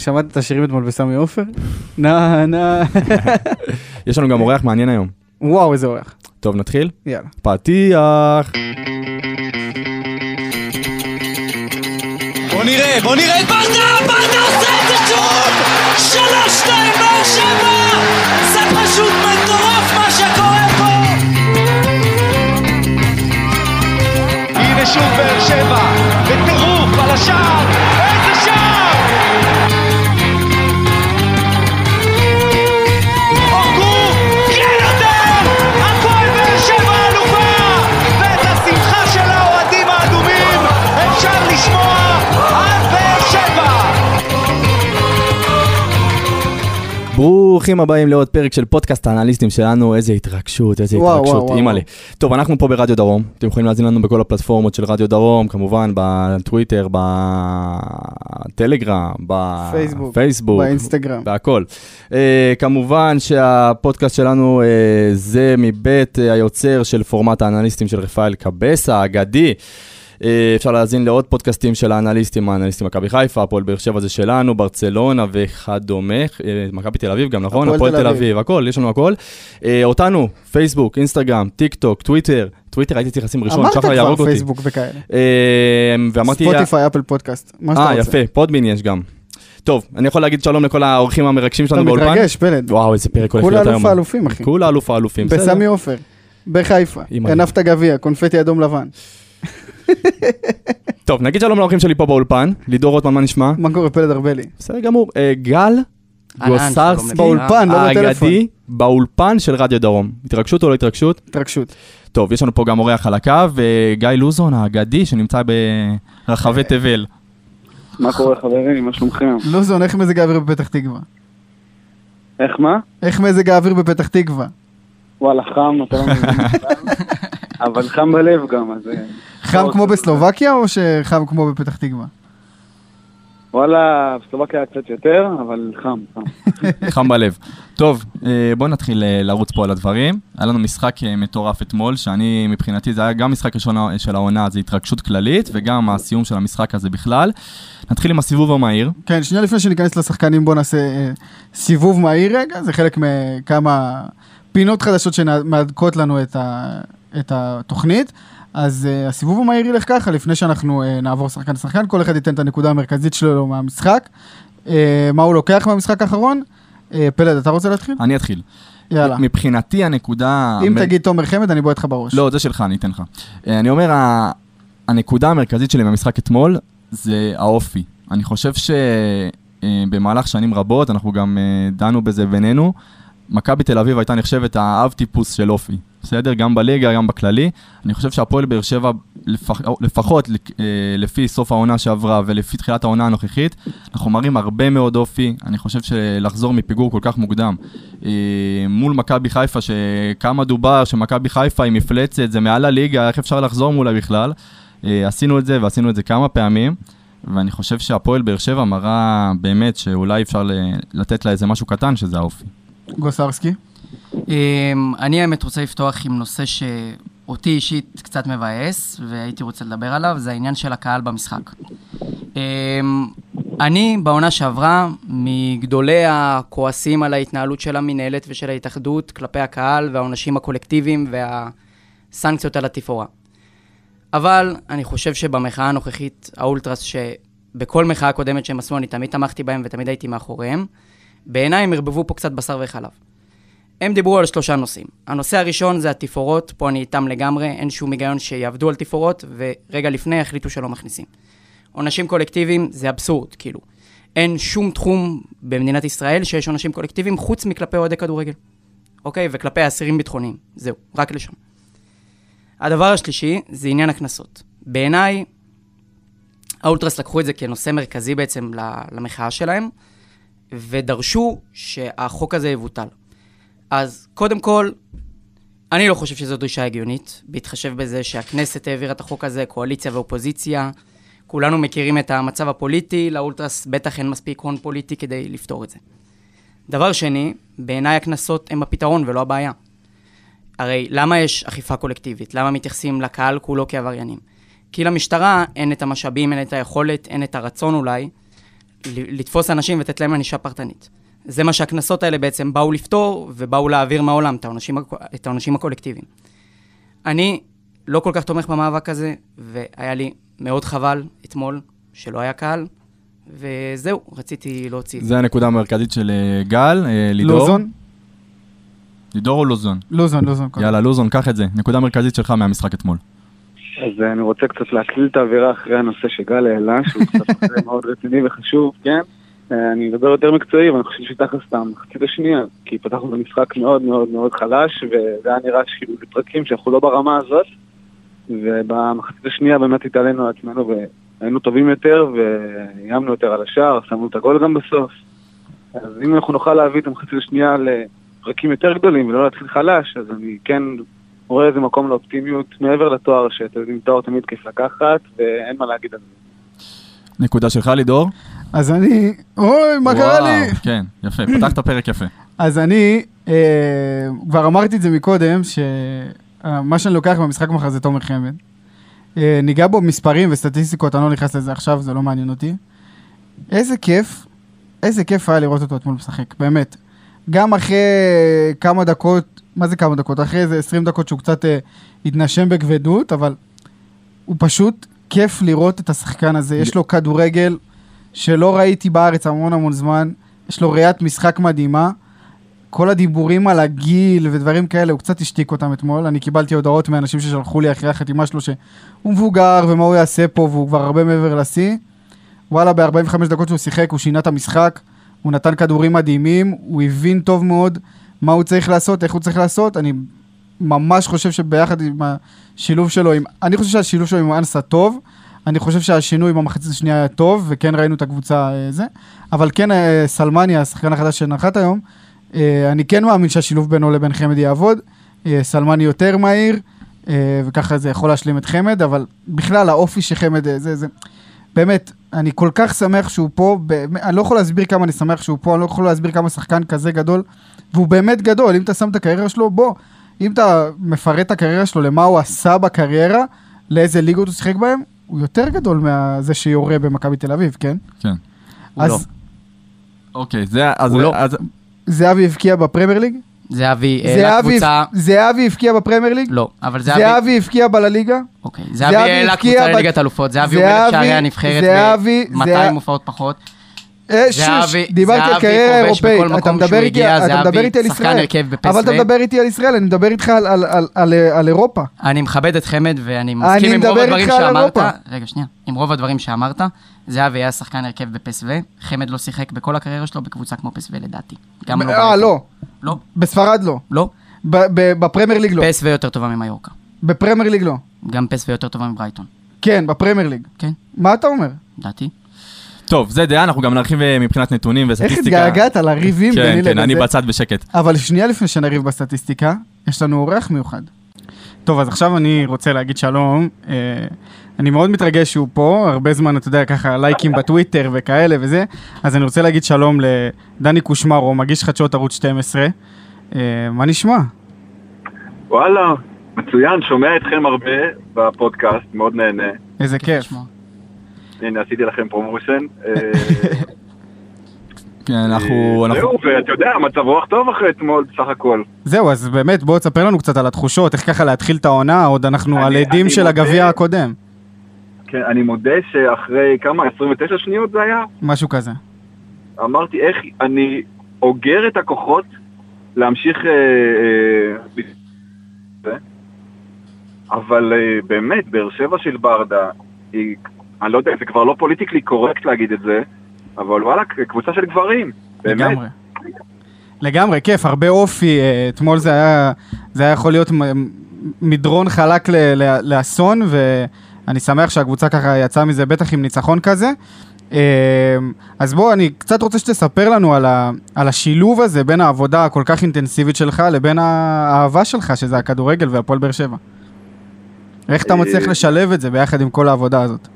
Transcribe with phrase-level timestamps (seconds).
[0.00, 1.42] שמעת את השירים אתמול בסמי עופר?
[1.98, 2.82] נה נה.
[4.06, 5.08] יש לנו גם אורח מעניין היום.
[5.40, 6.14] וואו, איזה אורח.
[6.40, 6.90] טוב, נתחיל?
[7.06, 7.28] יאללה.
[7.42, 8.52] פתיח.
[12.52, 14.06] בוא נראה, בוא נראה את ברדה!
[14.06, 15.50] ברדה עושה את זה שוב!
[15.98, 17.70] שלוש, שתיים, באר שבע!
[18.52, 20.90] זה פשוט מטורף מה שקורה פה!
[24.54, 25.92] הנה שוב באר שבע,
[26.24, 27.59] בטירוף על השער,
[47.60, 51.50] ברוכים הבאים לעוד פרק של פודקאסט האנליסטים שלנו, איזה התרגשות, איזה וואו, התרגשות.
[51.56, 51.80] אימא'לה.
[52.18, 55.92] טוב, אנחנו פה ברדיו דרום, אתם יכולים להאזין לנו בכל הפלטפורמות של רדיו דרום, כמובן
[55.94, 56.88] בטוויטר,
[58.50, 59.12] בטלגרם,
[59.70, 61.24] פייסבוק, בפייסבוק, באינסטגרם.
[61.24, 61.64] בהכל.
[62.08, 62.12] Uh,
[62.58, 64.64] כמובן שהפודקאסט שלנו uh,
[65.14, 69.54] זה מבית uh, היוצר של פורמט האנליסטים של רפאל קבסה, האגדי.
[70.20, 70.26] Uh,
[70.56, 75.26] אפשר להאזין לעוד פודקאסטים של האנליסטים, האנליסטים מכבי חיפה, הפועל באר שבע זה שלנו, ברצלונה
[75.32, 77.68] וכדומה, uh, מכבי תל אביב גם, נכון?
[77.68, 78.38] הפועל תל אביב.
[78.38, 79.14] הכל, יש לנו הכל.
[79.56, 83.92] אה, אותנו, פייסבוק, אינסטגרם, טיק טוק, טוויטר, טוויטר הייתי צריך לשים ראשון, אמרת שחר כבר
[83.92, 84.30] יהרוג אותי.
[84.30, 85.00] פייסבוק וכאלה.
[86.12, 86.44] ואמרתי...
[86.44, 87.56] ספוטיפיי, אפל פודקאסט.
[87.60, 88.18] מה שאתה אה, רוצה.
[88.18, 89.00] יפה, Podbean יש גם.
[89.64, 92.10] טוב, אני יכול להגיד שלום לכל האורחים המרגשים אתה שלנו באולפן?
[92.10, 92.70] מתרגש, פלד.
[92.70, 93.76] וואו, איזה פרק הולך כולה להיות היום.
[93.76, 94.44] אלוף האלופים, אחי.
[94.44, 95.26] כולה אלוף האלופים.
[95.26, 95.42] בסדר.
[95.42, 95.96] בסמי עופר.
[96.46, 97.00] בחיפה.
[97.24, 98.88] הנפת גביע, קונפטי אדום לבן.
[101.04, 102.52] טוב, נגיד שלום לאורחים שלי פה באולפן.
[102.68, 103.52] לידור רוטמן, מה נשמע?
[103.58, 104.42] מה קורה, פלד ארבלי?
[104.58, 105.08] בסדר גמור.
[105.16, 105.72] אה, גל
[106.38, 108.28] שלום באולפן, לא בטלפון.
[108.28, 110.10] האגדי, באולפן של רדיו דרום.
[110.24, 111.20] התרגשות או לא התרגשות?
[111.28, 111.74] התרגשות.
[112.12, 115.42] טוב, יש לנו פה גם אורח על הקו, וגיא לוזון האגדי שנמצא
[116.28, 117.06] ברחבי תבל.
[117.98, 118.84] מה קורה חברים?
[118.86, 119.36] מה שלומכם?
[119.52, 121.00] לוזון, איך מזג האוויר בפתח תקווה?
[122.40, 122.78] איך מה?
[123.02, 124.46] איך מזג האוויר בפתח תקווה?
[125.20, 126.30] וואלה, חם, אתה לא מבין.
[127.60, 128.88] אבל חם בלב גם, אז...
[128.88, 128.94] אה,
[129.42, 132.06] חם לא, כמו בסלובקיה או שחם כמו בפתח תקווה?
[133.54, 136.20] וואלה, בסלובקיה קצת יותר, אבל חם, חם.
[136.94, 137.38] חם בלב.
[137.74, 140.14] טוב, אה, בואו נתחיל אה, לרוץ פה על הדברים.
[140.38, 144.58] היה לנו משחק מטורף אתמול, שאני מבחינתי זה היה גם משחק ראשון של העונה, זה
[144.58, 147.32] התרגשות כללית, וגם הסיום של המשחק הזה בכלל.
[147.90, 148.90] נתחיל עם הסיבוב המהיר.
[149.06, 150.78] כן, שנייה לפני שניכנס לשחקנים, בוא נעשה
[151.54, 154.02] סיבוב מהיר רגע, זה חלק מכמה
[154.52, 156.80] פינות חדשות שמהדקות לנו את, ה,
[157.18, 158.12] את התוכנית.
[158.54, 162.34] אז אה, הסיבוב המהיר ילך ככה, לפני שאנחנו אה, נעבור שחקן לשחקן, כל אחד ייתן
[162.34, 164.08] את הנקודה המרכזית שלו מהמשחק.
[164.68, 166.42] אה, מה הוא לוקח מהמשחק האחרון?
[166.94, 167.94] אה, פלד, אתה רוצה להתחיל?
[168.00, 168.42] אני אתחיל.
[168.90, 169.16] יאללה.
[169.18, 170.58] מבחינתי הנקודה...
[170.62, 172.14] אם המר- תגיד תומר חמד, אני בועט לך בראש.
[172.14, 173.02] לא, זה שלך, אני אתן לך.
[173.46, 174.30] אה, אני אומר, ה-
[174.88, 176.58] הנקודה המרכזית שלי במשחק אתמול
[176.90, 177.82] זה האופי.
[178.10, 178.52] אני חושב
[179.62, 181.42] שבמהלך שנים רבות, אנחנו גם אה,
[181.76, 182.72] דנו בזה בינינו,
[183.30, 185.76] מכבי תל אביב הייתה נחשבת האב טיפוס של אופי.
[186.02, 186.34] בסדר?
[186.34, 187.50] גם בליגה, גם בכללי.
[187.84, 188.90] אני חושב שהפועל באר שבע,
[189.26, 190.28] לפח, לפחות
[190.60, 190.64] אה,
[190.98, 193.56] לפי סוף העונה שעברה ולפי תחילת העונה הנוכחית,
[193.94, 195.36] אנחנו מראים הרבה מאוד אופי.
[195.46, 197.54] אני חושב שלחזור מפיגור כל כך מוקדם
[198.04, 198.10] אה,
[198.68, 203.72] מול מכבי חיפה, שכמה דובר שמכבי חיפה היא מפלצת, זה מעל הליגה, איך אפשר לחזור
[203.72, 204.32] מולה בכלל?
[204.84, 206.74] אה, עשינו את זה ועשינו את זה כמה פעמים.
[207.24, 210.48] ואני חושב שהפועל באר שבע מראה באמת שאולי אפשר
[210.92, 212.44] לתת לה איזה משהו קטן, שזה האופי.
[212.98, 213.52] גוסרסקי.
[214.28, 220.14] אמ, אני האמת רוצה לפתוח עם נושא שאותי אישית קצת מבאס, והייתי רוצה לדבר עליו,
[220.18, 221.50] זה העניין של הקהל במשחק.
[222.36, 223.06] אמ,
[223.60, 231.12] אני בעונה שעברה, מגדולי הכועסים על ההתנהלות של המינהלת ושל ההתאחדות כלפי הקהל והעונשים הקולקטיביים
[232.12, 233.06] והסנקציות על התפאורה.
[234.12, 239.62] אבל אני חושב שבמחאה הנוכחית, האולטרס, שבכל מחאה קודמת שהם עשו, אני תמיד תמכתי בהם
[239.64, 240.66] ותמיד הייתי מאחוריהם,
[241.26, 242.90] בעיניי הם ערבבו פה קצת בשר וחלב.
[243.80, 244.86] הם דיברו על שלושה נושאים.
[245.06, 249.90] הנושא הראשון זה התפאורות, פה אני איתם לגמרי, אין שום היגיון שיעבדו על תפאורות, ורגע
[249.90, 251.04] לפני יחליטו שלא מכניסים.
[251.72, 253.60] עונשים קולקטיביים זה אבסורד, כאילו.
[254.16, 258.32] אין שום תחום במדינת ישראל שיש עונשים קולקטיביים חוץ מכלפי אוהדי כדורגל.
[259.04, 259.28] אוקיי?
[259.30, 260.36] וכלפי אסירים ביטחוניים.
[260.56, 261.32] זהו, רק לשם.
[262.60, 264.42] הדבר השלישי זה עניין הקנסות.
[264.62, 265.24] בעיניי,
[266.62, 268.50] האולטרס לקחו את זה כנושא מרכזי בעצם
[268.92, 269.68] למחאה שלהם,
[270.52, 272.86] ודרשו שהחוק הזה יבוטל.
[273.70, 274.70] אז קודם כל,
[275.72, 280.70] אני לא חושב שזו דרישה הגיונית, בהתחשב בזה שהכנסת העבירה את החוק הזה, קואליציה ואופוזיציה.
[281.26, 285.78] כולנו מכירים את המצב הפוליטי, לאולטרס בטח אין מספיק הון פוליטי כדי לפתור את זה.
[286.70, 289.52] דבר שני, בעיניי הקנסות הם הפתרון ולא הבעיה.
[290.58, 292.34] הרי למה יש אכיפה קולקטיבית?
[292.34, 294.18] למה מתייחסים לקהל כולו כעבריינים?
[294.72, 298.08] כי למשטרה אין את המשאבים, אין את היכולת, אין את הרצון אולי,
[298.86, 300.90] לתפוס אנשים ולתת להם ענישה פרטנית.
[301.24, 305.54] זה מה שהקנסות האלה בעצם באו לפתור, ובאו להעביר מהעולם את העונשים, הקו- את העונשים
[305.54, 306.04] הקולקטיביים.
[307.06, 307.40] אני
[307.88, 311.60] לא כל כך תומך במאבק הזה, והיה לי מאוד חבל אתמול
[311.92, 312.66] שלא היה קהל,
[313.36, 315.08] וזהו, רציתי להוציא את זה.
[315.08, 317.38] זה הנקודה המרכזית של אה, גל, אה, לידור.
[317.38, 317.70] לוזון?
[319.14, 319.78] לידור או לוזון?
[319.90, 320.48] לוזון, לוזון.
[320.60, 321.46] יאללה, לוזון, קח את זה.
[321.56, 322.96] נקודה מרכזית שלך מהמשחק אתמול.
[323.78, 327.54] אז אה, אני רוצה קצת להצליל את האווירה אחרי הנושא שגל העלה, שהוא קצת נושא
[327.64, 329.00] מאוד רציני וחשוב, כן?
[329.50, 333.82] אני אדבר יותר מקצועי, אבל אני חושב שתכלס את המחצית השנייה, כי פתחנו במשחק מאוד
[333.82, 337.46] מאוד מאוד חלש, וזה היה נראה שכאילו בפרקים שאנחנו לא ברמה הזאת,
[338.30, 340.74] ובמחצית השנייה באמת התעלינו על עצמנו
[341.20, 344.92] והיינו טובים יותר, ואיימנו יותר על השער, שמנו את הגול גם בסוף.
[345.74, 350.10] אז אם אנחנו נוכל להביא את המחצית השנייה לפרקים יותר גדולים ולא להתחיל חלש, אז
[350.10, 350.62] אני כן
[351.28, 355.94] רואה איזה מקום לאופטימיות מעבר לתואר, שאתם יודעים, תואר תמיד כיף לקחת, ואין מה להגיד
[355.94, 356.06] על זה.
[357.20, 358.10] נקודה שלך, לידור?
[358.52, 359.14] אז אני...
[359.38, 360.54] אוי, מה קרה לי?
[360.62, 362.04] כן, יפה, פתחת פרק יפה.
[362.38, 363.34] אז אני, אה,
[364.30, 368.34] כבר אמרתי את זה מקודם, שמה שאני לוקח במשחק מחר זה תומר חמד.
[369.16, 372.54] אה, ניגע בו מספרים וסטטיסטיקות, אני לא נכנס לזה עכשיו, זה לא מעניין אותי.
[373.50, 374.26] איזה כיף,
[374.82, 376.76] איזה כיף היה לראות אותו אתמול משחק, באמת.
[377.30, 377.76] גם אחרי
[378.60, 380.20] כמה דקות, מה זה כמה דקות?
[380.20, 381.58] אחרי איזה 20 דקות שהוא קצת אה,
[382.06, 383.34] התנשם בכבדות, אבל
[384.24, 386.56] הוא פשוט כיף לראות את השחקן הזה.
[386.56, 387.56] יש לו כדורגל
[388.12, 390.10] שלא ראיתי בארץ המון המון זמן,
[390.48, 391.90] יש לו ראיית משחק מדהימה.
[392.70, 396.06] כל הדיבורים על הגיל ודברים כאלה, הוא קצת השתיק אותם אתמול.
[396.06, 398.56] אני קיבלתי הודעות מאנשים ששלחו לי אחרי החתימה שלו שהוא
[399.04, 401.76] מבוגר ומה הוא יעשה פה והוא כבר הרבה מעבר לשיא.
[402.52, 404.80] וואלה, ב-45 דקות שהוא שיחק, הוא שינה את המשחק,
[405.22, 407.78] הוא נתן כדורים מדהימים, הוא הבין טוב מאוד
[408.22, 409.76] מה הוא צריך לעשות, איך הוא צריך לעשות.
[409.76, 409.92] אני
[410.60, 411.98] ממש חושב שביחד עם
[412.56, 413.22] השילוב שלו, עם...
[413.42, 414.98] אני חושב שהשילוב שלו עם אנסה טוב.
[415.46, 418.84] אני חושב שהשינוי במחצית השנייה היה טוב, וכן ראינו את הקבוצה אה, זה.
[419.32, 421.80] אבל כן, אה, סלמני, השחקן החדש שנחת היום,
[422.34, 424.78] אה, אני כן מאמין שהשילוב בינו לבין חמד יעבוד.
[425.26, 426.56] אה, סלמני יותר מהיר,
[427.08, 430.86] אה, וככה זה יכול להשלים את חמד, אבל בכלל האופי שחמד, אה, זה, זה,
[431.54, 435.22] באמת, אני כל כך שמח שהוא פה, באמת, אני לא יכול להסביר כמה אני שמח
[435.22, 437.22] שהוא פה, אני לא יכול להסביר כמה שחקן כזה גדול,
[437.74, 439.74] והוא באמת גדול, אם אתה שם את הקריירה שלו, בוא,
[440.20, 443.24] אם אתה מפרט את הקריירה שלו, למה הוא עשה בקריירה,
[443.70, 445.78] לאיזה ליגות הוא שיחק בהם, הוא יותר גדול
[446.18, 447.76] מזה שיורה במכבי תל אביב, כן?
[448.00, 448.12] כן.
[448.74, 448.98] הוא אז לא.
[450.14, 450.70] אוקיי, זה...
[450.78, 451.12] אז- הוא לא.
[451.16, 451.36] אז-
[451.86, 453.14] זהבי הבקיע בפרמייר ליג?
[453.50, 454.84] זהבי, אה, זהבי- לקבוצה...
[454.92, 456.28] זהבי הבקיע בפרמייר ליג?
[456.30, 457.00] לא, אבל זהבי...
[457.00, 458.20] זהבי הבקיע בלליגה?
[458.44, 463.02] אוקיי, זהבי העלה קבוצה לליגת אלופות, זהבי הוא מלך שערי הנבחרת זהבי- ב-200 זהבי- הופעות
[463.04, 463.36] פחות.
[464.10, 468.26] אה, זהבי- דיברתי על קריירה אירופאית, אתה מדבר איתי על ישראל.
[468.64, 470.28] אבל אתה מדבר איתי על ישראל, אני מדבר איתך
[470.94, 471.82] על- על אירופה.
[472.02, 474.78] אני מכבד את חמד ואני מסכים עם רוב הדברים שאמרת.
[475.10, 475.46] רגע, שנייה.
[475.66, 476.60] עם רוב הדברים שאמרת,
[477.08, 478.46] זהבי היה שחקן הרכב בפסו,
[478.80, 481.36] חמד לא שיחק בכל הקריירה שלו בקבוצה כמו פסו לדעתי.
[481.66, 481.92] גם לא...
[481.92, 482.16] אה.
[482.16, 482.40] לא,
[482.82, 484.08] לא, בספרד לא, לא.
[484.98, 486.70] בפרמייר ליג לא, פסו יותר טובה ממיורקה.
[487.02, 487.74] בפרמייר ליג לא.
[488.10, 489.24] גם פסו יותר טובה מברייטון.
[489.62, 490.46] כן, בפרמייר ליג.
[490.58, 491.48] כן, מה אתה אומר?
[491.78, 492.08] לדעתי.
[492.90, 495.46] טוב, זה דעה, אנחנו גם נרחיב אה, מבחינת נתונים איך וסטטיסטיקה.
[495.46, 497.02] התגעגעת לריבים כן, ביני כן, אני לבין זה?
[497.02, 497.64] בצד בשקט.
[497.74, 499.54] אבל שנייה לפני שנריב בסטטיסטיקה,
[499.88, 500.82] יש לנו אורח מיוחד.
[501.64, 503.48] טוב, אז עכשיו אני רוצה להגיד שלום.
[503.68, 503.74] אה,
[504.58, 508.64] אני מאוד מתרגש שהוא פה, הרבה זמן, אתה יודע, ככה לייקים בטוויטר וכאלה וזה.
[509.02, 512.66] אז אני רוצה להגיד שלום לדני קושמרו, מגיש חדשות ערוץ 12.
[513.34, 513.40] אה,
[513.72, 514.18] מה נשמע?
[515.48, 515.94] וואלה,
[516.36, 517.70] מצוין, שומע אתכם הרבה
[518.14, 519.52] בפודקאסט, מאוד נהנה.
[519.80, 520.32] איזה כיף.
[521.42, 522.58] הנה, עשיתי לכם promotion.
[522.86, 522.94] אה,
[525.06, 525.86] כן, אנחנו...
[525.86, 528.62] אנחנו- זהו, ואתה יודע, מצב רוח טוב אחרי אתמול, בסך הכל.
[528.84, 532.26] זהו, אז באמת, בוא תספר לנו קצת על התחושות, איך ככה להתחיל את העונה, עוד
[532.26, 534.12] אנחנו על עדים של הגביע הקודם.
[535.06, 538.04] כן, אני מודה שאחרי כמה, 29 שניות זה היה?
[538.22, 538.70] משהו כזה.
[539.64, 540.82] אמרתי, איך אני
[541.22, 542.24] אוגר את הכוחות
[542.96, 543.36] להמשיך...
[543.46, 543.50] אה,
[545.86, 545.96] אה.
[547.32, 549.68] אבל אה, באמת, באר שבע של ברדה,
[550.12, 550.36] היא,
[550.82, 553.02] אני לא יודע, זה כבר לא פוליטיקלי קורקט להגיד את זה,
[553.58, 555.10] אבל וואלה, קבוצה של גברים,
[555.42, 555.60] באמת.
[555.60, 555.86] לגמרי.
[557.00, 558.40] לגמרי, כיף, הרבה אופי.
[558.40, 559.52] אה, אתמול זה היה,
[559.92, 560.50] זה היה יכול להיות
[561.42, 566.90] מדרון חלק ל- ל- לאסון, ואני שמח שהקבוצה ככה יצאה מזה בטח עם ניצחון כזה.
[567.52, 568.16] אה,
[568.58, 572.62] אז בוא, אני קצת רוצה שתספר לנו על, ה, על השילוב הזה בין העבודה הכל
[572.66, 576.56] כך אינטנסיבית שלך לבין האהבה שלך, שזה הכדורגל והפועל באר שבע.
[577.88, 580.28] איך אתה מצליח אה, לשלב את זה ביחד עם כל העבודה הזאת?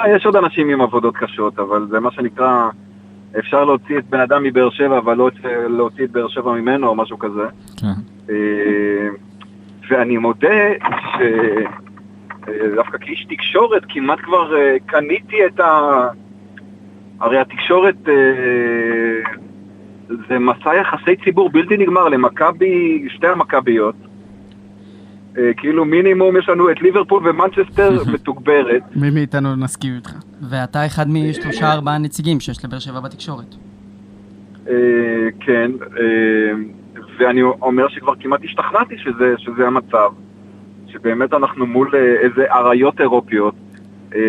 [0.00, 2.68] אה, יש עוד אנשים עם עבודות קשות, אבל זה מה שנקרא,
[3.38, 5.30] אפשר להוציא את בן אדם מבאר שבע, אבל לא
[5.68, 7.44] להוציא את באר שבע ממנו או משהו כזה.
[7.80, 7.86] כן.
[8.30, 9.08] אה,
[9.90, 10.48] ואני מודה
[12.46, 16.08] שדווקא כאיש תקשורת כמעט כבר אה, קניתי את, ה...
[17.20, 18.14] הרי התקשורת אה,
[20.28, 23.94] זה מסע יחסי ציבור בלתי נגמר למכבי, שתי המכביות.
[25.38, 28.82] אה, כאילו מינימום יש לנו את ליברפול ומנצ'סטר מתוגברת.
[28.96, 30.12] מי מאיתנו נסכים איתך?
[30.50, 33.54] ואתה אחד משלושה ארבעה נציגים שיש לבאר שבע בתקשורת.
[34.68, 34.74] אה,
[35.40, 36.52] כן, אה,
[37.18, 40.12] ואני אומר שכבר כמעט השתכנעתי שזה, שזה המצב,
[40.88, 43.54] שבאמת אנחנו מול אה, איזה אריות אירופיות,
[44.14, 44.20] אה,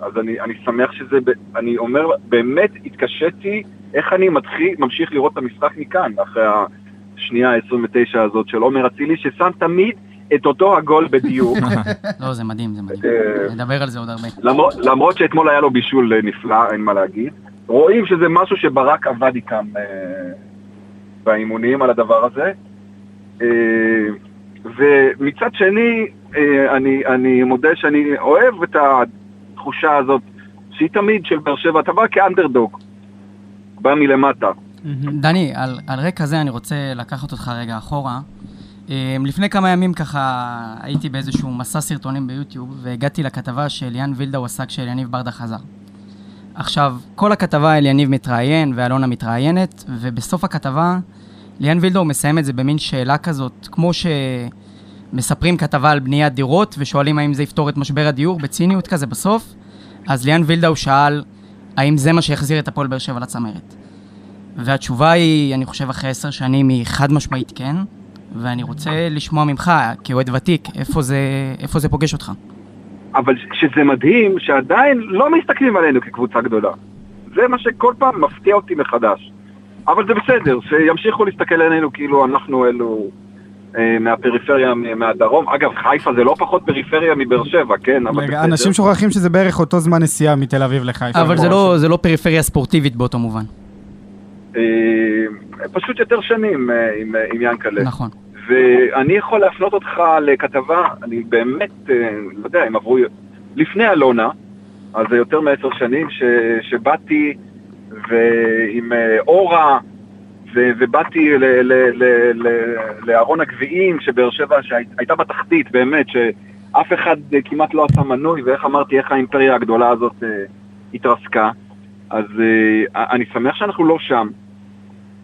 [0.00, 1.18] אז אני, אני שמח שזה,
[1.56, 3.62] אני אומר, באמת התקשיתי
[3.94, 6.42] איך אני מתחיל, ממשיך לראות את המשחק מכאן, אחרי
[7.18, 9.96] השנייה ה-29 הזאת של עומר אצילי, ששם תמיד
[10.34, 11.58] את אותו הגול בדיוק.
[12.20, 13.02] לא, זה מדהים, זה מדהים.
[13.04, 14.28] אה, נדבר על זה עוד הרבה.
[14.82, 17.32] למרות, שאתמול היה לו בישול אה, נפלא, אין מה להגיד.
[17.66, 19.82] רואים שזה משהו שברק עבד איתם אה,
[21.24, 22.52] באימונים על הדבר הזה.
[24.64, 26.06] ומצד שני,
[26.70, 30.22] אני, אני מודה שאני אוהב את התחושה הזאת,
[30.70, 32.78] שהיא תמיד של באר שבע, אתה בא כאנדרדוג,
[33.80, 34.50] בא מלמטה.
[35.20, 38.20] דני, על, על רקע זה אני רוצה לקחת אותך רגע אחורה.
[38.88, 44.66] אמ, לפני כמה ימים ככה הייתי באיזשהו מסע סרטונים ביוטיוב והגעתי לכתבה שאליאן וילדאו עשה
[44.66, 45.56] כשאליניב ברדה חזר.
[46.54, 50.98] עכשיו, כל הכתבה אליניב מתראיין ואלונה מתראיינת, ובסוף הכתבה
[51.60, 53.90] ליאן וילדאו מסיים את זה במין שאלה כזאת, כמו
[55.12, 59.54] שמספרים כתבה על בניית דירות ושואלים האם זה יפתור את משבר הדיור בציניות כזה בסוף,
[60.06, 61.24] אז ליאן וילדאו שאל
[61.76, 63.74] האם זה מה שיחזיר את הפועל באר שבע לצמרת.
[64.58, 67.76] והתשובה היא, אני חושב אחרי עשר שנים, היא חד משמעית כן,
[68.36, 69.70] ואני רוצה לשמוע ממך,
[70.04, 71.18] כאוהד ותיק, איפה זה,
[71.62, 72.32] איפה זה פוגש אותך.
[73.14, 76.70] אבל שזה מדהים שעדיין לא מסתכלים עלינו כקבוצה גדולה.
[77.34, 79.32] זה מה שכל פעם מפתיע אותי מחדש.
[79.88, 83.06] אבל זה בסדר, שימשיכו להסתכל עלינו כאילו אנחנו אלו
[83.78, 85.48] אה, מהפריפריה, מהדרום.
[85.48, 88.06] אגב, חיפה זה לא פחות פריפריה מבאר שבע, כן?
[88.06, 88.44] אבל רגע, בסדר.
[88.44, 91.20] אנשים שוכחים שזה בערך אותו זמן נסיעה מתל אביב לחיפה.
[91.20, 93.44] אבל זה לא, זה לא פריפריה ספורטיבית באותו מובן.
[94.56, 97.82] אה, פשוט יותר שנים אה, עם, אה, עם ינקלה.
[97.82, 98.08] נכון.
[98.48, 101.70] ואני יכול להפנות אותך לכתבה, אני באמת,
[102.36, 102.96] לא יודע, הם עברו
[103.56, 104.28] לפני אלונה,
[104.94, 106.22] אז זה יותר מעשר שנים, ש,
[106.62, 107.34] שבאתי
[107.90, 108.92] ועם
[109.26, 109.78] אורה,
[110.54, 111.30] ו, ובאתי
[113.06, 118.98] לארון הגביעים, שבאר שבע שהייתה בתחתית, באמת, שאף אחד כמעט לא עשה מנוי, ואיך אמרתי,
[118.98, 120.22] איך האימפריה הגדולה הזאת
[120.94, 121.50] התרסקה.
[122.10, 124.28] אז אה, אני שמח שאנחנו לא שם.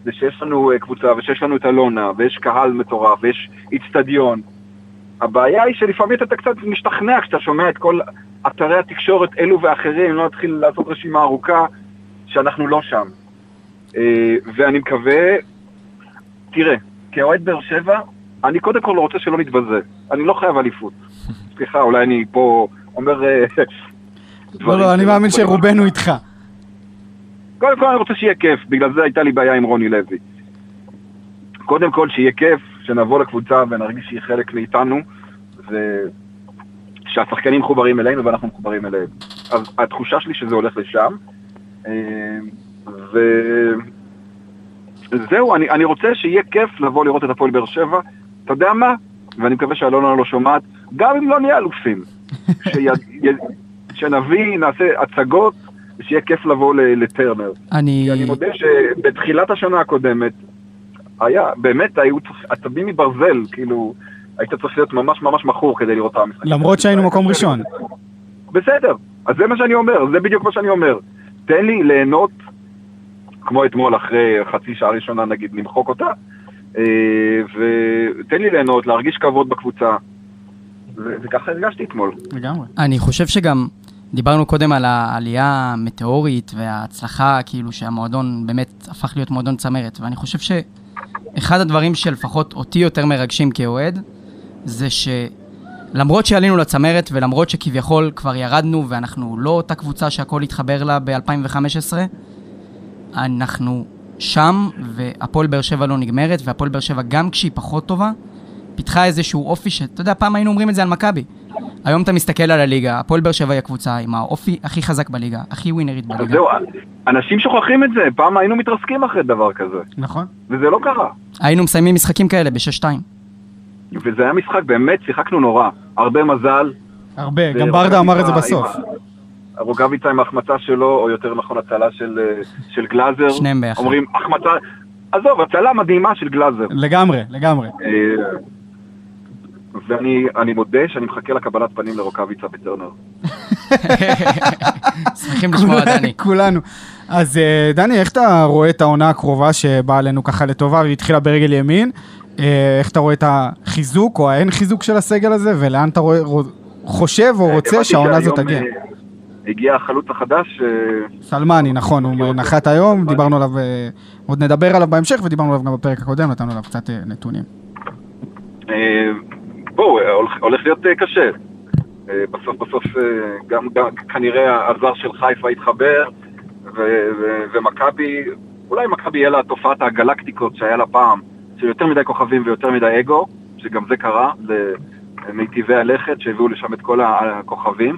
[0.03, 4.41] זה שיש לנו אה, קבוצה ושיש לנו את אלונה ויש קהל מטורף ויש איצטדיון.
[5.21, 7.99] הבעיה היא שלפעמים אתה קצת משתכנע כשאתה שומע את כל
[8.47, 11.65] אתרי התקשורת אלו ואחרים, לא נתחיל לעשות רשימה ארוכה,
[12.27, 13.05] שאנחנו לא שם.
[13.97, 15.35] אה, ואני מקווה,
[16.51, 16.75] תראה,
[17.11, 17.99] כאוהד באר שבע,
[18.43, 19.79] אני קודם כל רוצה שלא נתבזה.
[20.11, 20.93] אני לא חייב אליפות.
[21.57, 23.21] סליחה, אולי אני פה אומר...
[24.59, 25.31] לא, לא, אני מאמין.
[25.31, 26.11] שרובנו איתך.
[27.57, 30.17] קודם כל אני רוצה שיהיה כיף, בגלל זה הייתה לי בעיה עם רוני לוי.
[31.65, 34.99] קודם כל שיהיה כיף, שנבוא לקבוצה ונרגיש שהיא חלק מאיתנו,
[37.05, 39.07] ושהשחקנים מחוברים אלינו ואנחנו מחוברים אליהם.
[39.51, 41.13] אז התחושה שלי שזה הולך לשם.
[41.87, 42.37] אה,
[45.11, 47.99] וזהו, אני, אני רוצה שיהיה כיף לבוא לראות את הפועל באר שבע.
[48.45, 48.95] אתה יודע מה?
[49.37, 50.61] ואני מקווה שאלונה לא שומעת,
[50.95, 52.03] גם אם לא נהיה אלופים.
[52.73, 52.87] שי,
[53.93, 55.53] שנביא, נעשה הצגות,
[55.99, 57.51] ושיהיה כיף לבוא לטרנר.
[57.71, 58.11] אני...
[58.11, 60.33] אני מודה שבתחילת השנה הקודמת,
[61.21, 62.17] היה, באמת היו
[62.49, 63.93] עצבים מברזל, כאילו,
[64.39, 66.45] היית צריך להיות ממש ממש מכור כדי לראות את המשחק.
[66.45, 67.61] למרות שהיינו מקום ראשון.
[68.51, 68.93] בסדר,
[69.25, 70.97] אז זה מה שאני אומר, זה בדיוק מה שאני אומר.
[71.45, 72.31] תן לי ליהנות,
[73.41, 76.07] כמו אתמול אחרי חצי שעה ראשונה נגיד, למחוק אותה,
[76.77, 76.83] אה,
[78.19, 79.95] ותן לי ליהנות, להרגיש כבוד בקבוצה.
[80.97, 82.11] וככה הרגשתי אתמול.
[82.33, 82.67] לגמרי.
[82.77, 83.67] אני חושב שגם
[84.15, 90.39] דיברנו קודם על העלייה המטאורית וההצלחה, כאילו שהמועדון באמת הפך להיות מועדון צמרת, ואני חושב
[90.39, 93.99] שאחד הדברים שלפחות אותי יותר מרגשים כאוהד,
[94.65, 100.99] זה שלמרות שעלינו לצמרת ולמרות שכביכול כבר ירדנו ואנחנו לא אותה קבוצה שהכל התחבר לה
[100.99, 101.93] ב-2015,
[103.13, 103.85] אנחנו
[104.19, 108.11] שם, והפועל באר שבע לא נגמרת, והפועל באר שבע גם כשהיא פחות טובה,
[108.75, 111.23] פיתחה איזשהו אופי שאתה יודע, פעם היינו אומרים את זה על מכבי.
[111.85, 115.39] היום אתה מסתכל על הליגה, הפועל באר שבע היא הקבוצה עם האופי הכי חזק בליגה,
[115.51, 116.33] הכי ווינרית אז בליגה.
[116.33, 116.47] זהו,
[117.07, 120.25] אנשים שוכחים את זה, פעם היינו מתרסקים אחרי דבר כזה, נכון.
[120.49, 121.09] וזה לא קרה.
[121.39, 122.85] היינו מסיימים משחקים כאלה ב-6-2.
[124.05, 125.69] וזה היה משחק, באמת שיחקנו נורא.
[125.97, 126.73] הרבה מזל.
[127.17, 128.75] הרבה, גם ברדה אמר את זה בסוף.
[128.75, 128.83] עם
[129.57, 133.29] ה- רוקאביצה עם ההחמצה שלו, או יותר נכון הצלה של, אה, של גלאזר.
[133.29, 133.79] שניהם ביחד.
[133.83, 134.49] אומרים, החמצה...
[135.11, 136.65] עזוב, הצלה מדהימה של גלאזר.
[136.69, 137.67] לגמרי, לגמרי.
[139.75, 142.89] אה, ואני אני מודה שאני מחכה לקבלת פנים לרוקאביצה בטרנר.
[145.15, 146.13] שמחים לשמוע, דני.
[146.17, 146.59] כולנו.
[147.09, 151.53] אז אה, דני, איך אתה רואה את העונה הקרובה שבאה עלינו ככה לטובה והתחילה ברגל
[151.53, 151.91] ימין?
[152.39, 156.19] אה, איך אתה רואה את החיזוק או האין חיזוק של הסגל הזה, ולאן אתה רואה,
[156.21, 156.43] רו-
[156.85, 158.57] חושב או רוצה הבנתי שהעונה הזאת תגיע?
[158.57, 158.63] אה,
[159.47, 160.67] הגיע החלוץ החדש, אה,
[161.21, 163.89] סלמני, נכון, הוא נחת היום, דיברנו עליו, אה,
[164.25, 167.43] עוד נדבר עליו בהמשך, ודיברנו עליו גם בפרק הקודם, נתנו עליו קצת אה, נתונים.
[169.75, 171.29] בואו, אה, הולך- להיות אה, קשה.
[172.09, 172.83] אה, בסוף בסוף
[173.47, 176.03] גם גם כנראה הזר של חיפה יתחבר,
[177.53, 178.23] ומכבי,
[178.69, 181.19] אולי מכבי יהיה לה תופעת הגלקטיקות שהיה לה פעם,
[181.57, 183.25] של יותר מדי כוכבים ויותר מדי אגו,
[183.57, 184.31] שגם זה קרה
[185.29, 187.97] למיטיבי הלכת שהביאו לשם את כל הכוכבים.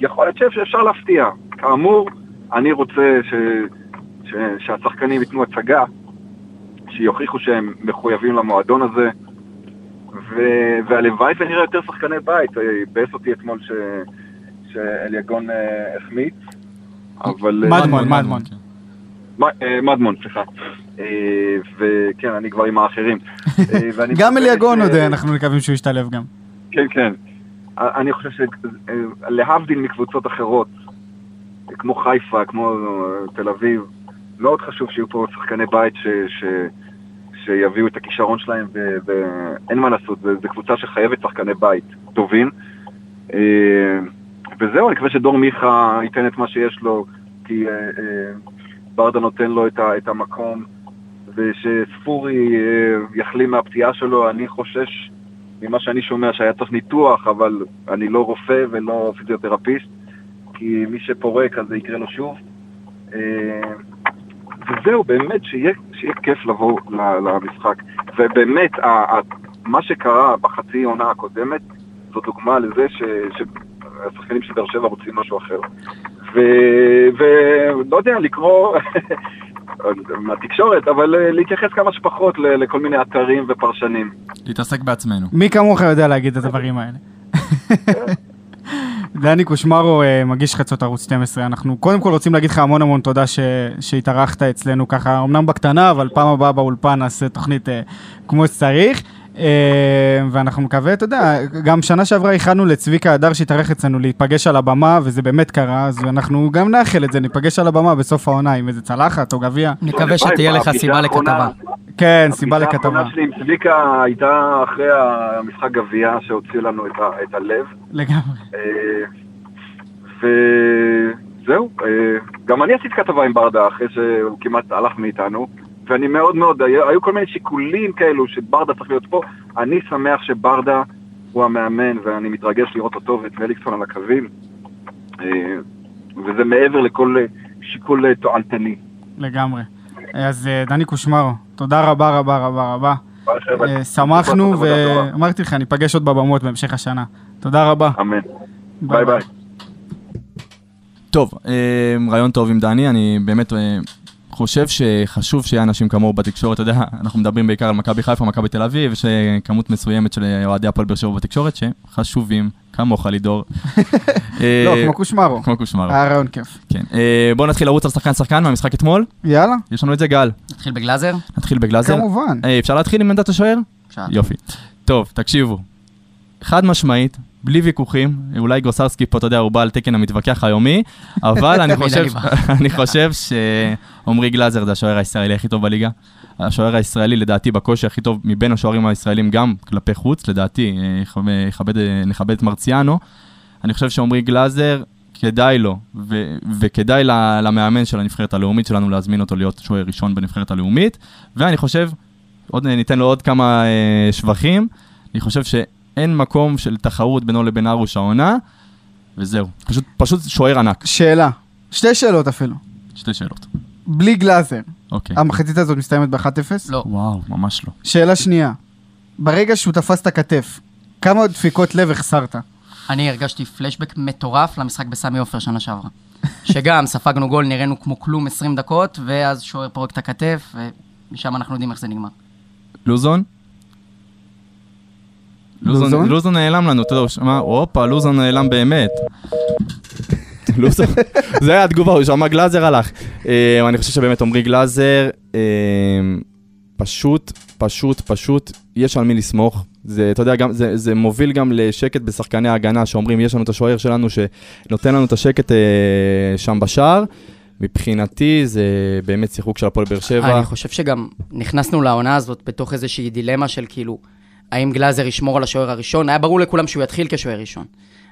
[0.00, 1.28] יכול להיות שאפשר להפתיע.
[1.50, 2.08] כאמור,
[2.52, 3.34] אני רוצה ש...
[4.24, 4.34] ש...
[4.58, 5.84] שהשחקנים ייתנו הצגה,
[6.90, 9.10] שיוכיחו שהם מחויבים למועדון הזה.
[10.88, 12.58] והלוואי ונראה יותר שחקני בית.
[12.58, 12.62] אה,
[12.92, 13.70] ביאס אותי אתמול ש...
[14.72, 16.34] שאליגון אה, החמיץ,
[17.24, 17.64] אבל...
[17.64, 18.42] אה, מדמון, מדמון.
[18.44, 18.56] כן.
[19.82, 20.42] מדמון, סליחה.
[20.98, 23.18] אה, וכן, אני כבר עם האחרים.
[23.96, 26.22] ואני גם אליגון עוד, אנחנו מקווים שהוא ישתלב גם.
[26.70, 27.12] כן, כן.
[27.78, 28.30] אני חושב
[29.28, 30.68] שלהבדיל מקבוצות אחרות,
[31.68, 32.76] כמו חיפה, כמו
[33.34, 33.82] תל אביב,
[34.38, 36.44] מאוד חשוב שיהיו פה שחקני בית ש, ש,
[37.48, 38.66] שיביאו את הכישרון שלהם,
[39.06, 42.50] ואין מה לעשות, זו קבוצה שחייבת שחקני בית טובים.
[43.34, 43.98] אה,
[44.60, 47.06] וזהו, אני מקווה שדור מיכה ייתן את מה שיש לו,
[47.44, 48.32] כי אה, אה,
[48.94, 50.64] ברדה נותן לו את, המקום,
[51.34, 52.56] ושספורי
[53.14, 55.10] יחלים מהפציעה שלו, אני חושש
[55.62, 59.88] ממה שאני שומע שהיה צריך ניתוח, אבל אני לא רופא ולא פיזיותרפיסט,
[60.54, 62.38] כי מי שפורק אז זה יקרה לו שוב.
[64.68, 66.78] וזהו, באמת, שיהיה, שיהיה כיף לבוא
[67.24, 67.82] למשחק.
[68.18, 69.20] ובאמת, ה- ה-
[69.66, 71.60] מה שקרה בחצי עונה הקודמת,
[72.14, 73.02] זו דוגמה לזה ש-
[73.38, 75.60] שהשחקנים של באר שבע רוצים משהו אחר.
[76.34, 78.76] ו- ולא יודע, לקרוא
[80.20, 84.10] מהתקשורת, אבל אה, להתייחס כמה שפחות ל- לכל מיני אתרים ופרשנים.
[84.46, 85.26] להתעסק בעצמנו.
[85.32, 86.98] מי כמוך יודע להגיד את הדברים האלה.
[89.16, 93.00] דני קושמרו, אה, מגיש חדשות ערוץ 12, אנחנו קודם כל רוצים להגיד לך המון המון
[93.00, 93.38] תודה ש-
[93.80, 97.80] שהתארחת אצלנו ככה, אמנם בקטנה, אבל פעם הבאה באולפן נעשה תוכנית אה,
[98.28, 99.02] כמו שצריך.
[99.38, 104.56] אה, ואנחנו מקווה, אתה יודע, גם שנה שעברה איחלנו לצביקה הדר שהתארח אצלנו להיפגש על
[104.56, 108.52] הבמה, וזה באמת קרה, אז אנחנו גם נאחל את זה, ניפגש על הבמה בסוף העונה
[108.52, 109.72] עם איזה צלחת או גביע.
[109.82, 111.48] נקווה שתהיה לך סיבה לכתבה.
[111.98, 112.76] כן, סיבה לכתבה.
[112.76, 114.86] הפגישה האחרונה שלי עם צביקה הייתה אחרי
[115.38, 116.86] המשחק גביע שהוציא לנו
[117.22, 117.66] את הלב.
[117.92, 118.38] לגמרי.
[118.54, 119.04] אה,
[120.16, 121.88] וזהו, אה,
[122.44, 125.46] גם אני עשיתי כתבה עם ברדה אחרי שהוא כמעט הלך מאיתנו,
[125.88, 129.20] ואני מאוד מאוד, היו, היו כל מיני שיקולים כאלו שברדה צריך להיות פה.
[129.58, 130.82] אני שמח שברדה
[131.32, 134.28] הוא המאמן, ואני מתרגש לראות אותו ואת מליקסון על הקווים,
[135.20, 135.26] אה,
[136.16, 137.24] וזה מעבר לכל אה,
[137.62, 138.76] שיקול אה, תועלתני.
[139.18, 139.62] לגמרי.
[140.14, 142.94] אז דני קושמרו, תודה רבה רבה רבה רבה.
[143.94, 144.60] שמחנו.
[144.60, 147.04] ואמרתי לך, ניפגש עוד בבמות בהמשך השנה.
[147.40, 147.90] תודה רבה.
[148.00, 148.20] אמן.
[148.82, 149.20] ביי ביי.
[151.10, 151.30] טוב,
[152.10, 153.52] רעיון טוב עם דני, אני באמת
[154.38, 158.48] חושב שחשוב שיהיה אנשים כמוהו בתקשורת, אתה יודע, אנחנו מדברים בעיקר על מכבי חיפה, מכבי
[158.48, 163.06] תל אביב, יש אה, כמות מסוימת של אה, אוהדי הפועל באר שבע בתקשורת שחשובים, כמוך
[163.06, 163.44] לידור.
[164.40, 165.42] אה, לא, כמו קושמרו.
[165.42, 166.58] כמו קושמרו, היה רעיון כיף.
[166.68, 166.82] כן.
[167.36, 170.30] בואו נתחיל לרוץ על שחקן שחקן מהמשחק אתמול, יאללה, יש לנו את זה גל.
[170.52, 171.14] נתחיל בגלאזר?
[171.38, 171.96] נתחיל בגלאזר.
[171.96, 172.40] כמובן.
[172.58, 173.56] אפשר להתחיל עם עמדת השוער?
[173.88, 174.02] אפשר.
[174.10, 174.34] יופי.
[174.84, 175.58] טוב, תקשיבו.
[176.42, 177.16] חד משמעית,
[177.48, 180.82] בלי ויכוחים, אולי גוסרסקי פה, אתה יודע, הוא בא על תקן המתווכח היומי,
[181.22, 182.04] אבל אני חושב,
[182.60, 185.88] אני חושב שעמרי גלאזר זה השוער הישראלי הכי טוב בליגה.
[186.38, 190.74] השוער הישראלי, לדעתי, בקושי הכי טוב מבין השוערים הישראלים, גם כלפי חוץ, לדעתי,
[191.48, 191.74] יכבד-
[192.06, 192.98] נכבד את מרציאנו.
[193.64, 194.82] אני חושב שעמרי גלאזר,
[195.14, 197.04] כדאי לו, ו- וכדאי
[197.42, 200.98] למאמן של הנבחרת הלאומית שלנו להזמין אותו להיות שוער ראשון בנבחרת הלאומית,
[201.36, 201.90] ואני חושב,
[202.50, 204.68] עוד ניתן לו עוד כמה אה, שבחים,
[205.14, 205.42] אני חושב
[205.98, 208.36] שאין מקום של תחרות בינו לבין ארוש העונה,
[209.18, 209.46] וזהו.
[209.66, 210.86] פשוט, פשוט שוער ענק.
[210.86, 211.30] שאלה,
[211.70, 212.56] שתי שאלות אפילו.
[212.94, 213.46] שתי שאלות.
[213.86, 214.60] בלי גלאזר,
[214.92, 215.16] אוקיי.
[215.18, 216.52] המחצית הזאת מסתיימת ב-1-0?
[216.68, 216.82] לא.
[216.86, 217.72] וואו, ממש לא.
[217.82, 218.52] שאלה שנייה,
[219.18, 220.60] ברגע שהוא תפס את הכתף,
[221.02, 222.36] כמה דפיקות לב החסרת?
[222.90, 225.90] אני הרגשתי פלשבק מטורף למשחק בסמי עופר שנה שעברה.
[226.44, 230.54] שגם ספגנו גול, נראינו כמו כלום 20 דקות, ואז שוער פורק את הכתף,
[231.10, 232.08] ומשם אנחנו יודעים איך זה נגמר.
[232.86, 233.22] לוזון?
[235.62, 236.08] לוזון?
[236.08, 238.90] לוזון, נעלם לנו, אתה יודע, הוא שמע, הופה, לוזון נעלם באמת.
[240.56, 240.86] לוזון,
[241.44, 242.90] זה היה התגובה, הוא שמע גלאזר הלך.
[243.28, 245.40] אה, אני חושב שבאמת עמרי גלאזר, אה,
[246.76, 249.64] פשוט, פשוט, פשוט, יש על מי לסמוך.
[249.84, 253.48] זה, אתה יודע, גם, זה, זה מוביל גם לשקט בשחקני ההגנה, שאומרים, יש לנו את
[253.48, 255.56] השוער שלנו שנותן לנו את השקט אה,
[256.36, 257.04] שם בשער.
[257.60, 258.62] מבחינתי זה
[259.06, 260.36] באמת שיחוק של הפועל באר שבע.
[260.36, 263.98] אני חושב שגם נכנסנו לעונה הזאת בתוך איזושהי דילמה של כאילו,
[264.50, 266.08] האם גלאזר ישמור על השוער הראשון?
[266.08, 267.66] היה ברור לכולם שהוא יתחיל כשוער ראשון.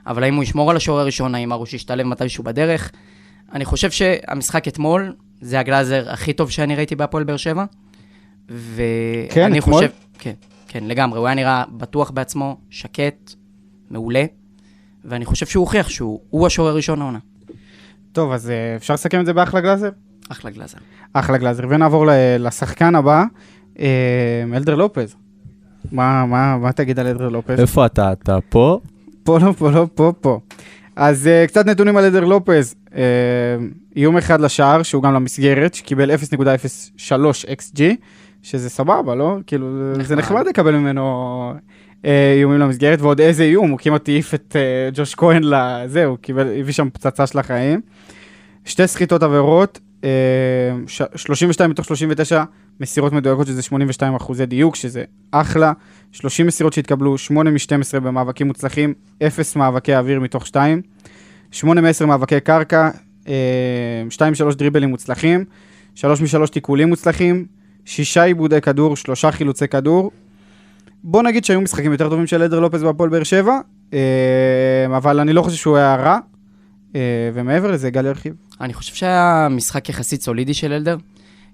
[0.06, 1.34] אבל האם הוא ישמור על השוער הראשון?
[1.34, 2.92] האם ארוש ישתלב מתישהו בדרך?
[3.52, 7.64] אני חושב שהמשחק אתמול, זה הגלאזר הכי טוב שאני ראיתי בהפועל באר שבע.
[8.48, 9.74] ואני כן, אתמול?
[9.74, 9.90] חושב...
[10.18, 10.32] כן,
[10.68, 11.18] כן, לגמרי.
[11.18, 13.34] הוא היה נראה בטוח בעצמו, שקט,
[13.90, 14.24] מעולה.
[15.04, 17.18] ואני חושב שהוא הוכיח שהוא הוא השוער הראשון העונה.
[18.12, 19.90] טוב, אז אה, אפשר לסכם את זה באחלה גלאזר?
[20.28, 20.78] אחלה גלאזר.
[21.12, 21.64] אחלה גלאזר.
[21.68, 22.06] ונעבור
[22.38, 23.24] לשחקן הבא,
[23.78, 25.16] אה, אלדר לופז.
[25.92, 27.60] מה, מה, מה תגיד על אלדר לופז?
[27.60, 28.12] איפה אתה?
[28.12, 28.80] אתה פה?
[29.24, 30.40] פה לא, פה לא, פה, פה.
[30.96, 32.74] אז uh, קצת נתונים על אלדר לופז.
[32.88, 32.92] Uh,
[33.96, 37.10] איום אחד לשער, שהוא גם למסגרת, שקיבל 0.03
[37.60, 37.80] XG,
[38.42, 39.36] שזה סבבה, לא?
[39.46, 40.04] כאילו, נחמד.
[40.04, 40.36] זה נחמד.
[40.38, 41.52] נחמד לקבל ממנו
[42.02, 42.06] uh,
[42.38, 44.56] איומים למסגרת, ועוד איזה איום, הוא כמעט העיף את
[44.92, 47.80] uh, ג'וש כהן לזה, הוא קיבל, הביא שם פצצה של החיים.
[48.64, 50.04] שתי סחיטות עבירות, uh,
[50.86, 52.42] ש- 32 מתוך 39
[52.80, 55.72] מסירות מדויקות, שזה 82 אחוזי דיוק, שזה אחלה.
[56.12, 58.94] 30 מסירות שהתקבלו, 8 מ-12 במאבקים מוצלחים,
[59.26, 60.82] 0 מאבקי אוויר מתוך 2,
[61.50, 62.90] 8 מ-10 מאבקי קרקע,
[64.10, 65.44] 2 מ-3 דריבלים מוצלחים,
[65.94, 67.46] 3 מ-3 תיקולים מוצלחים,
[67.84, 70.10] 6 עיבודי כדור, 3 חילוצי כדור.
[71.04, 73.58] בוא נגיד שהיו משחקים יותר טובים של עדר לופז בהפועל באר שבע,
[73.92, 76.18] אה, אבל אני לא חושב שהוא היה רע,
[76.96, 78.34] אה, ומעבר לזה, גל ירחיב.
[78.60, 80.96] אני חושב שהיה משחק יחסית סולידי של אלדר.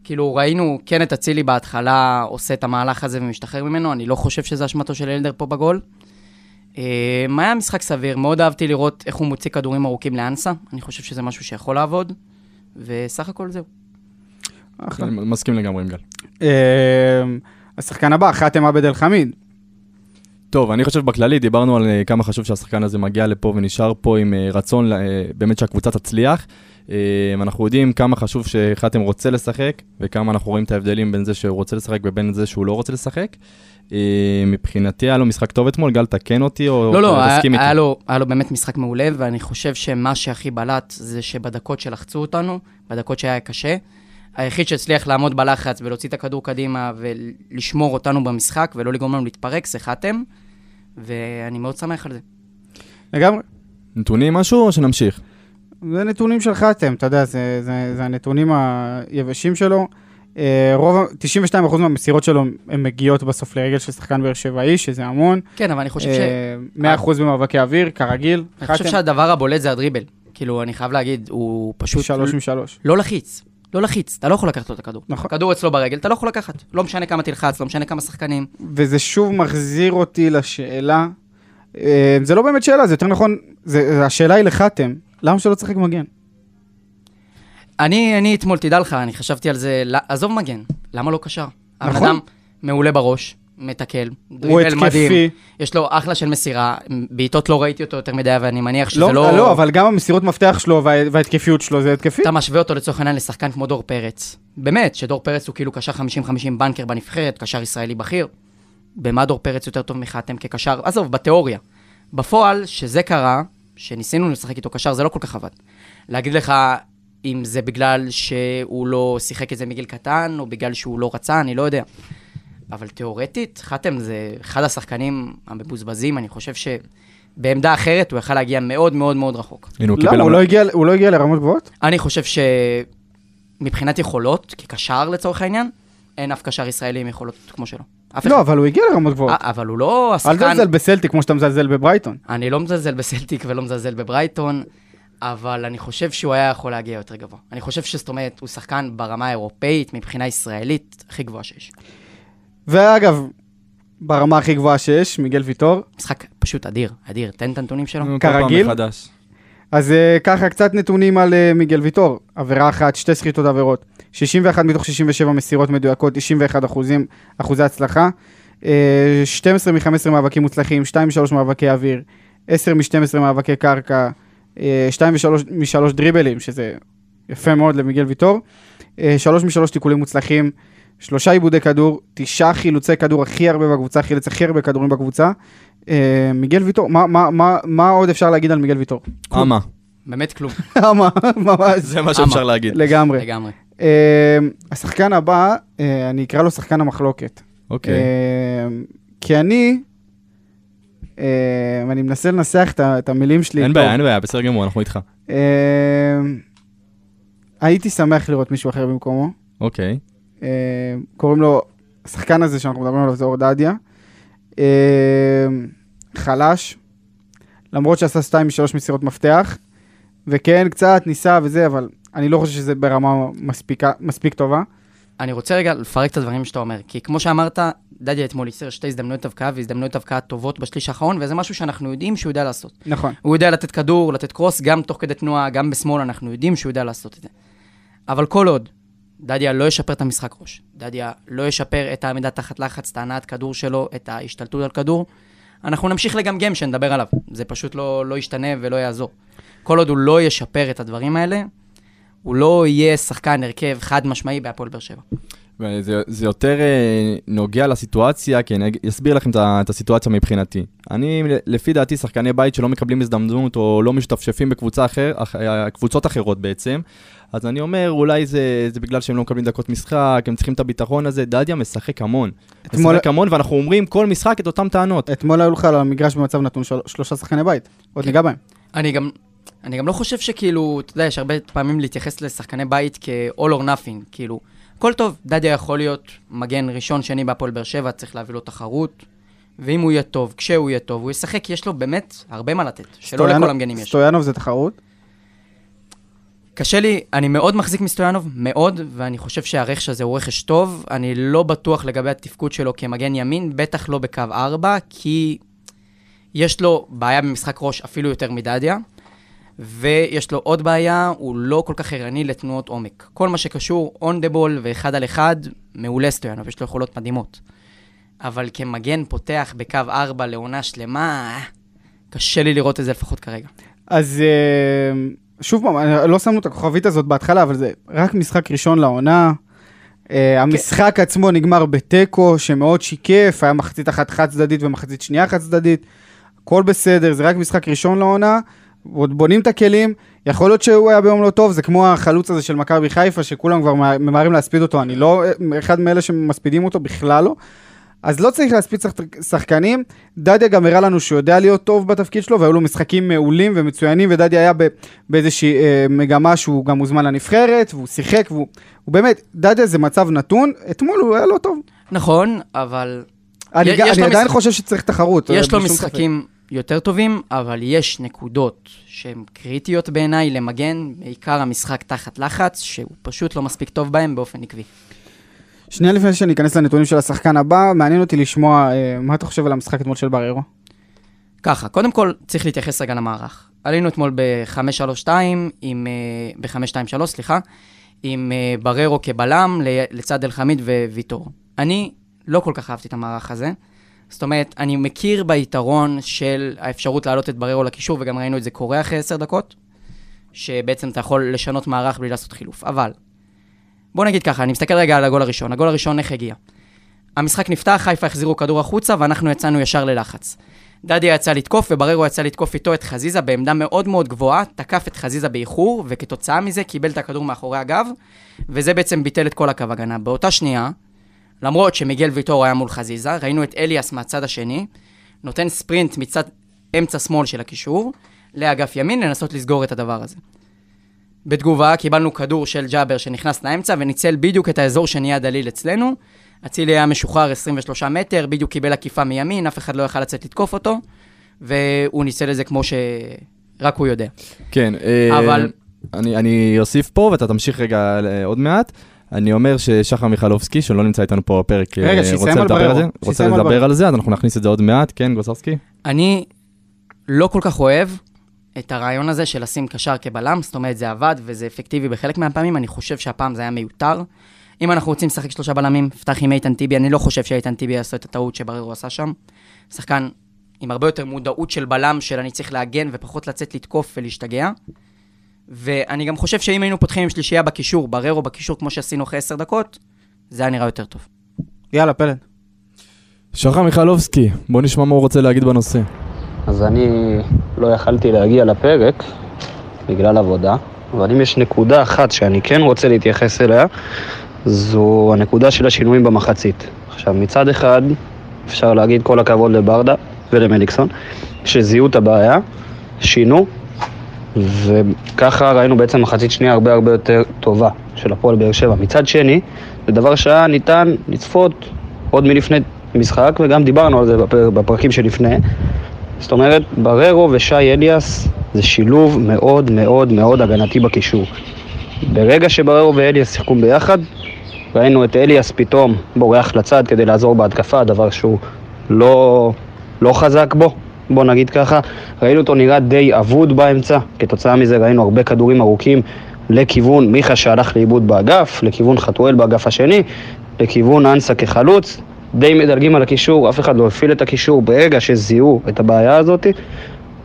[0.04, 4.42] כאילו, ראינו כן את אצילי בהתחלה עושה את המהלך הזה ומשתחרר ממנו, אני לא חושב
[4.42, 5.80] שזה אשמתו של אלדר פה בגול.
[6.78, 11.02] אה, היה משחק סביר, מאוד אהבתי לראות איך הוא מוציא כדורים ארוכים לאנסה, אני חושב
[11.02, 12.12] שזה משהו שיכול לעבוד,
[12.76, 13.64] וסך הכל זהו.
[14.78, 15.08] אחלה.
[15.08, 15.96] אני מסכים לגמרי עם גל.
[16.42, 17.22] אה,
[17.78, 19.30] השחקן הבא, חאתם עבד אל חמיד.
[20.50, 24.18] טוב, אני חושב בכללי, דיברנו על אה, כמה חשוב שהשחקן הזה מגיע לפה ונשאר פה
[24.18, 24.90] עם רצון
[25.38, 26.46] באמת שהקבוצה תצליח.
[26.90, 26.96] אה,
[27.34, 31.56] אנחנו יודעים כמה חשוב שחתם רוצה לשחק, וכמה אנחנו רואים את ההבדלים בין זה שהוא
[31.56, 33.36] רוצה לשחק ובין זה שהוא לא רוצה לשחק.
[33.92, 37.52] אה, מבחינתי היה לו משחק טוב אתמול, גל תקן אותי או לא, לא, היה, תסכים
[37.52, 37.64] איתי?
[37.64, 42.18] היה, לו, היה לו באמת משחק מעולה, ואני חושב שמה שהכי בלט זה שבדקות שלחצו
[42.18, 42.58] אותנו,
[42.90, 43.76] בדקות שהיה קשה,
[44.36, 49.66] היחיד שהצליח לעמוד בלחץ ולהוציא את הכדור קדימה ולשמור אותנו במשחק ולא לגרום לנו להתפרק,
[49.66, 50.22] זה חתם,
[50.96, 52.18] ואני מאוד שמח על זה.
[53.12, 53.42] לגמרי.
[53.96, 55.20] נתונים משהו או שנמשיך?
[55.92, 59.88] זה נתונים של חתם, אתה יודע, זה, זה, זה הנתונים היבשים שלו.
[60.38, 61.04] אה, רוב, ה-
[61.72, 65.40] 92% מהמסירות שלו הן מגיעות בסוף לרגל של שחקן באר שבעי, שזה המון.
[65.56, 66.18] כן, אבל אני חושב ש...
[66.82, 68.44] אה, 100% במאבקי אוויר, כרגיל.
[68.62, 70.00] אני חושב שהדבר הבולט זה הדריבל.
[70.34, 72.02] כאילו, אני חייב להגיד, הוא פשוט...
[72.04, 72.78] שלוש משלוש.
[72.84, 73.42] לא לחיץ.
[73.74, 75.02] לא לחיץ, אתה לא יכול לקחת לו את הכדור.
[75.08, 75.26] נכון.
[75.26, 76.54] הכדור אצלו ברגל, אתה לא יכול לקחת.
[76.74, 78.46] לא משנה כמה תלחץ, לא משנה כמה שחקנים.
[78.74, 81.06] וזה שוב מחזיר אותי לשאלה,
[81.78, 84.92] אה, זה לא באמת שאלה, זה יותר נכון, זה- השאלה היא לחתם,
[85.22, 86.04] למה שלא תשחק מגן?
[87.80, 90.62] אני, אני אתמול, תדע לך, אני חשבתי על זה, לא- עזוב מגן,
[90.94, 91.46] למה לא קשר?
[91.80, 92.08] הבן נכון.
[92.08, 92.18] אדם
[92.62, 94.84] מעולה בראש, מתקל, הוא דריבל התקפי.
[94.84, 95.30] מדהים,
[95.60, 96.76] יש לו אחלה של מסירה,
[97.10, 99.36] בעיטות לא ראיתי אותו יותר מדי, ואני מניח שזה לא, לא...
[99.36, 102.22] לא, אבל גם המסירות מפתח שלו וה, וההתקפיות שלו זה התקפי.
[102.22, 104.36] אתה משווה אותו לצורך העניין לשחקן כמו דור פרץ.
[104.56, 105.98] באמת, שדור פרץ הוא כאילו קשר 50-50
[106.58, 108.26] בנקר בנבחרת, קשר ישראלי בכיר.
[108.96, 110.80] במה דור פרץ יותר טוב מחתם כקשר?
[110.84, 111.58] עזוב, בתיאוריה.
[112.12, 113.42] בפועל, שזה קרה,
[113.76, 115.48] שניסינו לשחק איתו קשר, זה לא כל כך עבד.
[116.08, 116.52] להגיד לך
[117.24, 121.40] אם זה בגלל שהוא לא שיחק את זה מגיל קטן, או בגלל שהוא לא רצה,
[121.40, 121.82] אני לא יודע.
[122.72, 128.94] אבל תיאורטית, חתם זה אחד השחקנים המבוזבזים, אני חושב שבעמדה אחרת הוא יכל להגיע מאוד
[128.94, 129.70] מאוד מאוד רחוק.
[129.80, 130.14] הנה, הוא קיבל...
[130.14, 130.22] למה?
[130.22, 131.70] הוא לא הגיע- הוא לא הגיע לרמות גבוהות?
[131.82, 132.22] אני חושב
[133.60, 135.70] שמבחינת יכולות, כקשר לצורך העניין,
[136.18, 137.84] אין אף קשר ישראלי עם יכולות כמו שלו.
[138.18, 138.40] אף לא, אחד.
[138.40, 139.42] אבל הוא הגיע לרמות גבוהות.
[139.42, 140.36] אה, אבל הוא לא אל השחקן...
[140.36, 142.16] תזלזל בסלטיק כמו שאתה מזלזל בברייטון.
[142.28, 144.62] אני לא מזלזל בסלטיק ולא מזלזל בברייטון,
[145.22, 147.38] אבל אני חושב שהוא היה יכול להגיע יותר גבוה.
[147.52, 151.72] אני חושב שזאת אומרת, הוא שחקן ברמה האירופאית, מבחינה ישראלית, הכי גבוהה שיש.
[152.68, 153.22] ואגב,
[154.00, 155.80] ברמה הכי גבוהה שיש, מיגל ויטור.
[155.98, 157.30] משחק פשוט אדיר, אדיר.
[157.30, 158.04] תן את הנתונים שלו.
[158.04, 158.68] כל פעם כרגיל?
[159.72, 162.20] אז uh, ככה, קצת נתונים על uh, מיגל ויטור.
[162.34, 163.84] עבירה אחת, שתי סחיטות עבירות.
[164.12, 167.06] 61 מתוך 67 מסירות מדויקות, 91 אחוזים,
[167.38, 168.08] אחוזי הצלחה.
[168.62, 168.66] Uh,
[169.24, 172.02] 12 מ-15 מאבקים מוצלחים, 2 מ-3 מאבקי אוויר,
[172.48, 174.08] 10 מ-12 מאבקי קרקע,
[174.56, 175.14] uh, 2
[175.50, 176.74] מ-3 דריבלים, שזה
[177.28, 178.40] יפה מאוד למיגל ויטור.
[179.18, 180.50] 3 מ-3 תיקולים מוצלחים,
[180.98, 185.30] שלושה עיבודי כדור, תשעה חילוצי כדור הכי הרבה בקבוצה, חילץ הכי הרבה כדורים בקבוצה.
[185.80, 185.84] Uh,
[186.34, 189.00] מיגל ויטור, מה, מה, מה, מה עוד אפשר להגיד על מיגל ויטור?
[189.32, 189.58] אמה,
[190.06, 190.52] באמת כלום,
[190.98, 191.78] מה, ממש.
[191.78, 192.14] זה מה אמה.
[192.14, 192.76] שאפשר להגיד.
[192.76, 193.18] לגמרי.
[193.18, 193.52] לגמרי.
[193.80, 194.38] אה,
[194.72, 197.40] השחקן הבא, אה, אני אקרא לו שחקן המחלוקת.
[197.70, 197.94] אוקיי.
[197.94, 198.68] אה,
[199.20, 199.80] כי אני,
[201.18, 203.62] אה, אני מנסה לנסח את את המילים שלי.
[203.62, 203.72] אין.
[203.72, 204.98] בעיה, אין בעיה, בסדר גמור, אנחנו איתך.
[205.30, 205.36] אה,
[207.60, 209.28] הייתי שמח לראות מישהו אחר במקומו.
[209.60, 209.90] אוקיי.
[209.92, 210.11] אה,
[211.16, 211.62] קוראים לו,
[212.04, 213.72] השחקן הזה שאנחנו מדברים עליו זה אור דדיה.
[214.58, 215.46] אה,
[216.16, 216.78] חלש,
[217.72, 219.58] למרות שעשה שתיים משלוש מסירות מפתח,
[220.26, 224.62] וכן, קצת ניסה וזה, אבל אני לא חושב שזה ברמה מספיקה, מספיק טובה.
[225.20, 227.58] אני רוצה רגע לפרק את הדברים שאתה אומר, כי כמו שאמרת,
[228.00, 232.16] דדיה אתמול ייצר שתי הזדמנויות הבקעה והזדמנויות הבקעה טובות בשליש האחרון, וזה משהו שאנחנו יודעים
[232.16, 232.72] שהוא יודע לעשות.
[232.86, 233.14] נכון.
[233.22, 236.70] הוא יודע לתת כדור, לתת קרוס, גם תוך כדי תנועה, גם בשמאל, אנחנו יודעים שהוא
[236.70, 237.28] יודע לעשות את זה.
[238.08, 238.68] אבל כל עוד
[239.22, 243.24] דדיה לא ישפר את המשחק ראש, דדיה לא ישפר את העמידה תחת לחץ, את ההנעת
[243.24, 245.06] כדור שלו, את ההשתלטות על כדור,
[245.64, 247.06] אנחנו נמשיך לגמגם שנדבר עליו.
[247.32, 249.10] זה פשוט לא, לא ישתנה ולא יעזור.
[249.62, 251.42] כל עוד הוא לא ישפר את הדברים האלה,
[252.22, 255.00] הוא לא יהיה שחקן הרכב חד משמעי בהפועל באר שבע.
[255.60, 260.66] וזה זה יותר אה, נוגע לסיטואציה, כי אני אסביר לכם את הסיטואציה מבחינתי.
[260.90, 265.68] אני, לפי דעתי, שחקני בית שלא מקבלים הזדמנות או לא משתפשפים בקבוצה אחר, אח- אה,
[266.06, 266.80] אחרות בעצם,
[267.32, 270.60] אז אני אומר, אולי זה, זה בגלל שהם לא מקבלים דקות משחק, הם צריכים את
[270.60, 271.24] הביטחון הזה.
[271.24, 272.30] דדיה משחק המון.
[272.66, 275.10] אתמול- משחק המון, ואנחנו אומרים כל משחק את אותן טענות.
[275.10, 278.34] אתמול היו לך על המגרש במצב נתון של, שלושה שחקני בית, עוד ניגע בהם.
[278.74, 279.10] אני גם,
[279.64, 283.62] אני גם לא חושב שכאילו, אתה יודע, יש הרבה פעמים להתייחס לשחקני בית כ-all or
[283.62, 284.40] nothing, כאילו,
[284.78, 289.02] הכל טוב, דדיה יכול להיות מגן ראשון, שני בהפועל באר שבע, צריך להביא לו תחרות,
[289.58, 292.84] ואם הוא יהיה טוב, כשהוא יהיה טוב, הוא ישחק, יש לו באמת הרבה מה לתת,
[292.98, 293.88] שלא לכל המגנים יש.
[293.88, 294.72] סטויאנוב זה תחרות.
[296.54, 300.84] קשה לי, אני מאוד מחזיק מסטויאנוב, מאוד, ואני חושב שהרכש הזה הוא רכש טוב.
[300.90, 305.38] אני לא בטוח לגבי התפקוד שלו כמגן ימין, בטח לא בקו 4, כי
[306.34, 308.76] יש לו בעיה במשחק ראש אפילו יותר מדדיה,
[309.58, 313.08] ויש לו עוד בעיה, הוא לא כל כך ערני לתנועות עומק.
[313.14, 315.36] כל מה שקשור און דה בול ואחד על אחד,
[315.74, 317.40] מעולה סטויאנוב, יש לו יכולות מדהימות.
[318.20, 321.38] אבל כמגן פותח בקו 4 לעונה שלמה,
[322.10, 323.48] קשה לי לראות את זה לפחות כרגע.
[323.86, 324.98] אז אה,
[325.42, 325.76] שוב פעם,
[326.10, 329.32] לא שמנו את הכוכבית הזאת בהתחלה, אבל זה רק משחק ראשון לעונה.
[330.10, 335.38] אה, המשחק עצמו נגמר בתיקו, שמאוד שיקף, היה מחצית אחת חד צדדית ומחצית שנייה חד
[335.38, 335.86] צדדית.
[336.42, 338.38] הכל בסדר, זה רק משחק ראשון לעונה,
[338.92, 339.94] עוד בונים את הכלים.
[340.26, 343.60] יכול להיות שהוא היה ביום לא טוב, זה כמו החלוץ הזה של מכבי חיפה, שכולם
[343.60, 347.34] כבר ממהרים להספיד אותו, אני לא אה, אחד מאלה שמספידים אותו, בכלל לא.
[348.02, 349.82] אז לא צריך להספיד שחק- שחקנים.
[350.18, 354.08] דדיה גם הראה לנו שהוא יודע להיות טוב בתפקיד שלו, והיו לו משחקים מעולים ומצוינים,
[354.12, 354.52] ודדיה היה
[355.10, 358.46] באיזושהי אה, מגמה שהוא גם מוזמן לנבחרת, והוא שיחק, והוא
[358.84, 361.58] הוא באמת, דדיה זה מצב נתון, אתמול הוא היה לא טוב.
[361.92, 363.04] נכון, אבל
[363.54, 365.30] אני, יש לו אני עדיין משחק- חושב שצריך תחרות.
[365.30, 370.92] אה, יש לו בלי שום משחקים יותר טובים, אבל יש נקודות שהן קריטיות בעיניי למגן,
[370.98, 374.62] בעיקר המשחק תחת לחץ, שהוא פשוט לא מספיק טוב בהם באופן עקבי.
[375.72, 379.46] שנייה לפני שאני אכנס לנתונים של השחקן הבא, מעניין אותי לשמוע אה, מה אתה חושב
[379.46, 380.42] על המשחק אתמול של בררו.
[381.42, 383.48] ככה, קודם כל צריך להתייחס רגע למערך.
[383.64, 385.08] עלינו אתמול ב-5-3-2,
[385.60, 385.86] עם...
[385.86, 387.38] אה, ב-5-2-3, סליחה,
[388.02, 390.60] עם אה, בררו כבלם ל- לצד אלחמיד
[390.92, 391.26] וויטור.
[391.58, 391.92] אני
[392.26, 393.52] לא כל כך אהבתי את המערך הזה.
[394.08, 398.50] זאת אומרת, אני מכיר ביתרון של האפשרות להעלות את בררו לקישור, וגם ראינו את זה
[398.50, 399.54] קורה אחרי עשר דקות,
[400.32, 402.64] שבעצם אתה יכול לשנות מערך בלי לעשות חילוף.
[402.64, 402.92] אבל,
[403.94, 405.52] בוא נגיד ככה, אני מסתכל רגע על הגול הראשון.
[405.52, 406.34] הגול הראשון איך הגיע?
[407.16, 410.36] המשחק נפתח, חיפה החזירו כדור החוצה, ואנחנו יצאנו ישר ללחץ.
[410.84, 414.96] דדיה יצא לתקוף, ובררו יצא לתקוף איתו את חזיזה בעמדה מאוד מאוד גבוהה, תקף את
[414.96, 417.86] חזיזה באיחור, וכתוצאה מזה קיבל את הכדור מאחורי הגב,
[418.48, 419.98] וזה בעצם ביטל את כל הקו הגנה.
[419.98, 420.70] באותה שנייה,
[421.42, 424.66] למרות שמיגל ויטור היה מול חזיזה, ראינו את אליאס מהצד השני,
[425.24, 426.22] נותן ספרינט מצד
[426.78, 427.92] אמצע שמאל של הקישור,
[428.34, 430.16] לאגף ימין לנסות לסגור את הדבר הזה.
[431.26, 435.92] בתגובה קיבלנו כדור של ג'אבר שנכנס לאמצע וניצל בדיוק את האזור שנהיה דליל אצלנו.
[436.46, 440.52] אצילי היה משוחרר 23 מטר, בדיוק קיבל עקיפה מימין, אף אחד לא יכל לצאת לתקוף
[440.52, 440.78] אותו,
[441.40, 444.06] והוא ניצל את זה כמו שרק הוא יודע.
[444.50, 445.50] כן, אה, אבל-
[445.94, 448.72] אני, אני אוסיף פה ואתה תמשיך רגע אה, עוד מעט.
[449.12, 452.70] אני אומר ששחר מיכלובסקי, שלא נמצא איתנו פה בפרק, אה, רגע, רוצה על לדבר בררו.
[452.70, 453.64] על זה, רוצה על לדבר בררו.
[453.64, 455.56] על זה, אז אנחנו נכניס את זה עוד מעט, כן, גוסרסקי?
[455.86, 456.24] אני
[457.08, 457.88] לא כל כך אוהב
[458.58, 462.56] את הרעיון הזה של לשים קשר כבלם, זאת אומרת זה עבד וזה אפקטיבי בחלק מהפעמים,
[462.56, 464.02] אני חושב שהפעם זה היה מיותר.
[464.60, 467.72] אם אנחנו רוצים לשחק שלושה בלמים, פתח עם איתן טיבי, אני לא חושב שאיתן טיבי
[467.72, 469.12] יעשה את הטעות שבררו עשה שם.
[469.74, 470.08] שחקן
[470.60, 474.50] עם הרבה יותר מודעות של בלם, של אני צריך להגן ופחות לצאת לתקוף ולהשתגע.
[475.48, 479.36] ואני גם חושב שאם היינו פותחים עם שלישייה בקישור, בררו בקישור כמו שעשינו אחרי עשר
[479.36, 479.78] דקות,
[480.30, 481.08] זה היה נראה יותר טוב.
[481.72, 482.18] יאללה, פלד.
[483.34, 485.80] שחר מיכלובסקי, בוא נשמע מה הוא רוצה להגיד בנושא.
[486.46, 487.18] אז אני
[487.58, 489.04] לא יכלתי להגיע לפרק
[489.88, 490.56] בגלל עבודה,
[490.94, 493.66] אבל אם יש נקודה אחת שאני כן רוצה להתייחס אליה,
[494.44, 496.66] זו הנקודה של השינויים במחצית.
[496.94, 497.82] עכשיו, מצד אחד,
[498.46, 499.94] אפשר להגיד כל הכבוד לברדה
[500.32, 500.88] ולמליקסון,
[501.44, 502.38] שזיהו את הבעיה,
[503.00, 503.46] שינו,
[504.36, 508.74] וככה ראינו בעצם מחצית שנייה הרבה הרבה יותר טובה של הפועל באר שבע.
[508.80, 509.40] מצד שני,
[509.86, 511.64] זה דבר שהיה ניתן לצפות
[512.10, 512.58] עוד מלפני
[512.94, 515.36] משחק, וגם דיברנו על זה בפר, בפרקים שלפני.
[516.22, 521.24] זאת אומרת, בררו ושי אליאס זה שילוב מאוד מאוד מאוד הגנתי בקישור.
[522.12, 523.98] ברגע שבררו ואליאס שיחקו ביחד,
[524.74, 528.38] ראינו את אליאס פתאום בורח לצד כדי לעזור בהתקפה, דבר שהוא
[528.90, 529.52] לא,
[530.02, 530.74] לא חזק בו,
[531.10, 531.80] בוא נגיד ככה.
[532.22, 536.02] ראינו אותו נראה די אבוד באמצע, כתוצאה מזה ראינו הרבה כדורים ארוכים
[536.50, 540.02] לכיוון מיכה שהלך לאיבוד באגף, לכיוון חתואל באגף השני,
[540.60, 542.00] לכיוון אנסה כחלוץ.
[542.34, 546.46] די מדלגים על הקישור, אף אחד לא הפעיל את הקישור ברגע שזיהו את הבעיה הזאת.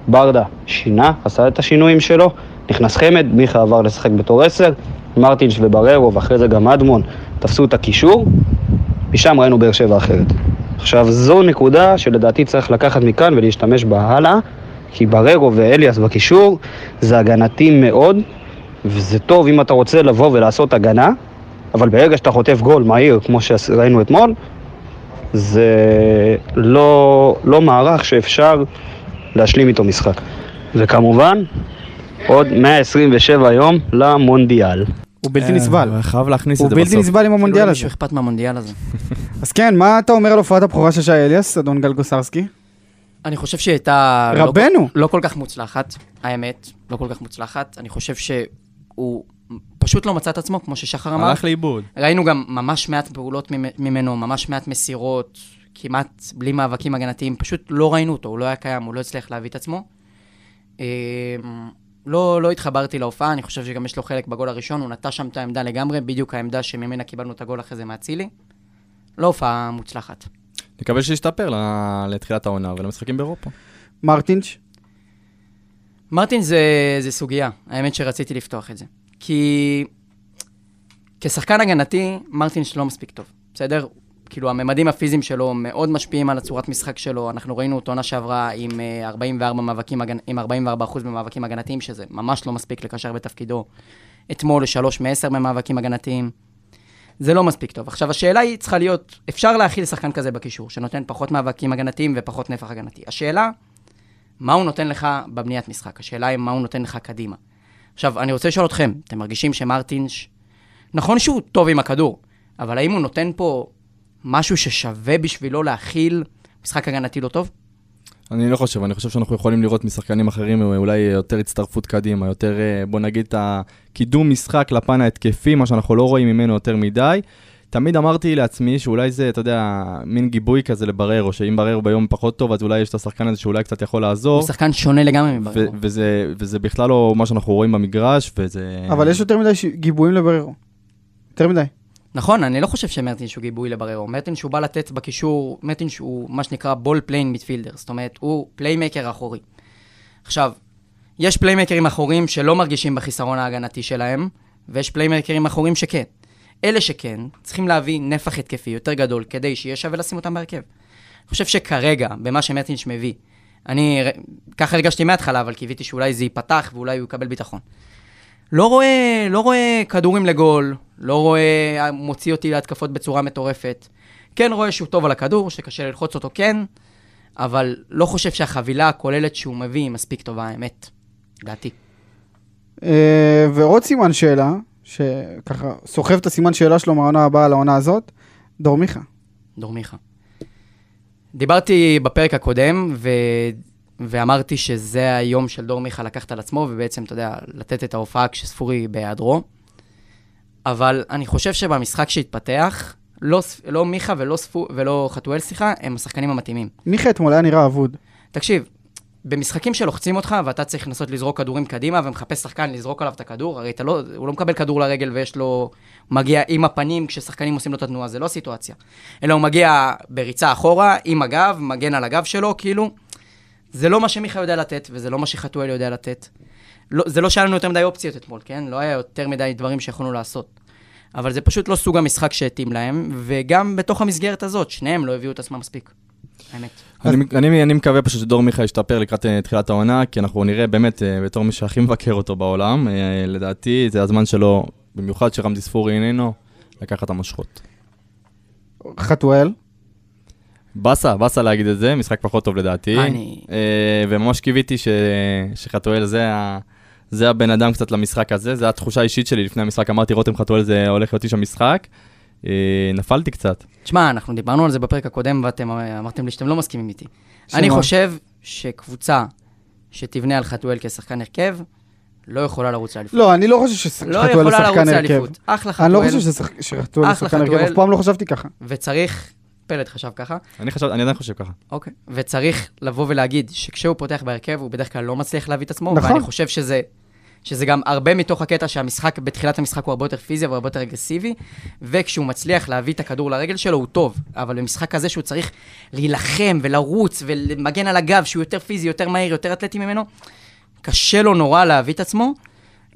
[0.08, 2.32] ברדה שינה, עשה את השינויים שלו,
[2.72, 4.72] נכנס חמד, מיכה עבר לשחק בתור עשר,
[5.18, 7.02] מרטינש ובררו ואחרי זה גם אדמון
[7.40, 8.26] תפסו את הקישור,
[9.14, 10.34] משם ראינו באר שבע אחרת.
[10.78, 14.40] עכשיו זו נקודה שלדעתי צריך לקחת מכאן ולהשתמש בה הלאה,
[14.92, 16.60] כי בררו ואליאס בקישור
[17.02, 18.18] זה הגנתי מאוד,
[18.86, 21.10] וזה טוב אם אתה רוצה לבוא ולעשות הגנה,
[21.74, 24.34] אבל ברגע שאתה חוטף גול מהיר כמו שראינו אתמול,
[25.34, 25.66] זה
[26.56, 28.64] לא, לא מערך שאפשר
[29.36, 30.22] להשלים איתו משחק.
[30.76, 31.44] וכמובן,
[32.28, 34.86] עוד 127 יום למונדיאל.
[35.26, 35.90] הוא בלתי נסבל.
[35.94, 37.00] אה, חייב להכניס הוא את זה בלתי בסוף.
[37.00, 37.70] נסבל עם המונדיאל הזה.
[37.70, 38.74] למישהו אכפת מהמונדיאל הזה.
[39.44, 42.48] אז כן, מה אתה אומר על הופעת הבכורה של שי אליאס, אדון גלגוסרסקי?
[43.26, 44.32] אני חושב שהיא הייתה...
[44.36, 44.90] לא- רבנו.
[44.96, 47.76] לא כל כך מוצלחת, האמת, לא כל כך מוצלחת.
[47.80, 49.24] אני חושב שהוא
[49.80, 51.26] פשוט לא מצא את עצמו, כמו ששחר אמר.
[51.26, 51.84] הלך לאיבוד.
[51.98, 55.40] ראינו גם ממש מעט פעולות ממ- ממנו, ממש מעט מסירות,
[55.76, 59.32] כמעט בלי מאבקים הגנתיים, פשוט לא ראינו אותו, הוא לא היה קיים, הוא לא הצליח
[59.32, 59.84] להביא את עצמו.
[60.80, 60.86] אמ,
[62.06, 65.28] לא, לא התחברתי להופעה, אני חושב שגם יש לו חלק בגול הראשון, הוא נטש שם
[65.28, 68.30] את העמדה לגמרי, בדיוק העמדה שממנה קיבלנו את הגול אחרי זה מאצילי.
[69.18, 70.26] לא הופעה מוצלחת.
[70.82, 73.50] נקווה שישתפר ל- לתחילת העונה ולמשחקים באירופה.
[74.04, 74.58] מרטינש?
[76.12, 76.60] מרטין זה,
[77.00, 78.86] זה סוגיה, האמת שרציתי לפתוח את זה.
[79.20, 79.84] כי
[81.22, 83.88] כשחקן הגנתי, מרטין לא מספיק טוב, בסדר?
[84.30, 87.30] כאילו, הממדים הפיזיים שלו מאוד משפיעים על הצורת משחק שלו.
[87.30, 91.82] אנחנו ראינו אותו עונה שעברה עם אה, 44 מאבקים, הגנ- עם 44 אחוז במאבקים הגנתיים,
[91.82, 93.66] שזה ממש לא מספיק לקשר בתפקידו.
[94.32, 96.32] אתמול לשלוש מ-10 במאבקים הגנתיים.
[97.20, 97.88] זה לא מספיק טוב.
[97.88, 102.50] עכשיו, השאלה היא צריכה להיות, אפשר להכיל שחקן כזה בקישור, שנותן פחות מאבקים הגנתיים ופחות
[102.50, 103.02] נפח הגנתי.
[103.08, 103.50] השאלה,
[104.40, 106.00] מה הוא נותן לך בבניית משחק?
[106.00, 107.36] השאלה היא מה הוא נותן לך קדימה.
[107.98, 110.30] עכשיו, אני רוצה לשאול אתכם, אתם מרגישים שמרטינש,
[110.94, 112.20] נכון שהוא טוב עם הכדור,
[112.60, 113.68] אבל האם הוא נותן פה
[114.24, 116.24] משהו ששווה בשבילו להכיל
[116.66, 117.52] משחק הגנתי לא טוב?
[118.32, 122.60] אני לא חושב, אני חושב שאנחנו יכולים לראות משחקנים אחרים אולי יותר הצטרפות קדימה, יותר,
[122.60, 127.22] אה, בוא נגיד, את הקידום משחק לפן ההתקפי, מה שאנחנו לא רואים ממנו יותר מדי.
[127.70, 132.38] תמיד אמרתי לעצמי שאולי זה, אתה יודע, מין גיבוי כזה לבררו, שאם בררו ביום פחות
[132.38, 134.40] טוב, אז אולי יש את השחקן הזה שאולי קצת יכול לעזור.
[134.40, 135.72] הוא שחקן שונה לגמרי ו- מבררו.
[135.82, 138.86] וזה, וזה בכלל לא מה שאנחנו רואים במגרש, וזה...
[138.90, 140.54] אבל יש יותר מדי ש- גיבויים לבררו.
[141.32, 141.64] יותר מדי.
[142.16, 144.08] נכון, אני לא חושב שמרטינש הוא גיבוי לבררו.
[144.08, 148.48] מרטינש הוא בא לתת בקישור, מרטינש הוא מה שנקרא ball playing midfielder, זאת אומרת, הוא
[148.56, 149.40] playmaker אחורי.
[150.26, 150.52] עכשיו,
[151.20, 154.30] יש פליימקרים אחורים שלא מרגישים בחיסרון ההגנתי שלהם,
[154.70, 156.04] ויש פליימקרים אחורים שכן.
[156.64, 160.58] אלה שכן, צריכים להביא נפח התקפי יותר גדול כדי שיהיה שווה לשים אותם בהרכב.
[160.58, 163.14] אני חושב שכרגע, במה שמרטינש מביא,
[163.70, 164.04] אני
[164.58, 167.60] ככה הרגשתי מההתחלה, אבל קיוויתי שאולי זה ייפתח ואולי הוא יקבל ביטחון.
[168.52, 173.88] לא רואה, לא רואה כדורים לגול, לא רואה מוציא אותי להתקפות בצורה מטורפת.
[174.36, 176.58] כן רואה שהוא טוב על הכדור, שקשה ללחוץ אותו, כן,
[177.38, 180.90] אבל לא חושב שהחבילה הכוללת שהוא מביא היא מספיק טובה, האמת.
[181.44, 181.70] לדעתי.
[182.84, 184.54] אה, ועוד סימן שאלה,
[184.88, 188.12] שככה סוחב את הסימן שאלה שלו מהעונה הבאה לעונה הזאת,
[188.62, 189.00] דור מיכה.
[189.58, 189.98] דור מיכה.
[191.36, 193.10] דיברתי בפרק הקודם, ו...
[194.00, 198.28] ואמרתי שזה היום של דור מיכה לקחת על עצמו, ובעצם, אתה יודע, לתת את ההופעה
[198.28, 199.44] כשספורי בהיעדרו.
[200.66, 204.68] אבל אני חושב שבמשחק שהתפתח, לא, לא מיכה ולא, ספו...
[204.76, 206.70] ולא חתואל, סליחה, הם השחקנים המתאימים.
[206.86, 207.98] מיכה אתמול היה נראה אבוד.
[208.32, 208.70] תקשיב,
[209.30, 213.60] במשחקים שלוחצים אותך ואתה צריך לנסות לזרוק כדורים קדימה ומחפש שחקן לזרוק עליו את הכדור,
[213.60, 215.72] הרי לא, הוא לא מקבל כדור לרגל ויש לו,
[216.12, 218.76] מגיע עם הפנים כששחקנים עושים לו את התנועה, זה לא סיטואציה.
[219.24, 222.92] אלא הוא מגיע בריצה אחורה, עם הגב, מגן על הגב שלו, כאילו,
[223.72, 226.28] זה לא מה שמיכה יודע לתת וזה לא מה שחתואל יודע לתת.
[226.92, 228.64] לא, זה לא שהיה לנו יותר מדי אופציות אתמול, כן?
[228.68, 230.60] לא היה יותר מדי דברים שיכולנו לעשות.
[231.16, 235.32] אבל זה פשוט לא סוג המשחק שהתאים להם, וגם בתוך המסגרת הזאת, שניהם לא הביאו
[235.32, 235.90] את עצמם מספיק.
[236.54, 236.70] האמת.
[237.06, 240.68] אני, אני, אני מקווה פשוט שדור מיכה ישתפר לקראת אה, תחילת העונה, כי אנחנו נראה
[240.68, 242.94] באמת, אה, בתור מי שהכי מבקר אותו בעולם, אה,
[243.28, 246.34] לדעתי זה הזמן שלו, במיוחד שרמזי ספורי איננו,
[246.82, 247.62] לקחת את המושכות.
[249.00, 249.50] חתואל.
[250.76, 252.98] באסה, באסה להגיד את זה, משחק פחות טוב לדעתי.
[253.00, 253.56] אני- אה,
[254.10, 254.88] וממש קיוויתי ש...
[255.56, 256.60] שחתואל זה, ה...
[257.12, 260.64] זה הבן אדם קצת למשחק הזה, זו התחושה האישית שלי לפני המשחק, אמרתי רותם חתואל
[260.64, 261.88] זה הולך להיות איש המשחק.
[262.46, 262.52] אה,
[262.94, 263.64] נפלתי קצת.
[263.84, 267.06] תשמע, אנחנו דיברנו על זה בפרק הקודם, ואתם אה, אמרתם לי שאתם לא מסכימים איתי.
[267.54, 267.76] אני שמה?
[267.76, 269.26] חושב שקבוצה
[269.92, 271.58] שתבנה על חתואל כשחקן הרכב,
[272.28, 273.20] לא יכולה לרוץ לאליפות.
[273.20, 275.24] לא, אני לא חושב שחתואל לא הוא יכולה שחקן לרוץ הרכב.
[275.46, 277.68] אחלה אני לא חתואל, חושב שחתואל הוא אחלה שחקן הרכב, חתואל.
[277.70, 278.48] אף פעם לא חשבתי ככה.
[278.62, 279.34] וצריך,
[279.68, 281.52] פלד חשב ככה, אני, חשב, אני עדיין חושב ככה.
[281.72, 281.94] אוקיי.
[282.08, 286.12] וצריך לבוא ולהגיד שכשהוא פותח בהרכב, הוא בדרך כלל לא מצליח להביא את עצמו, נכון.
[286.12, 286.82] ואני חושב שזה...
[287.48, 291.34] שזה גם הרבה מתוך הקטע שהמשחק, בתחילת המשחק הוא הרבה יותר פיזי והרבה יותר אגרסיבי,
[291.82, 295.52] וכשהוא מצליח להביא את הכדור לרגל שלו הוא טוב, אבל במשחק הזה שהוא צריך
[295.94, 300.06] להילחם ולרוץ ולמגן על הגב, שהוא יותר פיזי, יותר מהיר, יותר אתלטי ממנו,
[300.82, 302.34] קשה לו נורא להביא את עצמו,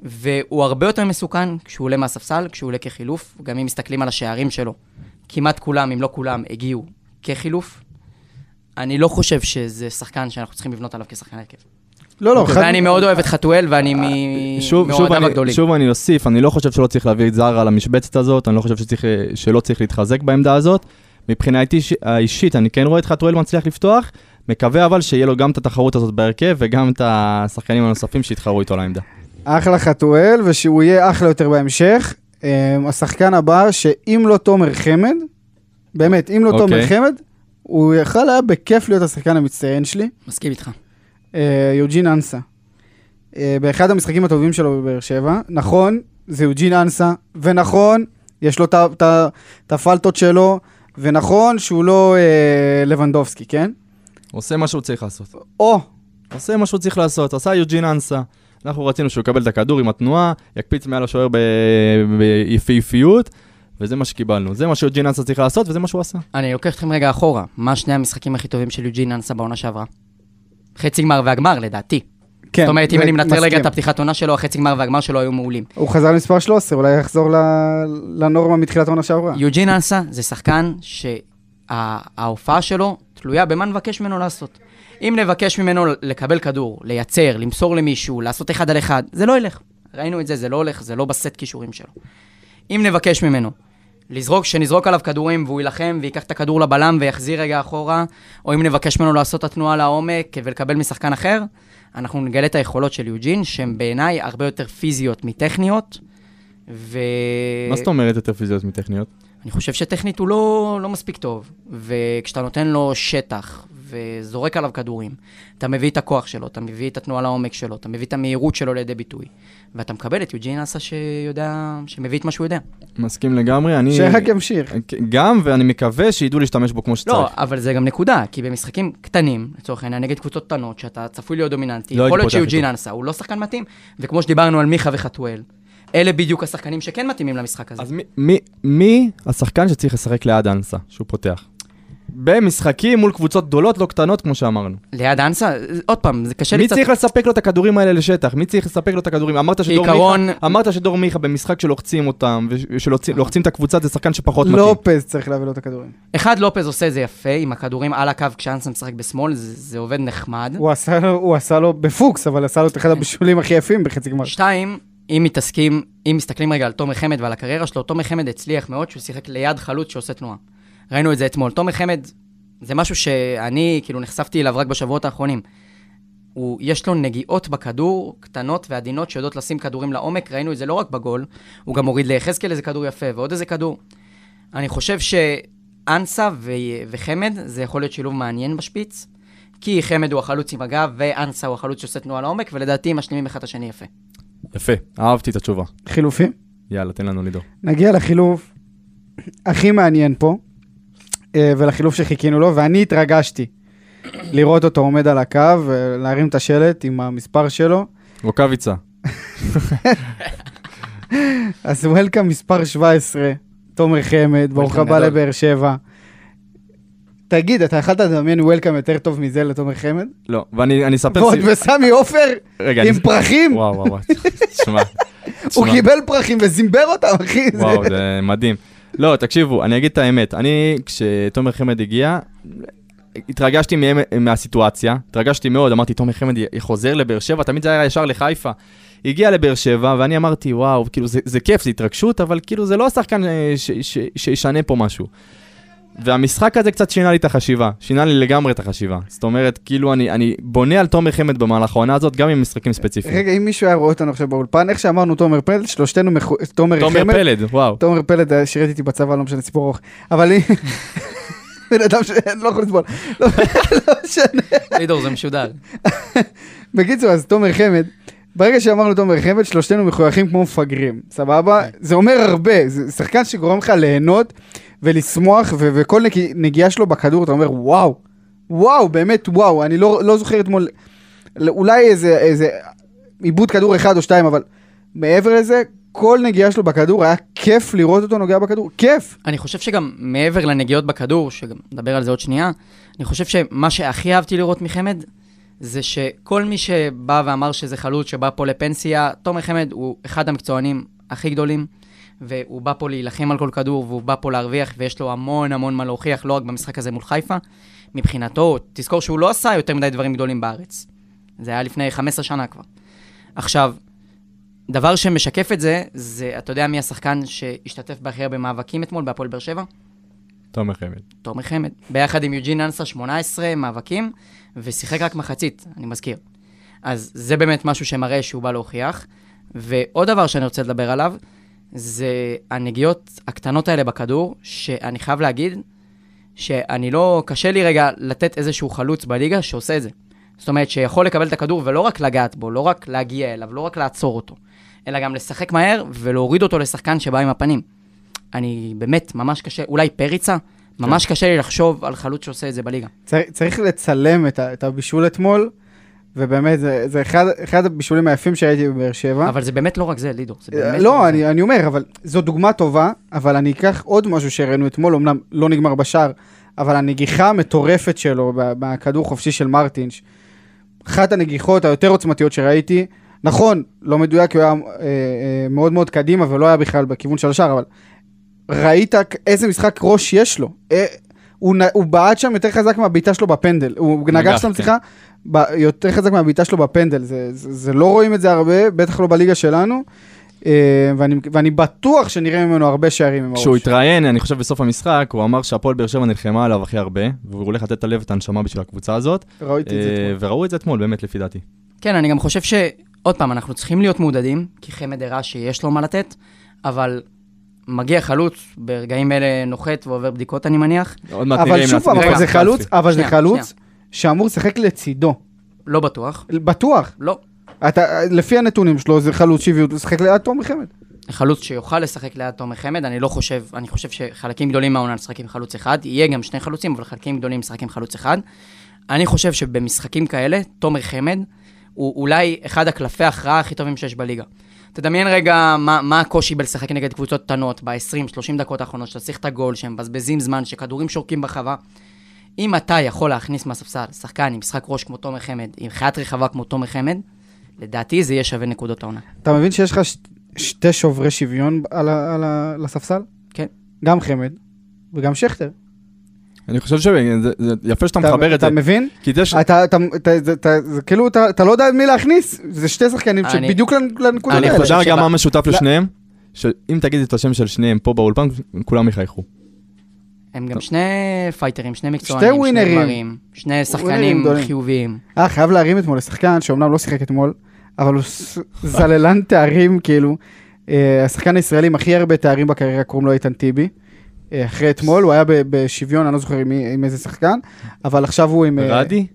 [0.02, 4.50] והוא הרבה יותר מסוכן כשהוא עולה מהספסל, כשהוא עולה כחילוף, גם אם מסתכלים על השערים
[4.50, 4.74] שלו,
[5.28, 6.86] כמעט כולם, אם לא כולם, הגיעו
[7.22, 7.80] כחילוף.
[8.76, 11.81] אני לא חושב שזה שחקן שאנחנו צריכים לבנות עליו כשחקן הרכב.
[12.20, 15.54] לא, לא, חד- ואני מאוד אוהב את חתואל, ואני שוב, מאוהדיו אני, הגדולים.
[15.54, 18.56] שוב אני אוסיף, אני לא חושב שלא צריך להביא את זר על המשבצת הזאת, אני
[18.56, 19.04] לא חושב שצריך,
[19.34, 20.86] שלא צריך להתחזק בעמדה הזאת.
[21.28, 24.10] מבחינתי איש- האישית, אני כן רואה את חתואל מצליח לפתוח,
[24.48, 28.74] מקווה אבל שיהיה לו גם את התחרות הזאת בהרכב וגם את השחקנים הנוספים שיתחרו איתו
[28.74, 29.00] על העמדה.
[29.44, 32.14] אחלה חתואל, ושהוא יהיה אחלה יותר בהמשך.
[32.44, 35.14] אה, השחקן הבא, שאם לא תומר חמד,
[35.94, 36.86] באמת, אם לא תומר אוקיי.
[36.86, 37.14] חמד,
[37.62, 40.70] הוא יכל היה בכיף להיות השחקן המצטיין שלי, מסכים איתך.
[41.34, 42.38] אה, יוג'ין אנסה.
[43.36, 48.04] אה, באחד המשחקים הטובים שלו בבאר שבע, נכון, זה יוג'ין אנסה, ונכון,
[48.42, 50.60] יש לו את הפלטות שלו,
[50.98, 53.70] ונכון שהוא לא אה, לבנדובסקי, כן?
[54.32, 55.34] עושה מה שהוא צריך לעשות.
[55.60, 55.80] או,
[56.34, 58.22] עושה מה שהוא צריך לעשות, עשה יוג'ין אנסה.
[58.66, 61.38] אנחנו רצינו שהוא יקבל את הכדור עם התנועה, יקפיץ מעל השוער ב-
[62.18, 63.30] ביפהפיות,
[63.80, 64.54] וזה מה שקיבלנו.
[64.54, 66.18] זה מה שיוג'ין אנסה צריך לעשות, וזה מה שהוא עשה.
[66.34, 67.44] אני לוקח אתכם רגע אחורה.
[67.56, 69.84] מה שני המשחקים הכי טובים של יוג'ין אנסה בעונה שעברה?
[70.78, 72.00] חצי גמר והגמר, לדעתי.
[72.52, 72.62] כן.
[72.62, 73.56] זאת אומרת, אם אני מנטרל רגע.
[73.56, 75.64] את הפתיחת עונה שלו, החצי גמר והגמר שלו היו מעולים.
[75.74, 77.30] הוא חזר למספר 13, אולי יחזור
[78.16, 79.34] לנורמה מתחילת העונה שעברה.
[79.36, 80.72] יוג'ין אנסה זה שחקן
[81.70, 84.58] שההופעה שלו תלויה במה נבקש ממנו לעשות.
[85.02, 89.58] אם נבקש ממנו לקבל כדור, לייצר, למסור למישהו, לעשות אחד על אחד, זה לא ילך.
[89.94, 91.92] ראינו את זה, זה לא הולך, זה לא בסט כישורים שלו.
[92.70, 93.50] אם נבקש ממנו
[94.12, 98.04] לזרוק, שנזרוק עליו כדורים והוא יילחם וייקח את הכדור לבלם ויחזיר רגע אחורה,
[98.44, 101.42] או אם נבקש ממנו לעשות את התנועה לעומק ולקבל משחקן אחר,
[101.94, 105.98] אנחנו נגלה את היכולות של יוג'ין, שהן בעיניי הרבה יותר פיזיות מטכניות,
[106.68, 106.98] ו...
[107.70, 109.08] מה זאת אומרת יותר פיזיות מטכניות?
[109.42, 115.10] אני חושב שטכנית הוא לא, לא מספיק טוב, וכשאתה נותן לו שטח וזורק עליו כדורים,
[115.58, 118.54] אתה מביא את הכוח שלו, אתה מביא את התנועה לעומק שלו, אתה מביא את המהירות
[118.54, 119.26] שלו לידי ביטוי,
[119.74, 122.58] ואתה מקבל את יוג'ין אסה שיודע, שמביא את מה שהוא יודע.
[122.98, 123.96] מסכים לגמרי, אני...
[123.96, 124.74] שרק ימשיך.
[125.08, 127.16] גם, ואני מקווה שידעו להשתמש בו כמו שצריך.
[127.16, 131.36] לא, אבל זה גם נקודה, כי במשחקים קטנים, לצורך העניין, נגד קבוצות קטנות, שאתה צפוי
[131.36, 132.64] להיות דומיננטי, לא יכול להיות שיוג'ין.
[132.64, 133.64] אנסה הוא לא שחקן מתאים,
[134.00, 135.42] וכמו שדיברנו על מיכה וחתואל,
[135.94, 137.82] אלה בדיוק השחקנים שכן מתאימים למשחק הזה.
[137.82, 141.44] אז מי, מי, מי השחקן שצריך לשחק ליד אנסה, שהוא פותח?
[142.14, 144.76] במשחקים מול קבוצות גדולות, לא קטנות, כמו שאמרנו.
[144.92, 145.52] ליד אנסה,
[145.86, 146.76] עוד פעם, זה קשה לי מי קצת...
[146.76, 148.34] צריך לספק לו את הכדורים האלה לשטח?
[148.34, 149.36] מי צריך לספק לו את הכדורים?
[149.36, 154.12] אמרת שדור כעיקרון- מיכה, אמרת שדור מיכה במשחק שלוחצים אותם, ושלוחצים את הקבוצה, זה שחקן
[154.12, 154.58] שפחות מתאים.
[154.58, 155.90] לופז צריך להביא לו את הכדורים.
[156.16, 159.78] אחד, לופז עושה את זה יפה, עם הכדורים על הקו כשאנסה משחק בשמאל, זה, זה
[159.78, 160.54] עובד נחמד.
[160.58, 163.84] הוא עשה לו- הוא עשה לו בפוקס, אבל עשה לו את אחד הבישולים הכי יפים
[163.84, 164.24] בחצי גמר.
[164.24, 164.78] שתיים,
[165.10, 168.90] אם מתעסקים, אם מסתכלים רגע על תומר חמד ועל הקריירה שלו, תומר חמד הצליח מאוד
[168.90, 170.36] שהוא שיחק ליד חלוץ שעושה תנועה.
[170.92, 171.50] ראינו את זה אתמול.
[171.50, 172.06] תומר חמד,
[172.60, 175.40] זה משהו שאני כאילו נחשפתי אליו רק בשבועות האחרונים.
[176.32, 180.74] הוא, יש לו נגיעות בכדור, קטנות ועדינות, שיודעות לשים כדורים לעומק, ראינו את זה לא
[180.74, 181.24] רק בגול,
[181.64, 183.78] הוא גם הוריד ליחזקאל איזה כדור יפה, ועוד איזה כדור.
[184.54, 186.52] אני חושב שאנסה ו-
[186.90, 189.06] וחמד, זה יכול להיות שילוב מעניין בשפיץ,
[189.60, 193.26] כי חמד הוא החלוץ עם הגב, ואנסה הוא החלוץ שעושה תנועה לעומק, ולדעתי הם משלימים
[193.26, 193.84] אחד את השני יפה.
[194.54, 195.64] יפה, אהבתי את התשובה.
[195.88, 196.32] חילופים?
[196.70, 197.42] יאללה, תן לנו לידור.
[197.62, 198.52] נגיע לחילוף
[199.46, 200.36] הכי מעניין פה,
[201.36, 203.46] ולחילוף שחיכינו לו, ואני התרגשתי
[204.32, 207.86] לראות אותו עומד על הקו, ולהרים את השלט עם המספר שלו.
[208.22, 208.74] רוקאביצה.
[211.64, 213.32] אז וולקאם מספר 17,
[213.74, 214.98] תומר חמד, ברוך הבא.
[214.98, 215.74] לבאר שבע.
[217.28, 220.06] תגיד, אתה יכלת לדמיין וולקאם יותר טוב מזה לתומר חמד?
[220.28, 221.22] לא, ואני אני אספר...
[221.22, 222.28] ועוד בסמי עופר
[222.60, 223.56] רגע, עם פרחים?
[223.56, 224.00] וואו, וואו, וואו.
[224.50, 224.82] תשמע,
[225.54, 225.66] הוא.
[225.66, 227.48] קיבל פרחים וזימבר אותם, אחי.
[227.54, 228.56] וואו, זה מדהים.
[228.98, 230.34] לא, תקשיבו, אני אגיד את האמת.
[230.34, 232.18] אני, כשתומר חמד הגיע,
[233.28, 238.04] התרגשתי מהם, מהסיטואציה, התרגשתי מאוד, אמרתי, תומר חמד חוזר לבאר שבע, תמיד זה היה ישר
[238.04, 238.50] לחיפה.
[239.04, 242.76] הגיע לבאר שבע, ואני אמרתי, וואו, כאילו, זה, זה כיף, זה התרגשות, אבל כאילו, זה
[242.76, 243.54] לא השחקן אה,
[244.16, 245.06] שישנה פה משהו.
[246.04, 248.98] והמשחק הזה קצת שינה לי את החשיבה, שינה לי לגמרי את החשיבה.
[249.08, 252.72] זאת אומרת, כאילו, אני, אני בונה על תומר חמד במהלך העונה הזאת, גם עם משחקים
[252.72, 253.14] ספציפיים.
[253.16, 256.80] רגע, אם מישהו היה רואה אותנו עכשיו באולפן, איך שאמרנו תומר פלד, שלושתנו, מחו- תומר
[256.80, 257.76] תומר חמד, פלד, וואו.
[257.76, 259.80] תומר פלד היה- שירת איתי בצבא, לא משנה, סיפור ארוך.
[260.10, 260.40] אבל אם...
[261.70, 262.82] בן אדם שלא יכול לסבול.
[263.20, 263.26] לא
[263.88, 264.42] לא משנה.
[264.78, 265.50] לידור, זה משודר.
[266.74, 267.86] בקיצור, אז תומר חמד,
[268.36, 271.62] ברגע שאמרנו תומר חמד, שלושתנו מחויכים כמו מפגרים, סבבה?
[271.80, 274.32] זה אומר הרבה, זה שחקן שגורם לך ליהנות
[274.82, 277.94] ולשמוח, ו- וכל נג- נגיעה שלו בכדור, אתה אומר, וואו,
[278.50, 280.68] וואו, באמת וואו, אני לא, לא זוכר אתמול,
[281.48, 282.48] אולי איזה, איזה
[283.22, 284.42] עיבוד כדור אחד או שתיים, אבל
[284.94, 285.62] מעבר לזה,
[285.92, 289.18] כל נגיעה שלו בכדור, היה כיף לראות אותו נוגע בכדור, כיף.
[289.26, 292.50] אני חושב שגם מעבר לנגיעות בכדור, שגם נדבר על זה עוד שנייה,
[292.98, 295.04] אני חושב שמה שהכי אהבתי לראות מחמד,
[295.62, 300.84] זה שכל מי שבא ואמר שזה חלוץ שבא פה לפנסיה, תומר חמד הוא אחד המקצוענים
[301.10, 301.66] הכי גדולים,
[302.20, 305.74] והוא בא פה להילחם על כל כדור, והוא בא פה להרוויח, ויש לו המון המון
[305.74, 307.36] מה להוכיח, לא רק במשחק הזה מול חיפה.
[307.94, 310.86] מבחינתו, תזכור שהוא לא עשה יותר מדי דברים גדולים בארץ.
[311.38, 312.62] זה היה לפני 15 שנה כבר.
[313.34, 313.74] עכשיו,
[314.70, 319.28] דבר שמשקף את זה, זה, אתה יודע מי השחקן שהשתתף בהכי הרבה מאבקים אתמול בהפועל
[319.28, 319.64] באר שבע?
[320.50, 321.00] תומר חמד.
[321.22, 321.70] תומר חמד.
[321.90, 324.12] ביחד עם יוג'ין אנסה 18 מאבקים,
[324.56, 326.16] ושיחק רק מחצית, אני מזכיר.
[326.82, 329.06] אז זה באמת משהו שמראה שהוא בא להוכיח.
[329.54, 331.14] ועוד דבר שאני רוצה לדבר עליו,
[331.72, 335.58] זה הנגיעות הקטנות האלה בכדור, שאני חייב להגיד
[336.34, 339.90] שאני לא, קשה לי רגע לתת איזשהו חלוץ בליגה שעושה את זה.
[340.38, 343.60] זאת אומרת, שיכול לקבל את הכדור ולא רק לגעת בו, לא רק להגיע אליו, לא
[343.60, 344.34] רק לעצור אותו,
[344.88, 347.60] אלא גם לשחק מהר ולהוריד אותו לשחקן שבא עם הפנים.
[348.34, 350.36] אני באמת, ממש קשה, אולי פריצה?
[350.78, 352.86] ממש קשה לי לחשוב על חלוץ שעושה את זה בליגה.
[353.06, 355.50] צריך, צריך לצלם את, ה, את הבישול אתמול,
[356.16, 359.28] ובאמת, זה, זה אחד, אחד הבישולים היפים שהייתי בבאר שבע.
[359.28, 360.36] אבל זה באמת לא רק זה, לידור.
[360.40, 361.30] זה באמת לא, רק אני, זה.
[361.30, 365.48] אני אומר, אבל זו דוגמה טובה, אבל אני אקח עוד משהו שהראינו אתמול, אמנם לא
[365.48, 366.10] נגמר בשער,
[366.58, 370.02] אבל הנגיחה המטורפת שלו בכדור חופשי של מרטינש,
[370.86, 372.86] אחת הנגיחות היותר עוצמתיות שראיתי,
[373.24, 377.18] נכון, לא מדויק, כי הוא היה אה, אה, מאוד מאוד קדימה ולא היה בכלל בכיוון
[377.18, 377.64] של השער, אבל
[378.52, 378.94] ראית
[379.26, 380.48] איזה משחק ראש יש לו.
[380.72, 380.84] אה,
[381.38, 384.54] הוא, הוא בעט שם יותר חזק מהבעיטה שלו בפנדל, הוא נגח שם, כן.
[384.54, 384.76] סליחה,
[385.56, 389.06] יותר חזק מהבעיטה שלו בפנדל, זה, זה, זה לא רואים את זה הרבה, בטח לא
[389.06, 389.82] בליגה שלנו,
[390.46, 393.62] אה, ואני, ואני בטוח שנראה ממנו הרבה שערים עם כשהוא הראש.
[393.62, 397.44] התראיין, אני חושב בסוף המשחק, הוא אמר שהפועל באר שבע נלחמה עליו הכי הרבה, והוא
[397.44, 399.24] הולך לתת את הלב ואת הנשמה בשביל הקבוצה הזאת.
[399.42, 400.16] ראיתי את זה אה, אתמול.
[400.20, 401.38] וראו את זה אתמול, באמת, לפי דעתי.
[401.80, 402.54] כן, אני גם חושב ש...
[403.02, 406.14] עוד פעם, אנחנו צריכים להיות מעודדים, כי חמד הראה שיש לו מה לתת,
[406.64, 407.02] אבל
[407.68, 410.96] מגיע חלוץ, ברגעים אלה נוחת ועובר בדיקות, אני מניח.
[411.12, 412.26] עוד מעט נראה אבל אם שוב פעם, נעצמי אבל זה.
[412.26, 413.54] חלוץ, אבל זה חלוץ
[413.90, 415.14] שאמור לשחק לצידו,
[415.66, 416.26] לא בטוח.
[416.28, 416.92] בטוח.
[417.00, 417.18] לא.
[417.68, 420.66] אתה, לפי הנתונים שלו, זה חלוץ שהביאו אותו לשחק ליד תומר חמד.
[421.10, 425.20] חלוץ שיוכל לשחק ליד תומר חמד, אני לא חושב, אני חושב שחלקים גדולים מהעונה לשחק
[425.20, 428.18] עם חלוץ אחד, יהיה גם שני חלוצים, אבל חלקים גדולים לשחק עם חלוץ אחד.
[428.90, 431.18] אני חושב שבמשחקים כאלה, תומר חמד
[431.74, 434.24] הוא אולי אחד הקלפי ההכרעה הכי טובים שיש בליגה.
[434.72, 439.24] תדמיין רגע מה, מה הקושי בלשחק נגד קבוצות קטנות ב-20-30 דקות האחרונות, שאתה צריך את
[439.24, 441.56] הגול, שהם מבזבזים זמן, שכדורים שורקים בחווה.
[442.38, 446.28] אם אתה יכול להכניס מהספסל שחקן עם משחק ראש כמו תומר חמד, עם חיית רחבה
[446.28, 446.98] כמו תומר חמד,
[447.58, 449.00] לדעתי זה יהיה שווה נקודות העונה.
[449.22, 449.96] אתה מבין שיש לך ש...
[450.36, 452.14] שתי שוברי שוויון על, ה...
[452.14, 452.56] על, ה...
[452.58, 453.02] לספסל?
[453.34, 453.46] כן.
[453.84, 454.32] גם חמד
[454.94, 455.48] וגם שכטר.
[456.48, 457.32] אני חושב שזה
[457.62, 458.46] יפה שאתה אתה, מחבר את זה.
[458.46, 458.88] אתה מבין?
[459.02, 459.34] כי זה ש...
[459.34, 462.90] אתה, אתה, אתה, אתה, אתה, זה כאילו, אתה, אתה לא יודע מי להכניס, זה שתי
[462.90, 464.64] שחקנים אני- שבדיוק לנ- לנקודות אני האלה.
[464.64, 465.52] יודע חושב גם מה משותף לא.
[465.52, 465.86] לשניהם?
[466.34, 468.28] שאם תגיד את השם של שניהם פה באולפן,
[468.64, 469.22] כולם יחייכו.
[470.34, 470.78] הם גם שני
[471.38, 472.78] פייטרים, שני מקצוענים, שתי ווינרים.
[472.78, 474.24] גמרים, שני שחקנים.
[474.46, 474.98] חיוביים.
[475.18, 477.32] אה, חייב להרים אתמול לשחקן שאומנם לא שיחק אתמול,
[477.78, 478.02] אבל הוא
[478.62, 480.16] זללן תארים, כאילו.
[480.68, 483.68] אה, השחקן הישראלי עם הכי הרבה תארים בקריירה קוראים לו איתן טיבי.
[484.32, 486.52] אה, אחרי אתמול, הוא היה ב- בשוויון, אני לא זוכר עם,
[486.84, 487.38] איזה שחקן,
[487.84, 488.58] אבל עכשיו הוא עם...
[488.58, 489.06] אה, רדי?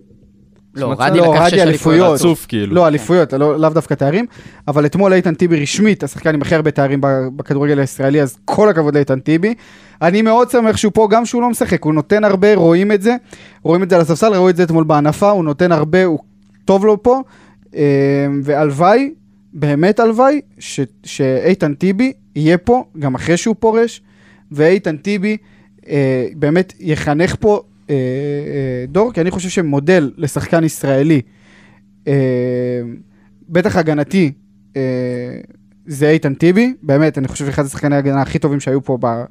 [0.75, 2.13] לא, רדי לא, לקח רדי שש אליפויות.
[2.15, 2.75] רצוף כאילו.
[2.75, 4.25] לא, אליפויות, לא, לאו דווקא תארים,
[4.67, 8.69] אבל אתמול איתן טיבי רשמית, השחקן עם הכי הרבה תארים ב- בכדורגל הישראלי, אז כל
[8.69, 9.53] הכבוד לאיתן טיבי.
[10.01, 13.15] אני מאוד שמח שהוא פה, גם שהוא לא משחק, הוא נותן הרבה, רואים את זה,
[13.63, 16.19] רואים את זה על הספסל, ראו את זה אתמול בהנפה, הוא נותן הרבה, הוא
[16.65, 17.21] טוב לו פה,
[17.75, 17.81] אה,
[18.43, 19.13] והלוואי,
[19.53, 24.01] באמת הלוואי, ש- שאיתן טיבי יהיה פה, גם אחרי שהוא פורש,
[24.51, 25.37] ואיתן טיבי
[25.89, 31.21] אה, באמת יחנך פה אה, אה, דור, כי אני חושב שמודל לשחקן ישראלי,
[32.07, 32.13] אה,
[33.49, 34.31] בטח הגנתי,
[34.75, 34.81] אה,
[35.85, 39.23] זה איתן טיבי, באמת, אני חושב שאחד השחקני ההגנה הכי טובים שהיו פה ב...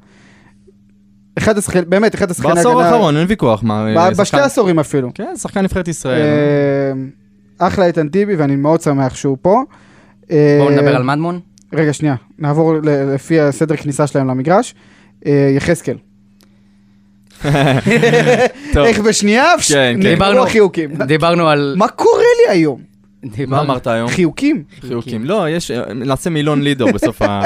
[1.37, 2.63] אחד השחקנים, באמת, אחד השחקני הגנה...
[2.63, 3.63] בעשור האחרון, אין ויכוח.
[3.63, 5.11] מה, ב- אה, בשתי עשורים אפילו.
[5.13, 6.21] כן, שחקן נבחרת ישראל.
[6.21, 6.91] אה,
[7.67, 9.61] אחלה איתן טיבי, ואני מאוד שמח שהוא פה.
[10.31, 11.39] אה, בואו נדבר על מדמון.
[11.73, 14.75] רגע, שנייה, נעבור ל- לפי הסדר כניסה שלהם למגרש.
[15.25, 15.97] אה, יחזקאל.
[18.77, 19.89] איך בשנייה כן, כן.
[19.97, 20.95] נגמרו דיברנו- החיוקים.
[20.95, 21.75] דיברנו על...
[21.77, 22.11] מה קורה
[22.45, 22.81] לי היום?
[23.47, 24.07] מה אמרת היום?
[24.09, 24.63] חיוקים.
[24.81, 25.25] חיוקים.
[25.25, 27.41] לא, יש, נעשה מילון לידור בסוף ה...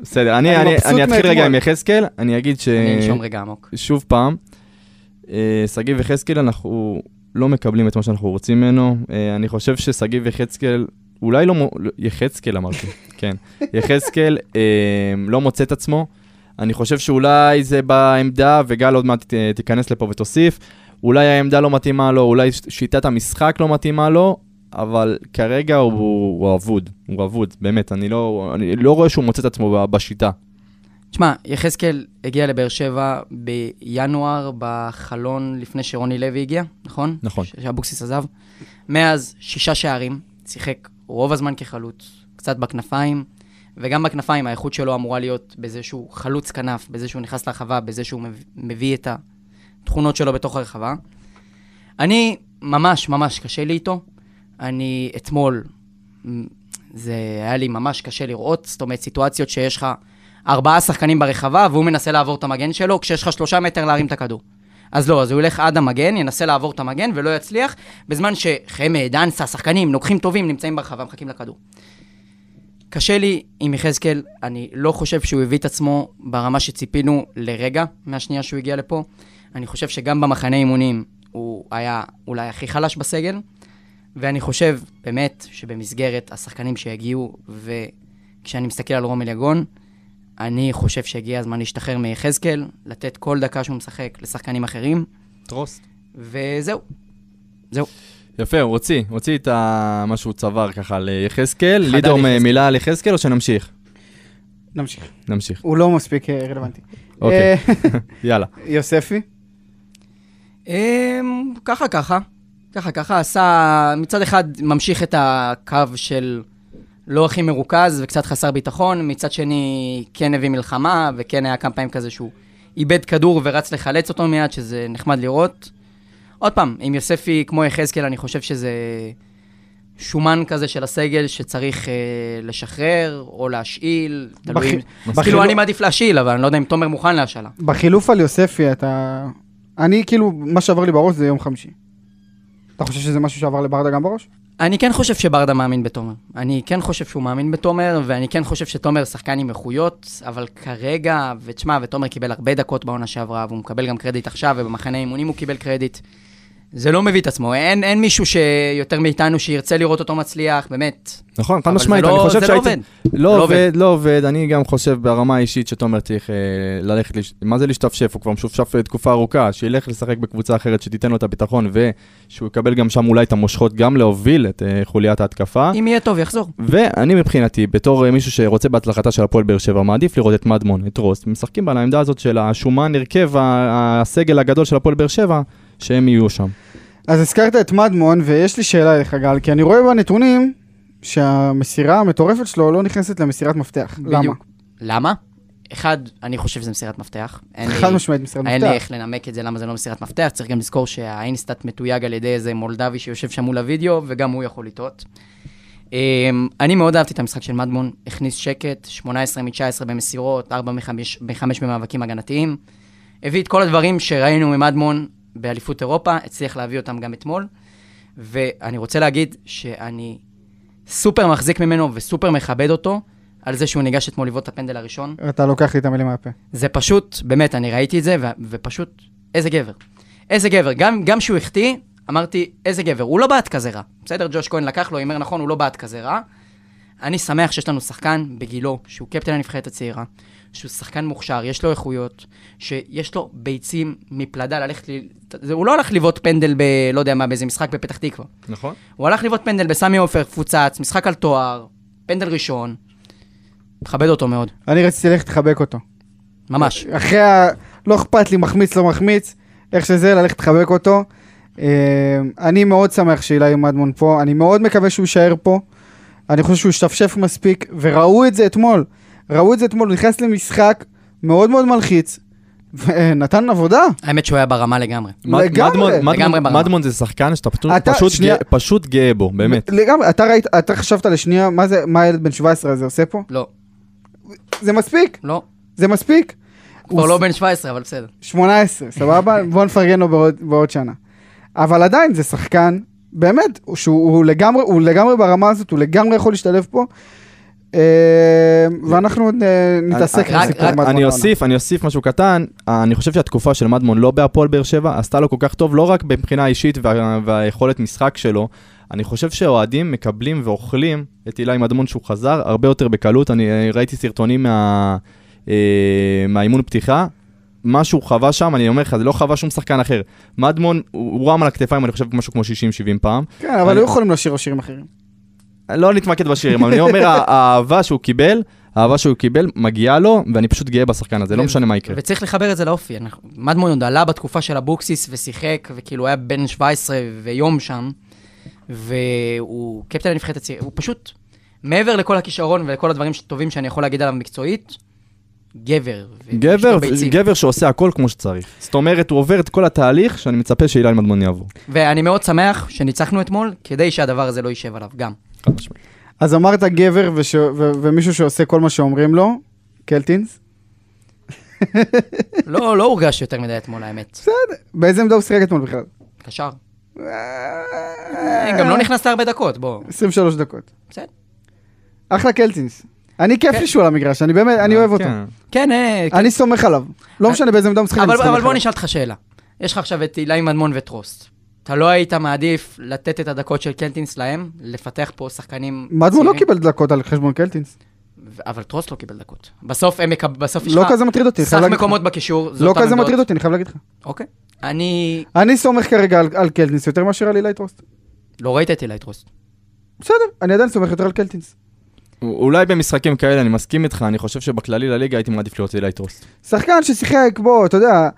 [0.00, 1.46] בסדר, אני, אתחיל רגע.
[1.46, 2.68] עם יחזקאל, אני אגיד ש...
[2.68, 3.68] אני אנשום רגע עמוק.
[3.74, 4.36] שוב פעם,
[5.30, 7.02] אה, שגיב יחזקאל, אנחנו
[7.34, 8.96] לא מקבלים את מה שאנחנו רוצים ממנו.
[9.10, 10.86] אה, אני חושב ששגיב יחזקאל,
[11.22, 11.54] אולי לא...
[11.78, 12.86] לא, יחזקאל אמרתי,
[13.18, 13.32] כן.
[13.72, 14.38] יחזקאל
[15.28, 16.06] לא מוצא את עצמו.
[16.58, 20.58] אני חושב שאולי זה בעמדה, וגל עוד מעט תיכנס לפה ותוסיף.
[21.02, 24.36] אולי העמדה לא מתאימה לו, אולי שיטת המשחק לא מתאימה לו,
[24.72, 29.40] אבל כרגע הוא, הוא אבוד, הוא אבוד, באמת, אני לא, אני לא רואה שהוא מוצא
[29.40, 30.30] את עצמו בשיטה.
[31.10, 37.16] תשמע, יחזקאל הגיע לבאר שבע בינואר, בחלון לפני שרוני לוי הגיע, נכון?
[37.22, 37.44] נכון.
[37.44, 38.24] שאבוקסיס עזב.
[38.88, 43.24] מאז שישה שערים, שיחק רוב הזמן כחלוץ, קצת בכנפיים,
[43.76, 48.04] וגם בכנפיים האיכות שלו אמורה להיות בזה שהוא חלוץ כנף, בזה שהוא נכנס לרחבה, בזה
[48.04, 49.08] שהוא מביא- מביא את
[49.82, 50.94] התכונות שלו בתוך הרחבה.
[52.00, 54.00] אני, ממש ממש קשה לי איתו.
[54.60, 55.64] אני אתמול,
[56.94, 57.12] זה
[57.42, 59.86] היה לי ממש קשה לראות, זאת אומרת, סיטואציות שיש לך
[60.48, 64.12] ארבעה שחקנים ברחבה, והוא מנסה לעבור את המגן שלו, כשיש לך שלושה מטר להרים את
[64.12, 64.40] הכדור.
[64.92, 67.74] אז לא, אז הוא ילך עד המגן, ינסה לעבור את המגן ולא יצליח,
[68.08, 71.56] בזמן שחמד, אנסה, שחקנים, לוקחים טובים, נמצאים ברחבה, מחכים לכדור.
[72.94, 78.42] קשה לי עם יחזקאל, אני לא חושב שהוא הביא את עצמו ברמה שציפינו לרגע מהשנייה
[78.42, 79.04] שהוא הגיע לפה.
[79.54, 83.40] אני חושב שגם במחנה אימונים הוא היה אולי הכי חלש בסגל,
[84.16, 89.64] ואני חושב באמת שבמסגרת השחקנים שיגיעו, וכשאני מסתכל על רומל יגון,
[90.40, 95.04] אני חושב שהגיע הזמן להשתחרר מיחזקאל, לתת כל דקה שהוא משחק לשחקנים אחרים,
[95.46, 95.82] טרוסט.
[96.14, 96.80] וזהו.
[97.70, 97.86] זהו.
[98.38, 101.82] יפה, הוא הוציא, הוציא את ה- מה שהוא צבר ככה ליחזקאל.
[101.82, 102.18] לידור.
[102.40, 103.68] מילה על יחזקאל או שנמשיך?
[104.74, 105.04] נמשיך.
[105.28, 105.60] נמשיך.
[105.62, 106.80] הוא לא מספיק אה, רלוונטי.
[107.20, 107.52] אוקיי.
[107.52, 107.56] אה,
[108.24, 108.46] יאללה.
[108.66, 109.20] יוספי?
[110.68, 112.18] אמ, ככה ככה,
[112.74, 116.42] ככה ככה, עשה, מצד אחד ממשיך את הקו של
[117.06, 121.90] לא הכי מרוכז וקצת חסר ביטחון, מצד שני כן הביא מלחמה, וכן היה כמה פעמים
[121.90, 122.30] כזה שהוא
[122.76, 125.70] איבד כדור ורץ לחלץ אותו מיד, שזה נחמד לראות.
[126.42, 128.70] עוד פעם, עם יוספי כמו יחזקאל, אני חושב שזה
[129.98, 131.94] שומן כזה של הסגל שצריך אה,
[132.42, 134.54] לשחרר או להשאיל, תלוי.
[134.66, 137.48] בכי- אם- בחילו- כאילו אני מעדיף להשאיל, אבל אני לא יודע אם תומר מוכן להשאלה.
[137.60, 139.24] בחילוף על יוספי אתה...
[139.78, 141.70] אני כאילו, מה שעבר לי בראש זה יום חמישי.
[142.76, 144.28] אתה חושב שזה משהו שעבר לברדה גם בראש?
[144.60, 146.12] אני כן חושב שברדה מאמין בתומר.
[146.36, 151.32] אני כן חושב שהוא מאמין בתומר, ואני כן חושב שתומר שחקן עם איכויות, אבל כרגע,
[151.44, 155.36] ותשמע, ותומר קיבל הרבה דקות בעונה שעברה, והוא מקבל גם קרדיט עכשיו, ובמחנה אימונים הוא
[155.36, 155.98] קיבל קרדיט.
[156.72, 161.10] זה לא מביא את עצמו, אין, אין מישהו שיותר מאיתנו שירצה לראות אותו מצליח, באמת.
[161.38, 162.68] נכון, חד אבל משמעית, זה אני לא- חושב זה לא שהייתי...
[162.70, 162.78] עובד.
[163.12, 166.34] לא לא עובד, לא עובד, אני גם חושב ברמה האישית שתומר צריך אה,
[166.82, 168.14] ללכת, לש- מה זה להשתפשף?
[168.14, 172.74] הוא כבר משופשף תקופה ארוכה, שילך לשחק בקבוצה אחרת שתיתן לו את הביטחון, ושהוא יקבל
[172.74, 175.70] גם שם אולי את המושכות גם להוביל את אה, חוליית ההתקפה.
[175.78, 176.48] אם יהיה טוב, יחזור.
[176.58, 180.86] ואני מבחינתי, בתור אה, מישהו שרוצה בהצלחתה של הפועל באר שבע, מעדיף לראות את מדמון,
[180.86, 185.40] את רוסט, משחקים על העמדה הזאת של השומן הרכב, הסגל הגדול של הפועל באר שבע,
[185.82, 186.46] שהם יהיו שם.
[187.08, 190.52] אז הזכרת את מדמון, ויש לי שאלה אליך, גל, כי אני רואה בנתונים
[191.02, 193.98] שהמסירה המטורפת שלו לא נכנסת למסירת מפתח.
[194.04, 194.18] למה?
[194.18, 194.44] בדיוק.
[194.80, 195.12] למה?
[195.72, 197.40] אחד, אני חושב שזה מסירת מפתח.
[197.68, 198.82] חד משמעית מסירת אין לי מפתח.
[198.82, 200.28] איך לנמק את זה, למה זה לא מסירת מפתח.
[200.32, 204.44] צריך גם לזכור שהאינסטאט מתויג על ידי איזה מולדבי שיושב שם מול הוידאו, וגם הוא
[204.44, 205.04] יכול לטעות.
[205.92, 210.88] אמ, אני מאוד אהבתי את המשחק של מדמון, הכניס שקט, 18 מ-19 במסירות, 4 מ-5
[211.62, 212.56] במאבקים הגנתיים.
[213.22, 215.06] הביא את כל הדברים שראינו ממדמון
[215.36, 217.46] באליפות אירופה, הצליח להביא אותם גם אתמול.
[218.16, 220.18] ואני רוצה להגיד שאני
[220.86, 223.00] סופר מחזיק ממנו וסופר מכבד אותו
[223.42, 225.16] על זה שהוא ניגש אתמול לבעוט את הפנדל הראשון.
[225.28, 226.30] אתה לוקח לי את המילים מהפה.
[226.52, 229.02] זה פשוט, באמת, אני ראיתי את זה, ו- ופשוט,
[229.34, 229.72] איזה גבר.
[230.30, 230.72] איזה גבר.
[230.72, 231.76] גם, גם שהוא החטיא,
[232.10, 233.04] אמרתי, איזה גבר.
[233.04, 233.82] הוא לא בעט כזה רע.
[234.04, 236.20] בסדר, ג'וש כהן לקח לו, הימר נכון, הוא לא בעט כזה רע.
[237.02, 240.04] אני שמח שיש לנו שחקן בגילו, שהוא קפטן הנבחרת הצעירה,
[240.52, 242.26] שהוא שחקן מוכשר, יש לו איכויות,
[242.58, 244.92] שיש לו ביצים מפלדה ללכת ל...
[245.52, 246.62] הוא לא הלך לבעוט פנדל ב...
[246.92, 248.26] לא יודע מה, באיזה משחק בפתח תקווה.
[248.48, 248.74] נכון.
[248.96, 251.66] הוא הלך לבעוט פנדל בסמי עופר, פוצץ, משחק על תואר,
[252.06, 252.74] פנדל ראשון.
[253.82, 255.78] מכבד אותו מאוד, אני רציתי ללכת לחבק אותו.
[256.50, 256.86] ממש.
[256.86, 257.48] אחרי ה...
[257.86, 259.34] לא אכפת לי, מחמיץ, לא מחמיץ,
[259.72, 261.04] איך שזה, ללכת לחבק אותו.
[261.58, 265.60] אה, אני מאוד שמח שאילי מדמון פה, אני מאוד מקווה שהוא יישאר פה.
[266.30, 268.84] אני חושב שהוא השתפשף מספיק, וראו את זה אתמול.
[269.30, 270.84] ראו את זה אתמול, נכנס למשחק
[271.22, 272.18] מאוד מאוד מלחיץ,
[272.74, 273.82] ונתן עבודה.
[274.02, 275.12] האמת שהוא היה ברמה לגמרי.
[275.24, 276.40] לגמרי.
[276.40, 277.66] מדמון- זה שחקן שאתה פשוט-.
[278.86, 279.70] גאה- בו, באמת.
[279.72, 283.22] לגמרי, אתה ראית, אתה חשבת לשנייה, מה זה, מה הילד בן 17 הזה עושה פה?
[283.30, 283.46] לא,
[284.62, 285.42] זה מספיק, לא.
[285.76, 286.34] זה מספיק.
[286.88, 288.06] כבר הוא לא בן 17, אבל בסדר.
[288.20, 289.42] 18, סבבה?
[289.50, 290.08] בוא נפרגן לו
[290.40, 290.92] בעוד, שנה.
[291.56, 292.78] אבל עדיין זה שחקן,
[293.12, 296.84] באמת, הוא- שהוא הוא לגמרי, הוא לגמרי ברמה הזאת, הוא לגמרי יכול להשתלב פה.
[297.74, 297.80] אה,
[298.90, 299.32] ואנחנו אה,
[299.82, 301.04] נתעסק בסיפור רק- מדמון אני.
[301.04, 302.44] אוסיף, אני אוסיף משהו קטן.
[302.68, 305.90] אני חושב שהתקופה של מדמון לא בהפועל באר שבע עשתה לו כל כך טוב, לא
[305.90, 308.48] רק מבחינה אישית וה- והיכולת משחק שלו.
[308.90, 313.30] אני חושב שאוהדים מקבלים ואוכלים את אילי מדמון שהוא חזר הרבה יותר בקלות.
[313.30, 314.96] אני אה, ראיתי סרטונים מה-
[315.48, 315.54] אה,
[316.28, 317.06] מהאימון פתיחה.
[317.64, 320.00] מה שהוא חווה שם, אני אומר לך, זה לא חווה שום שחקן אחר.
[320.38, 322.44] מדמון, הוא רם על הכתפיים, אני חושב, משהו כמו 60-70
[323.02, 323.24] פעם.
[323.38, 325.01] כן, אבל היו יכולים לשיר שירים אחרים.
[325.76, 328.42] לא נתמקד בשירים, אבל אני אומר, האהבה שהוא קיבל,
[328.74, 331.96] האהבה שהוא קיבל, מגיעה לו, ואני פשוט גאה בשחקן הזה, לא משנה מה יקרה.
[331.98, 332.98] וצריך לחבר את זה לאופי.
[333.58, 337.90] עוד עלה בתקופה של אבוקסיס ושיחק, וכאילו היה בן 17 ויום שם,
[338.68, 341.10] והוא קפטן הנבחרת הצעירה, הוא פשוט,
[341.62, 344.72] מעבר לכל הכישרון ולכל הדברים הטובים שאני יכול להגיד עליו מקצועית,
[345.56, 346.06] גבר.
[346.34, 346.78] גבר.
[347.10, 348.46] גבר שעושה הכל כמו שצריך.
[348.60, 351.48] זאת אומרת, הוא עובר את כל התהליך שאני מצפה שאילן מדמון יעבור.
[351.68, 355.12] ואני מאוד שמח שניצחנו אתמול, כדי שהדבר הזה לא יישב עליו גם.
[355.46, 355.82] חד משמעית.
[356.20, 357.34] אז אמרת גבר וש...
[357.34, 357.72] ו...
[357.82, 359.40] ומישהו שעושה כל מה שאומרים לו,
[359.84, 360.38] קלטינס.
[362.46, 364.10] לא, לא הורגש יותר מדי אתמול, האמת.
[364.12, 364.32] בסדר,
[364.74, 365.84] באיזה עמדה הוא שיחק אתמול בכלל?
[366.22, 366.50] קשר.
[367.00, 369.82] אה, גם לא נכנסת הרבה דקות, בוא.
[369.88, 370.70] 23 דקות.
[370.90, 371.04] בסדר.
[372.08, 372.82] אחלה קלטינס.
[373.20, 373.60] אני כיף כן.
[373.60, 375.04] לי שהוא על המגרש, אני באמת, אני אוהב אותו.
[375.04, 375.24] כן.
[375.50, 376.84] כן, אה, אני סומך עליו.
[377.20, 378.52] לא משנה באיזה עמדה הוא משחק, אני אבל, סומך אבל בוא עליו.
[378.52, 379.14] נשאל אותך שאלה.
[379.60, 381.28] יש לך עכשיו את אילי מדמון וטרוסט.
[381.62, 386.32] אתה לא היית מעדיף לתת את הדקות של קלטינס להם, לפתח פה שחקנים מדמון לא
[386.32, 386.38] צעירים?
[386.38, 387.78] קיבל דקות על חשבון קלטינס.
[388.46, 389.50] אבל טרוסט לא קיבל דקות.
[389.62, 390.26] בסוף הם מקב...
[390.26, 391.58] בסוף יש לא לך כזה מטריד אותי, סך.
[391.70, 392.96] מקומות בקישור, לא כזה.
[392.96, 393.74] מטריד אותי, אני חייב להגיד לך.
[394.04, 394.26] אוקיי.
[394.62, 397.82] אני אני סומך כרגע על- על קלטינס יותר מאשר על אילי טרוסט.
[398.40, 399.26] לא ראית את אילי טרוסט.
[400.00, 401.54] בסדר, אני עדיין סומך יותר על קלטינס.
[402.22, 406.24] אולי במשחקים כאלה, אני מסכים איתך, אני חושב שבכללי לליגה הייתי מעדיף להיות אילי טרוסט.
[406.48, 408.08] שחקן ששיחק, בוא, אתה יודע,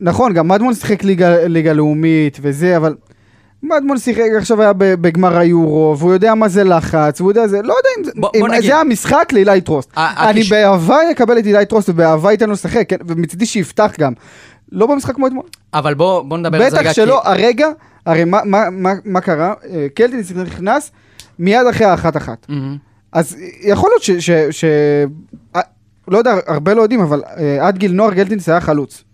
[0.00, 2.94] נכון, גם מדמון שיחק ליגה, ליגה לאומית וזה, אבל
[3.62, 7.74] מדמון שיחק, עכשיו היה בגמר היורו, והוא יודע מה זה לחץ, והוא יודע זה, לא
[7.74, 8.70] יודע אם זה, בוא- אם בוא נגיד.
[8.70, 9.90] זה המשחק לאילי טרוסט.
[9.96, 14.12] אני הקיש- באהבה אקבל את אילי טרוסט, ובאהבה ייתן לו לשחק, כן, ומצידי שיפתח גם.
[14.72, 15.42] לא במשחק כמו אתמול.
[15.74, 16.82] אבל בוא, בוא נדבר על זה רגע.
[16.90, 17.66] בטח שלא, הרגע,
[18.06, 19.54] הרי מה, מה, מה, מה קרה?
[19.70, 20.90] אה, קלטינס נכנס
[21.38, 22.46] מיד אחרי האחת-אחת.
[22.48, 22.76] מהמם.
[23.12, 24.10] אז יכול להיות ש...
[24.10, 24.64] ש, ש
[25.56, 25.60] אה,
[26.08, 29.04] לא יודע, הרבה לא יודעים, אבל אה, עד גיל נוער גלטינס היה חלוץ.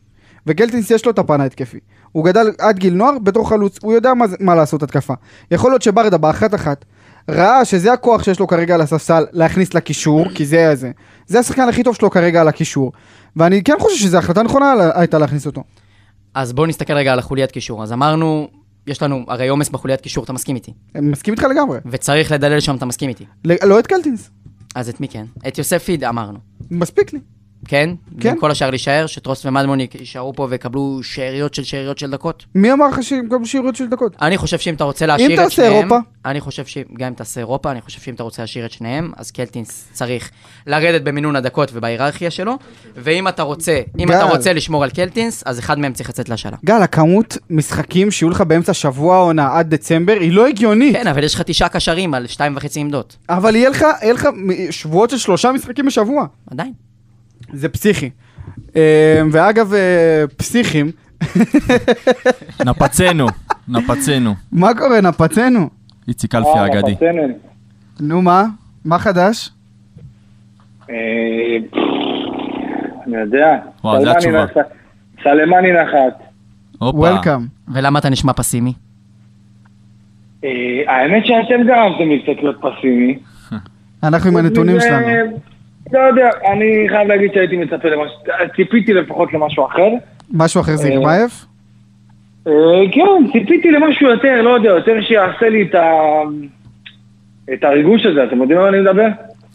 [0.47, 1.79] וגלטינס יש לו את הפן ההתקפי.
[2.13, 5.15] הוא גדל עד גיל נוער בתור חלוץ, הוא יודע מה, מה לעשות התקפה.
[5.51, 6.85] יכול להיות שברדה באחת-אחת
[7.31, 10.91] ראה שזה הכוח שיש לו כרגע על הספסל להכניס לקישור, כי זה זה.
[11.27, 12.93] זה השחקן הכי טוב שלו כרגע על הקישור.
[13.37, 15.63] ואני כן חושב שזו החלטה נכונה הייתה להכניס אותו.
[16.35, 17.83] אז בוא נסתכל רגע על החוליית קישור.
[17.83, 18.49] אז אמרנו,
[18.87, 20.73] יש לנו הרי עומס בחוליית קישור, אתה מסכים איתי.
[21.03, 21.79] מסכים איתך לגמרי.
[21.87, 23.25] וצריך לדלל שם, אתה מסכים איתי.
[23.45, 24.31] ל- לא את קלטינס,
[24.75, 25.25] אז את מי כן?
[25.49, 26.39] את יוסף פיד אמרנו.
[26.71, 27.19] מספיק לי.
[27.69, 27.91] כן?
[28.21, 28.35] כן.
[28.41, 32.45] כל השאר להישאר, שטרוס ומדמון יישארו פה ויקבלו שאריות של שאריות של דקות.
[32.55, 34.17] מי אמר לך שהם יקבלו שירות של דקות?
[34.23, 35.73] אני חושב שאם אתה רוצה להשאיר את תעשה שניהם...
[35.73, 35.99] אירופה.
[36.25, 39.31] אני חושב שגם אם תעשה אירופה, אני חושב שאם אתה רוצה להשאיר את שניהם, אז
[39.31, 40.31] קלטינס צריך
[40.67, 42.59] לרדת במינון הדקות ובהיררכיה שלו,
[42.97, 44.15] ואם אתה רוצה, אם גל.
[44.15, 46.57] אתה רוצה לשמור על קלטינס, אז אחד מהם צריך לצאת להשאלה.
[46.65, 50.97] גל, הכמות משחקים שיהיו לך באמצע שבוע העונה עד דצמבר היא לא הגיונית.
[50.97, 53.17] כן, אבל יש לך תשעה קשרים על שתיים וחצי עמדות.
[53.29, 54.29] אבל יהיה לך, יהיה לך
[54.71, 56.27] שבועות של שלושה משחקים בשבוע.
[56.51, 56.73] עדיין.
[57.55, 58.11] זה פסיכי.
[58.77, 60.91] אה, ואגב, אה, פסיכים,
[62.67, 63.27] נפצנו,
[63.69, 64.35] נפצנו.
[64.53, 65.01] מה קורה?
[65.01, 65.69] נפצנו.
[66.09, 66.95] איציק אלפי האגדי.
[68.01, 68.45] נו מה?
[68.85, 69.51] מה חדש?
[70.91, 70.95] אה,
[73.07, 73.57] אני יודע.
[73.85, 74.45] וואו, סלמני התשובה.
[75.23, 76.23] סלמני נחת.
[76.79, 76.99] הופה.
[76.99, 77.47] וולקאם.
[77.75, 78.73] ולמה אתה נשמע פסימי?
[80.45, 80.51] אה,
[80.87, 83.19] האמת שאתם גרמתם לי קצת להיות פסימי.
[84.09, 85.41] אנחנו עם הנתונים וזה- שלנו.
[85.93, 88.17] לא יודע, אני חייב להגיד שהייתי מצפה למשהו,
[88.57, 89.89] ציפיתי לפחות למשהו אחר.
[90.33, 91.31] משהו אחר זה אה, ירמייב?
[92.47, 92.53] אה,
[92.93, 95.83] כן, ציפיתי למשהו יותר, לא יודע, יותר שיעשה לי את ה...
[97.53, 99.07] את הריגוש הזה, אתם יודעים על מה אני מדבר?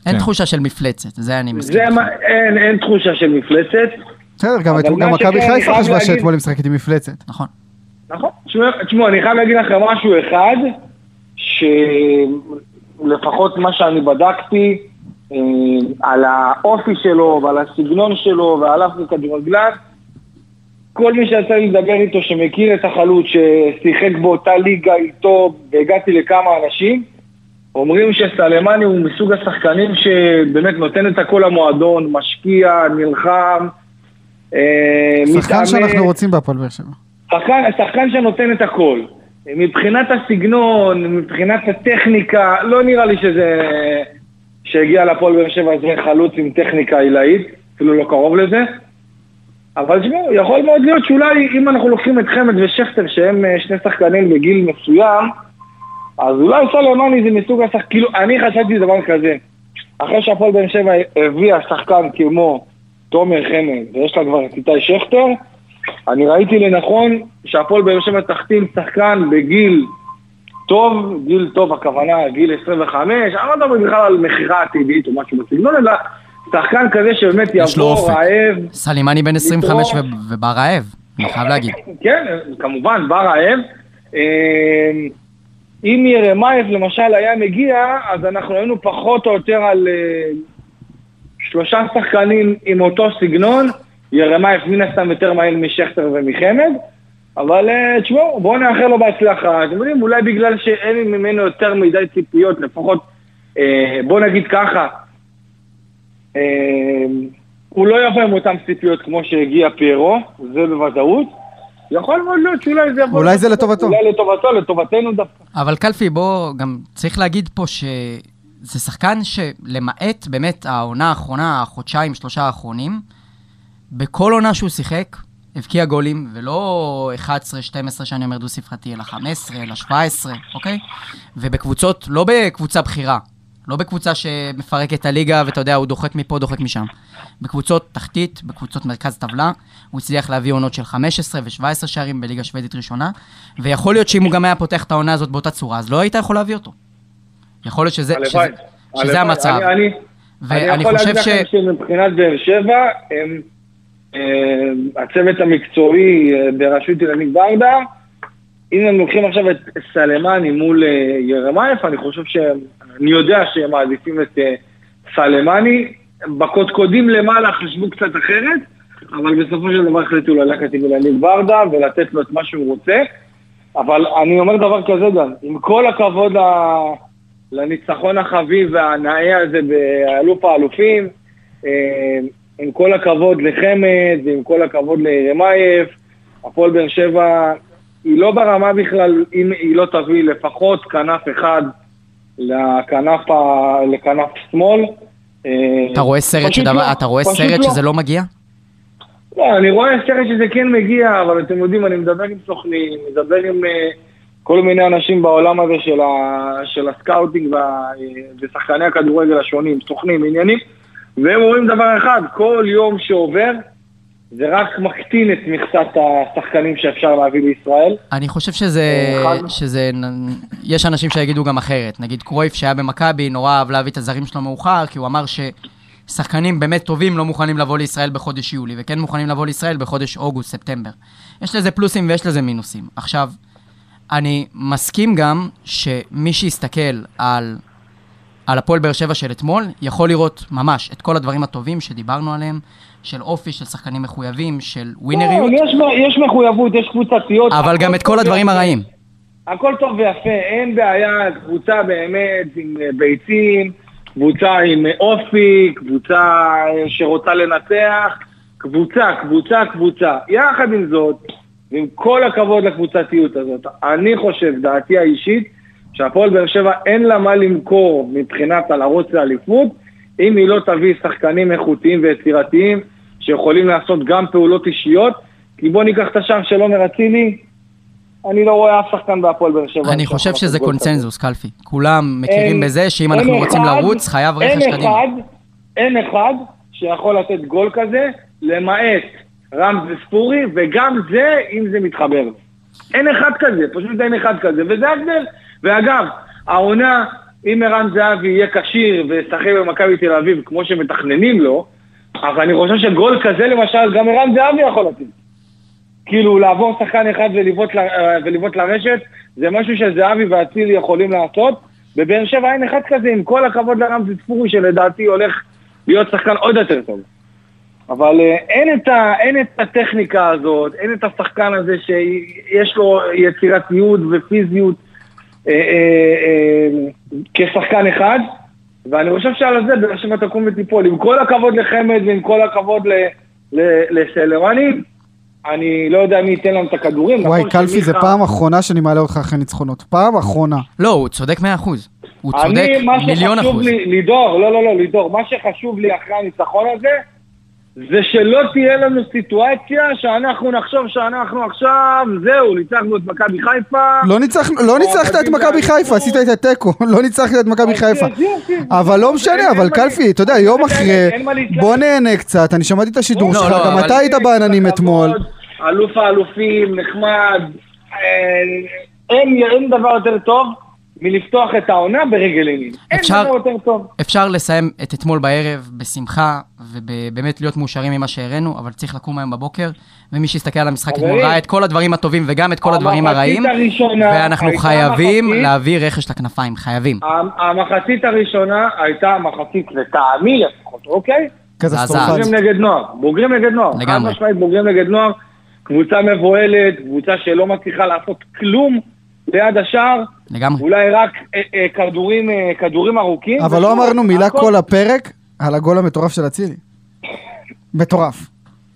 [0.05, 0.17] אין כן.
[0.17, 1.81] תחושה של מפלצת, זה אני מסכים.
[2.21, 3.89] אין, אין תחושה של מפלצת.
[4.37, 7.13] בסדר, גם מכבי חיפה חשבה שאתמול היא משחקת עם מפלצת.
[7.27, 7.47] נכון.
[8.09, 8.29] נכון.
[8.85, 10.55] תשמעו, אני חייב להגיד לכם משהו אחד,
[12.95, 14.88] שלפחות מה שאני בדקתי, אה,
[16.01, 19.71] על האופי שלו ועל הסגנון שלו ועל אף כדורגלן,
[20.93, 26.49] כל מי שיצא לי לדבר איתו שמכיר את החלוץ, ששיחק באותה ליגה איתו, והגעתי לכמה
[26.65, 27.03] אנשים,
[27.75, 33.67] אומרים שסלמני הוא מסוג השחקנים שבאמת נותן את הכל למועדון, משקיע, נלחם,
[34.55, 36.87] אה, שחקן שאנחנו רוצים בהפועל באר שבע.
[37.31, 39.01] שחקן, שחקן שנותן את הכל.
[39.55, 43.61] מבחינת הסגנון, מבחינת הטכניקה, לא נראה לי שזה...
[44.69, 48.63] שהגיע לפועל באר שבע זה חלוץ עם טכניקה עילאית, אפילו לא קרוב לזה.
[49.77, 53.77] אבל תשמעו, יכול מאוד להיות שאולי אם אנחנו לוקחים את חמד ושכטר, שהם אה, שני
[53.83, 55.25] שחקנים בגיל מסוים,
[56.17, 57.85] אז אולי סלמני זה מסוג השחק...
[57.89, 59.35] כאילו, אני חשבתי דבר כזה.
[59.99, 62.65] אחרי שהפועל באר שבע הביאה שחקן כמו
[63.09, 65.25] תומר חמד, ויש לה כבר את איתי שכטר,
[66.07, 69.85] אני ראיתי לנכון שהפועל באר שבע תחתים שחקן בגיל
[70.69, 75.37] טוב, גיל טוב הכוונה גיל 25, אני לא מדבר בכלל על מכירה עתידית או משהו
[75.37, 75.91] בסגנון, אלא
[76.51, 78.09] שחקן כזה שבאמת יבוא.
[78.09, 80.13] רעב, סלימני בן 25 לתרום.
[80.13, 80.83] ו- ובא רעב,
[81.19, 81.73] אני חייב להגיד.
[82.01, 82.25] כן,
[82.59, 83.59] כמובן, בא רעב.
[84.15, 84.91] אה,
[85.83, 90.31] אם ירמייב למשל היה מגיע, אז אנחנו היינו פחות או יותר על אה,
[91.39, 93.67] שלושה שחקנים עם אותו סגנון.
[94.11, 96.71] ירמייב מן הסתם יותר מהיר משכטר ומחמד.
[97.39, 99.65] אבל אה, תשמעו, בואו נאחל לו בהצלחה.
[99.65, 103.03] אתם יודעים, אולי בגלל שאין ממנו יותר מדי ציפיות, לפחות,
[103.57, 104.87] אה, בואו נגיד ככה,
[106.35, 106.41] אה,
[107.69, 110.19] הוא לא יבוא עם אותן ציפיות כמו שהגיע פיירו,
[110.53, 111.27] זה בוודאות.
[111.91, 113.19] יכול מאוד להיות שאולי זה יבוא...
[113.19, 113.85] אולי זה לטובתו.
[113.85, 115.43] אולי לטובתו, לטובתנו דווקא.
[115.55, 122.41] אבל קלפי, בוא, גם צריך להגיד פה שזה שחקן שלמעט באמת העונה האחרונה, החודשיים, שלושה
[122.41, 122.91] האחרונים,
[123.91, 125.15] בכל עונה שהוא שיחק,
[125.59, 127.29] הבקיע גולים, ולא 11-12
[128.05, 130.79] שאני אומר דו-ספרתי, אלא 15, אלא 17, אוקיי?
[131.37, 133.19] ובקבוצות, לא בקבוצה בכירה,
[133.67, 136.85] לא בקבוצה שמפרקת את הליגה, ואתה יודע, הוא דוחק מפה, דוחק משם.
[137.41, 139.51] בקבוצות תחתית, בקבוצות מרכז טבלה,
[139.91, 143.11] הוא הצליח להביא עונות של 15 ו-17 שערים בליגה שוודית ראשונה,
[143.59, 146.15] ויכול להיות שאם הוא גם היה פותח את העונה הזאת באותה צורה, אז לא היית
[146.15, 146.71] יכול להביא אותו.
[147.65, 148.29] יכול להיות שזה, שזה.
[148.29, 148.41] שזה
[149.01, 149.17] הלוואי.
[149.17, 149.49] המצב.
[149.49, 149.91] אני- אני- אני
[150.41, 151.27] ואני יכול חושב להגיד ש...
[151.27, 152.75] לכם שמבחינת באר שבע,
[153.11, 153.41] הם,
[154.97, 157.77] הצוות המקצועי אה, בראשות אילנית ברדה,
[158.73, 159.57] אם הם לוקחים עכשיו את
[159.93, 162.59] סלמני מול אה, ירמייף, אני חושב שהם,
[162.99, 164.53] אני יודע שהם מעדיפים את אה,
[165.15, 165.93] סלמני.
[166.37, 168.61] בקודקודים למעלה חשבו קצת אחרת,
[169.11, 173.01] אבל בסופו של דבר החליטו ללכת עם אילנית ברדה ולתת לו את מה שהוא רוצה.
[173.75, 176.39] אבל אני אומר דבר כזה גם, עם כל הכבוד ל...
[177.51, 181.07] לניצחון החביב והנאה הזה באלוף האלופים,
[181.65, 182.19] אה,
[182.59, 185.87] עם כל הכבוד לחמד ועם כל הכבוד לירמייב,
[186.45, 187.53] הפועל באר שבע
[188.03, 191.61] היא לא ברמה בכלל אם היא לא תביא לפחות כנף אחד
[192.37, 193.77] לכנף, ה...
[193.91, 194.85] לכנף שמאל.
[195.93, 197.63] אתה רואה סרט, שדבר, לא, אתה רואה סרט לא.
[197.63, 198.21] שזה לא מגיע?
[199.37, 203.35] לא, אני רואה סרט שזה כן מגיע, אבל אתם יודעים, אני מדבר עם סוכנים, מדבר
[203.35, 203.89] עם אה,
[204.43, 207.89] כל מיני אנשים בעולם הזה של, ה, של ה scouting וה,
[208.41, 210.57] ושחקני הכדורגל השונים, סוכנים, עניינים,
[211.23, 213.51] והם אומרים דבר אחד, כל יום שעובר
[214.31, 217.95] זה רק מקטין את מכסת השחקנים שאפשר להביא לישראל.
[218.11, 218.83] אני חושב שזה,
[219.47, 219.91] שזה,
[220.63, 221.99] יש אנשים שיגידו גם אחרת.
[221.99, 226.59] נגיד קרויף שהיה במכבי, נורא אהב להביא את הזרים שלו מאוחר, כי הוא אמר ששחקנים
[226.59, 230.89] באמת טובים לא מוכנים לבוא לישראל בחודש יולי, וכן מוכנים לבוא לישראל בחודש אוגוסט, ספטמבר.
[231.41, 232.83] יש לזה פלוסים ויש לזה מינוסים.
[232.95, 233.29] עכשיו,
[234.11, 237.57] אני מסכים גם שמי שיסתכל על,
[238.51, 242.59] על הפועל באר שבע של אתמול, יכול לראות ממש את כל הדברים הטובים שדיברנו עליהם,
[243.03, 247.53] של אופי, של שחקנים מחויבים, של ווינריות, לא, יש, יש מחויבות, יש קבוצתיות.
[247.53, 248.49] אבל גם את כל הדברים.
[248.49, 248.81] הרעים.
[249.47, 253.71] הכל טוב ויפה, אין בעיה, קבוצה באמת עם אה, ביצים,
[254.13, 256.15] קבוצה עם אה, אופי, קבוצה
[256.67, 258.19] אה, שרוצה לנצח,
[258.57, 260.17] קבוצה, קבוצה, קבוצה.
[260.29, 261.15] יחד עם זאת,
[261.71, 265.58] ועם כל הכבוד לקבוצתיות הזאת, אני חושב, דעתי האישית,
[265.93, 269.67] שהפועל באר שבע אין לה מה למכור מבחינת הלרוץ לאליפות,
[270.19, 272.79] אם היא לא תביא שחקנים איכותיים ויצירתיים
[273.19, 275.13] שיכולים לעשות גם פעולות אישיות,
[275.57, 277.37] כי בוא ניקח את השער של עומר אצילי,
[278.29, 279.93] אני לא רואה אף שחקן בהפועל באר שבע.
[279.93, 280.59] אני חושב שזה.
[280.59, 281.47] קונצנזוס, קלפי.
[281.63, 284.77] כולם מכירים בזה שאם אנחנו רוצים לרוץ, חייב רכש קדימה.
[284.77, 285.07] אחד,
[285.77, 286.33] אין אחד
[286.71, 288.09] שיכול לתת גול כזה,
[288.41, 289.03] למעט
[289.55, 292.23] רמזי ספורי, וגם זה, אם זה מתחבר.
[292.93, 295.25] אין אחד כזה, פשוט אין אחד כזה, וזה ההבדל.
[295.63, 296.05] ואגב,
[296.47, 297.05] העונה,
[297.45, 301.65] אם ערן זהבי יהיה כשיר וישחק במכבי תל אביב כמו שמתכננים לו,
[302.15, 305.05] אבל אני חושב שגול כזה למשל, גם ערן זהבי יכול לתת.
[306.05, 307.29] כאילו לעבור שחקן אחד
[307.75, 308.99] אה, ולבעוט לרשת,
[309.35, 311.59] זה משהו שזהבי ואצילי יכולים לעשות.
[311.95, 315.41] בבאר שבע אין אחד כזה, עם כל הכבוד לרמזי ספורי, שלדעתי הולך
[315.87, 316.99] להיות שחקן עוד יותר טוב.
[317.89, 322.99] אבל אה, אין את, ה, אין את הטכניקה הזאת, אין את השחקן הזה שיש לו
[323.13, 324.75] יצירתיות ופיזיות
[327.33, 328.19] כשחקן אחד,
[328.91, 330.85] ואני חושב שעל זה באר שבע תקום ותיפול.
[330.85, 332.91] עם כל הכבוד לחמד ועם כל הכבוד ל,
[333.53, 334.69] ל- לסלרני,
[335.51, 337.25] אני לא יודע מי ייתן לנו את הכדורים.
[337.25, 339.81] וואי, נכון קלפי, זה שמיכה- פעם אחרונה שאני מעלה אותך אחרי ניצחונות.
[339.89, 340.57] פעם אחרונה.
[340.79, 341.89] לא, הוא צודק מאה אחוז.
[342.21, 343.65] הוא צודק אני, מה מיליון שחשוב אחוז.
[343.65, 346.87] לי, לידור, לא, לא, לא, לידור, מה שחשוב לי אחרי הניצחון הזה,
[347.91, 353.99] זה שלא תהיה לנו סיטואציה שאנחנו נחשוב שאנחנו עכשיו, זהו, ניצחנו את מכבי חיפה.
[354.07, 358.05] לא ניצחנו- לא ניצחת את מכבי חיפה, עשית את התיקו, לא ניצחת את מכבי חיפה.
[358.05, 358.53] אז יופי.
[358.71, 361.09] אבל לא משנה, אבל קלפי, אתה יודע, יום אחרי.
[361.59, 365.09] בוא נהנה קצת, אני שמעתי את השידור לא, שלך, לא, גם אתה היית בעננים אתמול.
[365.69, 367.41] אלוף האלופים, נחמד.
[367.93, 367.99] אה,
[369.09, 370.47] אין דבר יותר טוב
[371.01, 372.71] מלפתוח את העונה ברגל ימין.
[372.91, 373.87] אין אפשר- דבר יותר טוב.
[374.01, 376.39] אפשר לסיים את אתמול בערב בשמחה,
[376.73, 379.69] ובאמת להיות מאושרים ממה שהראינו, אבל צריך לקום היום בבוקר,
[380.13, 383.45] ומי שיסתכל על המשחק אתמול ראה את כל הדברים הטובים וגם את כל הדברים הרעים,
[383.45, 386.99] הראשונה ואנחנו חייבים מחצית- להביא רכש לכנפיים, חייבים.
[387.37, 391.27] המחצית הראשונה הייתה מחצית לטעמי לפחות, אוקיי?
[391.61, 394.11] בוגרים נגד נוער, בוגרים נגד נוער, חד לגמרי.
[394.11, 395.11] משמעית בוגרים נגד נוער,
[395.63, 398.79] קבוצה מבוהלת, קבוצה שלא מצליחה לעשות כלום
[399.33, 400.61] ליד השער, לגמרי.
[400.61, 403.41] אולי רק אה, אה, כדורים, אה, כדורים ארוכים.
[403.41, 406.55] אבל לא אמרנו מילה הכל- כל הפרק על הגול המטורף של אצילי.
[407.73, 408.15] מטורף.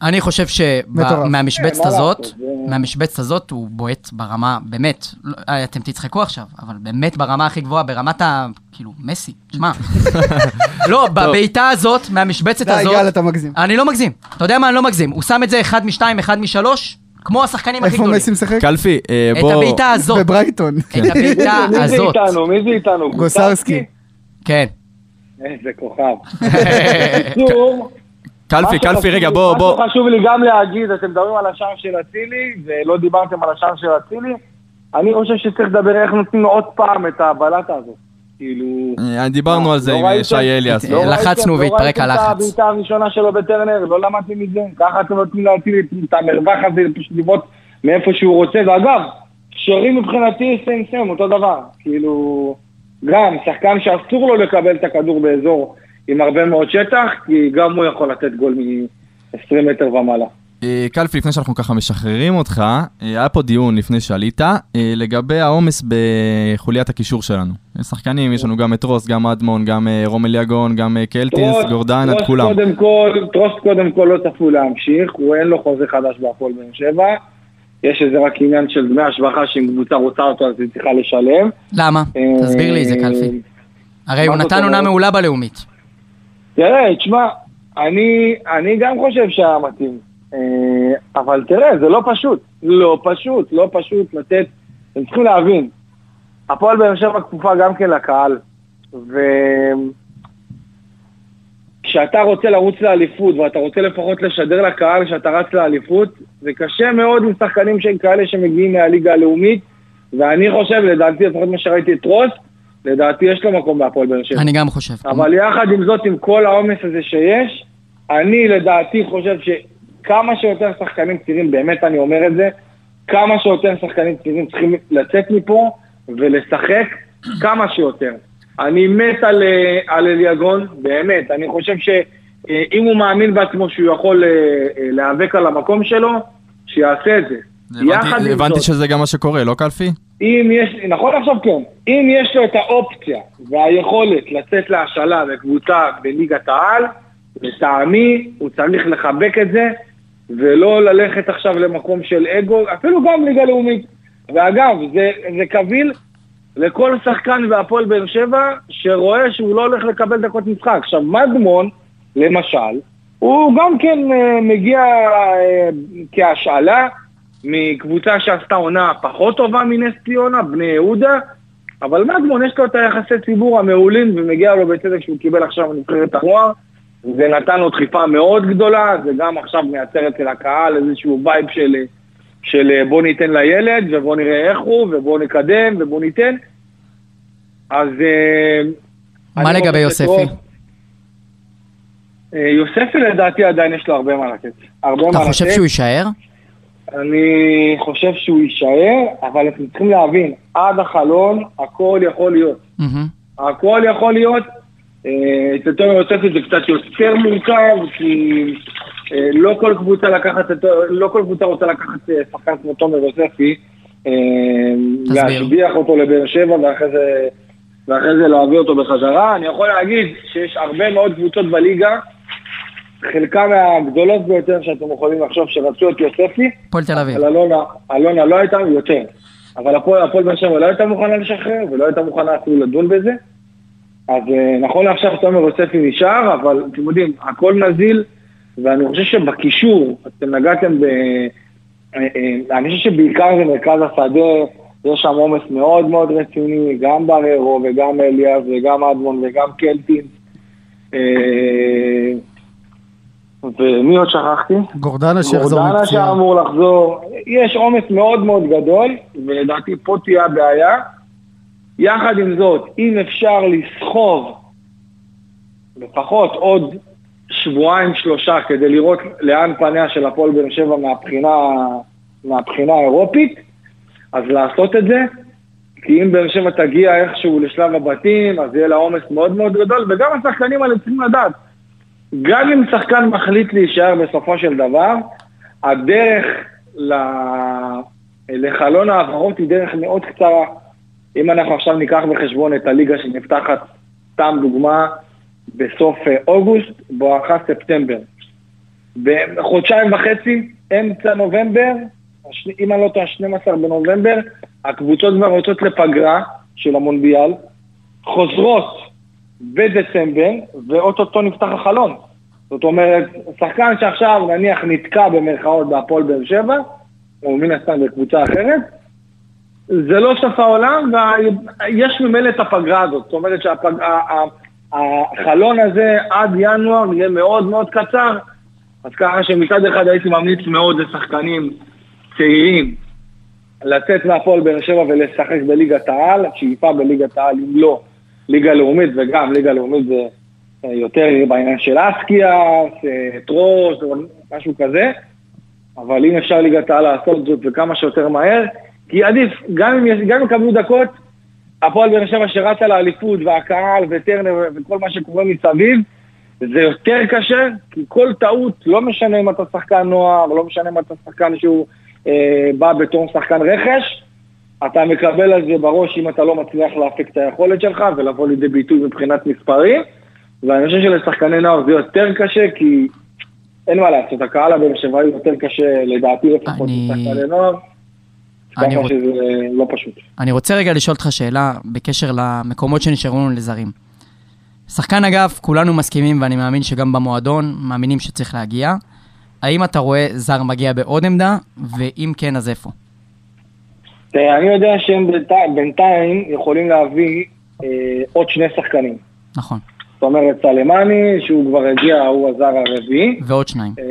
[0.01, 0.47] אני חושב.
[0.47, 2.27] שמהמשבצת כן, מה הזאת,
[2.67, 7.61] מהמשבצת הזאת הוא בועט ברמה, באמת, לא, אה, אתם תצחקו עכשיו, אבל באמת ברמה הכי
[7.61, 8.47] גבוהה, ברמת ה...
[8.71, 9.71] כאילו, מסי, שמע.
[10.91, 13.53] לא, בבעיטה הזאת, מהמשבצת די, הזאת, גל, אתה מגזים.
[13.57, 14.11] אני לא מגזים.
[14.37, 15.11] אתה יודע מה, אני לא מגזים.
[15.11, 18.17] הוא שם את זה אחד משתיים, אחד משלוש, כמו השחקנים הכי איפה גדולים.
[18.17, 18.61] מסי משחק?
[18.61, 19.53] קלפי, אה, את בוא...
[19.53, 20.73] הבעיטה הזאת, בברייטון.
[20.77, 22.15] את הבעיטה מי זה הזאת.
[22.15, 22.47] איתנו?
[22.47, 23.11] מי זה איתנו?
[23.11, 23.85] גוסרסקי.
[24.45, 24.65] כן.
[25.45, 26.15] איזה כוכב.
[28.47, 29.77] קלפי, קלפי, רגע, בוא, בוא.
[29.77, 33.75] מה שחשוב לי גם להגיד, אתם מדברים על השער של אצילי, ולא דיברתם על השער
[33.75, 34.33] של אצילי,
[34.95, 37.95] אני חושב שצריך לדבר איך נותנים עוד פעם את הבלטה הזאת.
[38.43, 38.95] כאילו...
[38.99, 40.23] אה, דיברנו על זה לא עם ראיתם?
[40.23, 40.89] שי אליאס.
[40.89, 42.25] לא לחצנו והתפרק לא ראיתם הלחץ.
[42.25, 44.59] את הבעיטה הראשונה שלו בטרנר, לא למדתי מזה.
[44.75, 47.41] ככה אתם נותנים להציל את המרווח הזה, פשוט לבעוט
[47.83, 48.59] מאיפה שהוא רוצה.
[48.67, 49.01] ואגב,
[49.51, 51.59] שרי מבחינתי סיים סיים, אותו דבר.
[51.79, 52.55] כאילו,
[53.05, 55.75] גם שחקן שאסור לו לקבל את הכדור באזור
[56.07, 60.25] עם הרבה מאוד שטח, כי גם הוא יכול לתת גול מ-20 מטר ומעלה.
[60.63, 65.39] אה, קלפי, לפני שאנחנו ככה משחררים אותך, אה, היה פה דיון לפני שעלית, אה, לגבי
[65.39, 67.53] העומס בחוליית הקישור שלנו.
[67.79, 72.07] יש שחקנים, יש לנו גם את רוס, גם אדמון, גם רומל יגון, גם קלטינס, גורדן,
[72.11, 72.45] את כולם.
[72.45, 76.65] קודם כל, טרוסט קודם כל לא צפוי להמשיך, הוא אין לו חוזה חדש בהפועל באר
[76.73, 77.05] שבע.
[77.83, 81.49] יש איזה רק עניין של דמי השבחה שאם קבוצה רוצה אותו אז היא צריכה לשלם.
[81.73, 82.03] למה?
[82.41, 83.41] תסביר לי את זה, קלפי.
[84.07, 84.81] הרי הוא נתן עונה?
[84.81, 85.65] מעולה בלאומית.
[86.55, 87.27] תראה, תשמע,
[87.77, 90.12] אני, אני גם חושב שהיה מתאים.
[90.33, 90.39] אה,
[91.15, 92.39] אבל תראה, זה לא פשוט.
[92.63, 94.45] לא פשוט, לא פשוט לתת...
[94.91, 95.69] אתם צריכים להבין,
[96.49, 98.37] הפועל באר שבע כפופה גם כן לקהל.
[101.83, 106.09] וכשאתה רוצה לרוץ לאליפות, ואתה רוצה לפחות לשדר לקהל שאתה רץ לאליפות,
[106.41, 109.61] זה קשה מאוד עם שחקנים שהם כאלה שמגיעים מהליגה הלאומית,
[110.19, 112.31] ואני חושב, לדעתי, לפחות מה שראיתי את רוס,
[112.85, 114.41] לדעתי יש לו מקום בהפועל באר שבע.
[114.41, 114.93] אני גם חושב.
[115.05, 117.65] אבל יחד עם זאת, עם כל העומס הזה שיש,
[118.09, 119.39] אני לדעתי חושב
[120.03, 122.49] שכמה שיותר שחקנים צעירים, באמת אני אומר את זה,
[123.07, 125.71] כמה שיותר שחקנים צעירים צריכים לצאת מפה
[126.07, 126.87] ולשחק
[127.41, 128.11] כמה שיותר.
[128.59, 134.23] אני מת על, אה, על אליגון, באמת, אני חושב שאם הוא מאמין בעצמו שהוא יכול
[134.23, 136.09] אה, אה, להיאבק על המקום שלו,
[136.67, 137.35] שיעשה את זה.
[137.81, 139.89] הבנתי- הבנתי זאת, שזה גם מה שקורה, לא קלפי?
[140.21, 143.17] אם יש, נכון עכשיו כן, אם יש לו את האופציה
[143.49, 146.83] והיכולת לצאת להשאלה בקבוצה בליגת העל,
[147.41, 149.69] לטעמי הוא צריך לחבק את זה
[150.29, 153.85] ולא ללכת עכשיו למקום של אגו, אפילו גם ליגה לאומית.
[154.33, 155.93] ואגב, זה, זה קביל
[156.55, 160.79] לכל שחקן בהפועל באר שבע שרואה שהוא לא הולך לקבל דקות משחק.
[160.83, 161.69] עכשיו, מדמון,
[162.15, 162.79] למשל,
[163.19, 165.69] הוא גם כן אה, מגיע אה,
[166.11, 166.87] כהשאלה
[167.43, 171.19] מקבוצה שעשתה עונה פחות טובה מנס ציונה, בני יהודה,
[171.81, 176.15] אבל מדמון יש לו את היחסי ציבור המעולים ומגיע לו בצדק שהוא קיבל עכשיו נבחרת
[176.15, 176.51] הנוער.
[177.03, 181.75] זה נתן לו דחיפה מאוד גדולה, זה גם עכשיו מייצר אצל הקהל איזשהו vibe של,
[182.43, 186.35] של אה, בוא ניתן לילד ובוא נראה איך הוא ובוא נקדם ובוא ניתן.
[187.69, 187.87] אז...
[188.01, 188.61] אה,
[189.35, 190.25] מה לגבי יוספי?
[192.33, 194.53] אה, יוספי לדעתי עדיין יש לו הרבה מה לתת.
[194.83, 195.53] הרבה אתה מה חושב לתת.
[195.53, 196.05] שהוא יישאר?
[196.93, 202.59] אני חושב שהוא יישאר, אבל אתם צריכים להבין, עד החלון הכל יכול להיות.
[202.79, 203.07] מהמם.
[203.39, 204.43] הכל יכול להיות.
[205.05, 208.43] אה, אצל תומר יוספי זה קצת יותר מורכב, כי
[209.13, 212.97] אה, לא כל קבוצה לקחת את, לא כל קבוצה רוצה לקחת אה, שחקן כמו תומר
[212.97, 213.55] יוספי.
[215.05, 217.27] להשביח אותו לבאר שבע ואחרי זה,
[217.87, 219.35] ואחרי זה להביא אותו בחזרה.
[219.35, 221.99] אני יכול להגיד שיש הרבה מאוד קבוצות בליגה,
[223.13, 227.17] חלקם מהגדולות ביותר שאתם יכולים לחשוב שרצו את יוספי, הפועל תל אביב.
[227.17, 227.55] אלונה,
[227.91, 229.01] אלונה לא הייתה יותר.
[229.57, 233.11] אבל הפועל באר שבע לא הייתה מוכנה לשחרר, ולא הייתה מוכנה אפילו לדון בזה.
[234.07, 238.03] אז אה, נכון לעכשיו תומר יוספי נשאר, אבל אתם יודעים, הכל נזיל,
[238.63, 240.83] ואני חושב שבקישור, אתם נגעתם ב...
[240.83, 241.27] אה,
[241.95, 244.51] אה, אני חושב שבעיקר זה מרכז השדה,
[244.85, 250.05] יש שם עומס מאוד מאוד רציני, גם בררו וגם אליאס וגם אדמון וגם קלטין.
[253.59, 254.53] ומי עוד שכחתי?
[254.79, 256.07] גורדנה שיחזור גורדנה מפציעה.
[256.07, 257.01] שאמור לחזור.
[257.27, 260.79] יש עומס מאוד מאוד גדול, ולדעתי פה תהיה הבעיה.
[261.83, 264.35] יחד עם זאת, אם אפשר לסחוב
[265.77, 266.75] לפחות עוד
[267.29, 271.37] שבועיים שלושה כדי לראות לאן פניה של הפועל באר שבע מהבחינה,
[272.23, 273.39] מהבחינה האירופית,
[274.13, 275.03] אז לעשות את זה,
[275.81, 279.85] כי אם באר שבע תגיע איכשהו לשלב הבתים, אז יהיה לה עומס מאוד מאוד גדול,
[279.89, 281.31] וגם השחקנים האלה צריכים לדעת,
[282.21, 284.95] גם אם שחקן מחליט להישאר בסופו של דבר,
[285.63, 286.25] הדרך
[286.75, 286.93] ל...
[288.29, 290.62] לחלון העברות היא דרך מאוד קצרה.
[291.15, 293.59] אם אנחנו עכשיו ניקח בחשבון את הליגה שנפתחת,
[294.13, 294.87] סתם דוגמה,
[295.55, 297.97] בסוף אה, אוגוסט, בואכה ספטמבר.
[299.03, 300.49] בחודשיים וחצי,
[300.79, 301.73] אמצע נובמבר,
[302.59, 304.19] אם אני לא טועה, 12 בנובמבר,
[304.65, 306.21] הקבוצות כבר יוצאות לפגרה
[306.55, 307.33] של המונדיאל,
[308.03, 308.77] חוזרות
[309.41, 310.31] בדצמבר,
[310.67, 311.95] ואו-טו-טו נפתח החלון.
[312.49, 313.09] זאת אומרת,
[313.39, 316.57] שחקן שעכשיו נניח נתקע במרכאות בהפועל באר שבע,
[317.23, 318.61] או מן הסתם בקבוצה אחרת,
[319.67, 323.03] זה לא סוף העולם, ויש ממילא את הפגרה הזאת.
[323.03, 323.39] זאת אומרת
[324.71, 328.17] שהחלון הזה עד ינואר יהיה מאוד מאוד קצר,
[328.83, 331.49] אז ככה שמצד אחד הייתי ממליץ מאוד לשחקנים
[332.17, 332.75] צעירים
[333.63, 337.81] לצאת מהפועל באר שבע ולשחק בליגת העל, שאיפה בליגת העל, אם לא
[338.29, 340.01] ליגה לאומית, וגם ליגה לאומית זה
[340.65, 343.77] אה, יותר בעניין של אסקיאס, אה, טרוס,
[344.37, 344.91] משהו כזה,
[345.77, 348.43] אבל אם אפשר ליגת העל לעשות זאת וכמה שיותר מהר,
[348.93, 350.87] כי עדיף, גם אם, גם אם יקבלו דקות,
[351.61, 355.79] הפועל באר שבע שרצה לאליפות והקהל וטרנר וכל מה שקורה מסביב,
[356.39, 360.79] זה יותר קשה, כי כל טעות, לא משנה אם אתה שחקן נוער, לא משנה אם
[360.79, 361.65] אתה שחקן שהוא
[362.07, 364.03] אה, בא בתור שחקן רכש,
[364.65, 368.47] אתה מקבל על זה בראש אם אתה לא מצליח להפיק את היכולת שלך ולבוא לידי
[368.47, 369.81] ביטוי מבחינת מספרים,
[370.43, 372.87] ואני חושב שלשחקני נוער זה יותר קשה, כי
[373.67, 377.53] אין מה לעשות, הקהל הבאר שבעי יותר קשה, לדעתי לפחות, אני- לשחקני נוער,
[378.57, 378.91] אני רוצ-
[379.53, 379.93] לא פשוט.
[380.19, 383.71] אני רוצה רגע לשאול אותך שאלה בקשר למקומות שנשארו לנו לזרים.
[384.69, 388.73] שחקן אגף, כולנו מסכימים, ואני מאמין שגם במועדון מאמינים שצריך להגיע.
[389.41, 391.37] האם אתה רואה זר מגיע בעוד עמדה,
[391.77, 392.69] ואם כן, אז איפה?
[394.15, 395.07] אני יודע שהם
[395.55, 397.23] בינתיים, יכולים להביא
[397.63, 397.67] אה,
[398.13, 398.97] עוד שני שחקנים.
[399.37, 399.59] נכון.
[399.93, 400.93] זאת אומרת, סלימני,
[401.25, 403.73] שהוא כבר הגיע, הוא הזר הרביעי, ועוד שניים.
[403.79, 403.83] אה,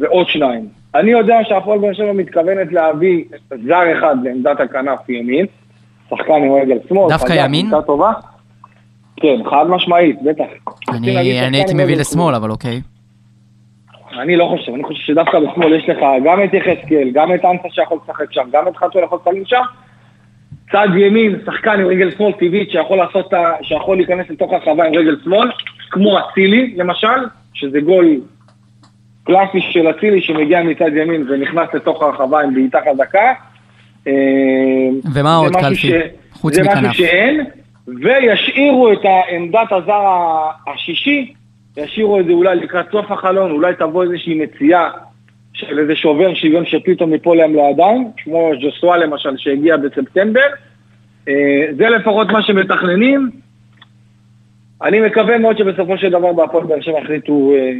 [0.00, 0.68] ועוד שניים.
[0.94, 3.24] אני יודע שהפועל באר שבע מתכוונת להביא
[3.66, 5.46] זר אחד לעמדת הכנף ימין,
[6.10, 7.08] שחקן עם רגל שמאל.
[7.08, 7.70] דווקא ימין?
[7.86, 8.12] טובה.
[9.16, 10.44] כן, חד משמעית, בטח.
[10.88, 11.18] אני
[11.56, 12.80] הייתי מביא לשמאל, אבל אוקיי.
[14.20, 17.68] אני לא חושב, אני חושב שדווקא בשמאל יש לך גם את יחזקאל, גם את אנסה
[17.70, 19.62] שיכול לשחק שם, גם את חתואל יכול לשחק שם.
[20.72, 24.84] צד ימין, שחקן עם רגל שמאל טבעית שיכול לעשות, את ה- שיכול להיכנס לתוך הרחבה
[24.86, 25.50] עם רגל שמאל,
[25.90, 27.06] כמו אצילי למשל,
[27.54, 28.20] שזה גול
[29.24, 33.32] קלאסי של אצילי שמגיע מצד ימין ונכנס לתוך הרחבה עם בעיטה חזקה.
[34.06, 34.12] אה,
[35.14, 35.74] ומה זה עוד, קלפי?
[35.74, 35.92] ש-
[36.32, 36.90] חוץ זה מכנף.
[36.90, 37.44] משהו שאין,
[37.86, 38.98] וישאירו את
[39.30, 40.02] עמדת הזר
[40.66, 41.34] השישי,
[41.76, 44.90] ישאירו את זה אולי לקראת סוף החלון, אולי תבוא איזושהי מציאה
[45.52, 50.40] של איזה שובר שוויון שפתאום ייפול להם לידיים, כמו ז'וסואה למשל שהגיע בספטמבר.
[51.28, 51.34] אה,
[51.76, 53.30] זה לפחות מה שמתכננים.
[54.82, 57.70] אני מקווה מאוד שבסופו של דבר בהפועל באר שבע החליטו אה, אה,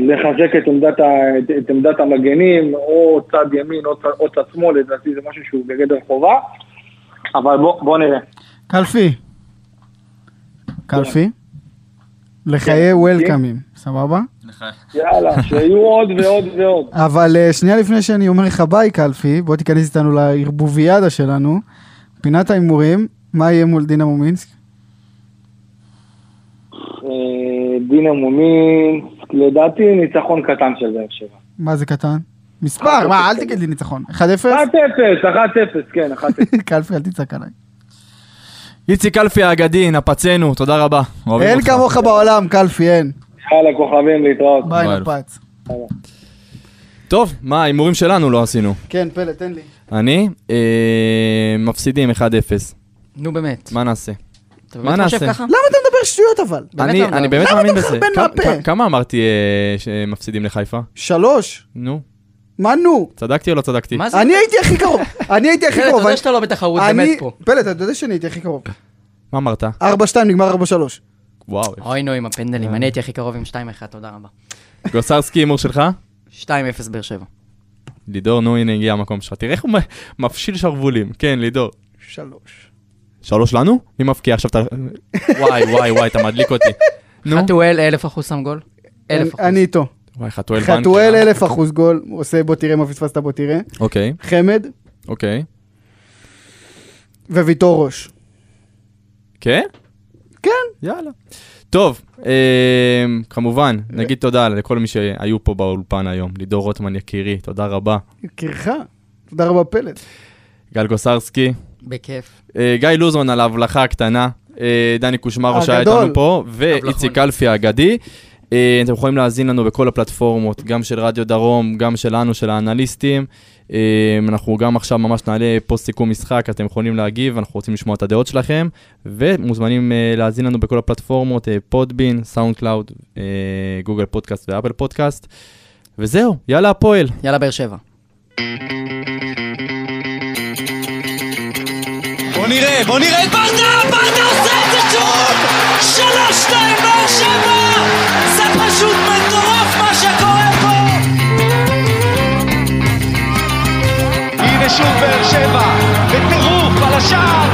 [0.00, 4.42] לחזק את עמדת, ה, את, את עמדת המגנים, או צד ימין או צד, או צד
[4.54, 6.34] שמאל, לדעתי זה משהו שהוא בגדר חובה,
[7.34, 8.18] אבל בוא, בוא נראה.
[8.66, 9.14] קלפי.
[10.86, 11.30] קלפי.
[12.46, 14.20] לחיי וולקאמים, סבבה?
[14.94, 16.86] יאללה, שיהיו עוד ועוד ועוד.
[16.92, 21.58] אבל אה, שנייה לפני שאני אומר לך ביי קלפי, בוא תיכנס איתנו לערבוביאדה שלנו,
[22.22, 24.48] פינת ההימורים, מה יהיה מול דינה מומינסק?
[26.74, 31.36] אה, דינמו מינסק, לדעתי ניצחון קטן של באר שבע.
[31.58, 32.16] מה זה קטן?
[32.62, 34.02] מספר, מה, אל תגיד לי ניצחון.
[34.10, 34.14] 1-0?
[34.14, 34.18] 1-0,
[35.22, 36.24] 1-0, כן, 1-0.
[36.66, 37.48] קלפי, אל תצעק עליי.
[38.88, 41.02] איציק קלפי האגדי, נפצנו, תודה רבה.
[41.40, 41.62] אין.
[41.62, 43.12] כמוך בעולם, קלפי, אין.
[43.52, 44.68] יאללה, כוכבים, להתראות.
[44.68, 45.00] ביי.
[45.00, 45.38] נפץ.
[47.08, 48.74] טוב, מה, ההימורים שלנו לא עשינו.
[48.88, 49.60] כן, פלא, תן לי.
[49.92, 52.14] אני, אה, מפסידים 1-0.
[53.16, 53.72] נו באמת.
[53.72, 54.12] מה נעשה?
[54.76, 55.18] אתה מה באמת נעשה?
[55.26, 55.44] ככה?
[55.44, 56.64] למה אתה מדבר שטויות אבל?
[56.74, 57.28] באמת אני, לא אני מדבר.
[57.30, 57.98] באמת למה מאמין אתה בזה.
[57.98, 58.62] מחרבן כמה- מהפה?
[58.62, 60.80] כמה- אמרתי אה, שמפסידים לחיפה?
[60.94, 61.66] שלוש.
[61.74, 62.00] נו,
[62.58, 63.10] מה נו?
[63.16, 63.98] צדקתי או לא צדקתי?
[64.14, 65.00] אני הייתי הכי קרוב.
[65.30, 66.02] אני הייתי הכי פלד, אתה קרוב.
[66.04, 67.30] יודע שאתה לא בתחרות אני- באמת פה.
[67.44, 68.62] פלט, אתה יודע שאני הייתי הכי קרוב.
[69.32, 69.64] מה אמרת?
[69.64, 69.66] 4-2
[70.26, 71.00] נגמר 4-3.
[71.48, 71.74] וואו.
[71.80, 74.28] אוי נו עם הפנדלים, אני הייתי הכי קרוב עם 2-1, תודה רבה.
[74.92, 75.82] גוסרסקי, הימור שלך?
[76.40, 76.46] 2-0
[76.90, 77.24] באר שבע.
[78.08, 79.34] לידור, נו, הנה הגיע המקום שלך.
[79.34, 79.70] תראה איך הוא
[80.18, 81.12] מפשיל שרוולים.
[81.18, 81.70] כן, לידור.
[82.08, 82.70] שלוש.
[83.24, 83.78] שלוש לנו?
[83.98, 84.48] מי מבקיע עכשיו?
[84.50, 84.62] אתה-
[85.38, 86.68] וואי, וואי, וואי, אתה מדליק אותי.
[87.26, 87.36] נו.
[87.42, 88.60] חתואל, אלף אחוז שם גול.
[89.10, 89.40] אלף אחוז.
[89.46, 89.86] אני איתו.
[90.16, 90.80] וואי, חתואל בנקר.
[90.80, 92.02] חתואל אלף אחוז גול.
[92.10, 93.58] עושה בוא תראה מה פספסת בוא תראה.
[93.80, 94.66] אוקיי, חמד
[95.08, 95.42] אוקיי.
[97.30, 98.08] וויטור ראש.
[99.40, 99.62] כן?
[100.42, 100.50] כן.
[100.82, 101.10] יאללה.
[101.70, 106.30] טוב, אה, כמובן, נגיד תודה לכל מי שהיו פה באולפן היום.
[106.38, 107.96] לידור רוטמן יקירי, תודה רבה.
[108.24, 108.68] יקירך.
[109.30, 110.00] תודה רבה פלט.
[110.74, 111.52] גל גוסרסקי.
[111.86, 112.42] בכיף.
[112.56, 114.28] אה, גיא לוזון על ההבלחה הקטנה.
[114.60, 115.80] אה, דני קושמרו שהיה.
[115.80, 117.98] איתנו פה, ואיציק קלפי האגדי.
[118.52, 123.26] אה, אתם יכולים להאזין לנו בכל הפלטפורמות, גם של רדיו דרום, גם שלנו, של האנליסטים.
[123.72, 127.94] אה, אנחנו גם עכשיו ממש נעלה פוסט סיכום משחק, אתם יכולים להגיב, אנחנו רוצים לשמוע
[127.94, 128.68] את הדעות שלכם,
[129.06, 132.90] ומוזמנים אה, להאזין לנו בכל הפלטפורמות, Podbean, SoundCloud, Google
[133.84, 135.26] Podcast ו Apple Podcast.
[135.98, 137.06] וזהו, יאללה הפועל.
[137.24, 137.76] יאללה באר שבע.
[142.44, 143.90] בוא נראה, בוא נראה את ברדה!
[143.90, 145.32] ברדה עושה את זה שוב!
[145.80, 147.82] שלוש, שתיים, באר שבע!
[148.36, 150.76] זה פשוט מטורף מה שקורה פה!
[154.38, 155.62] הנה שוב באר שבע,
[156.06, 157.48] בטירוף על השער,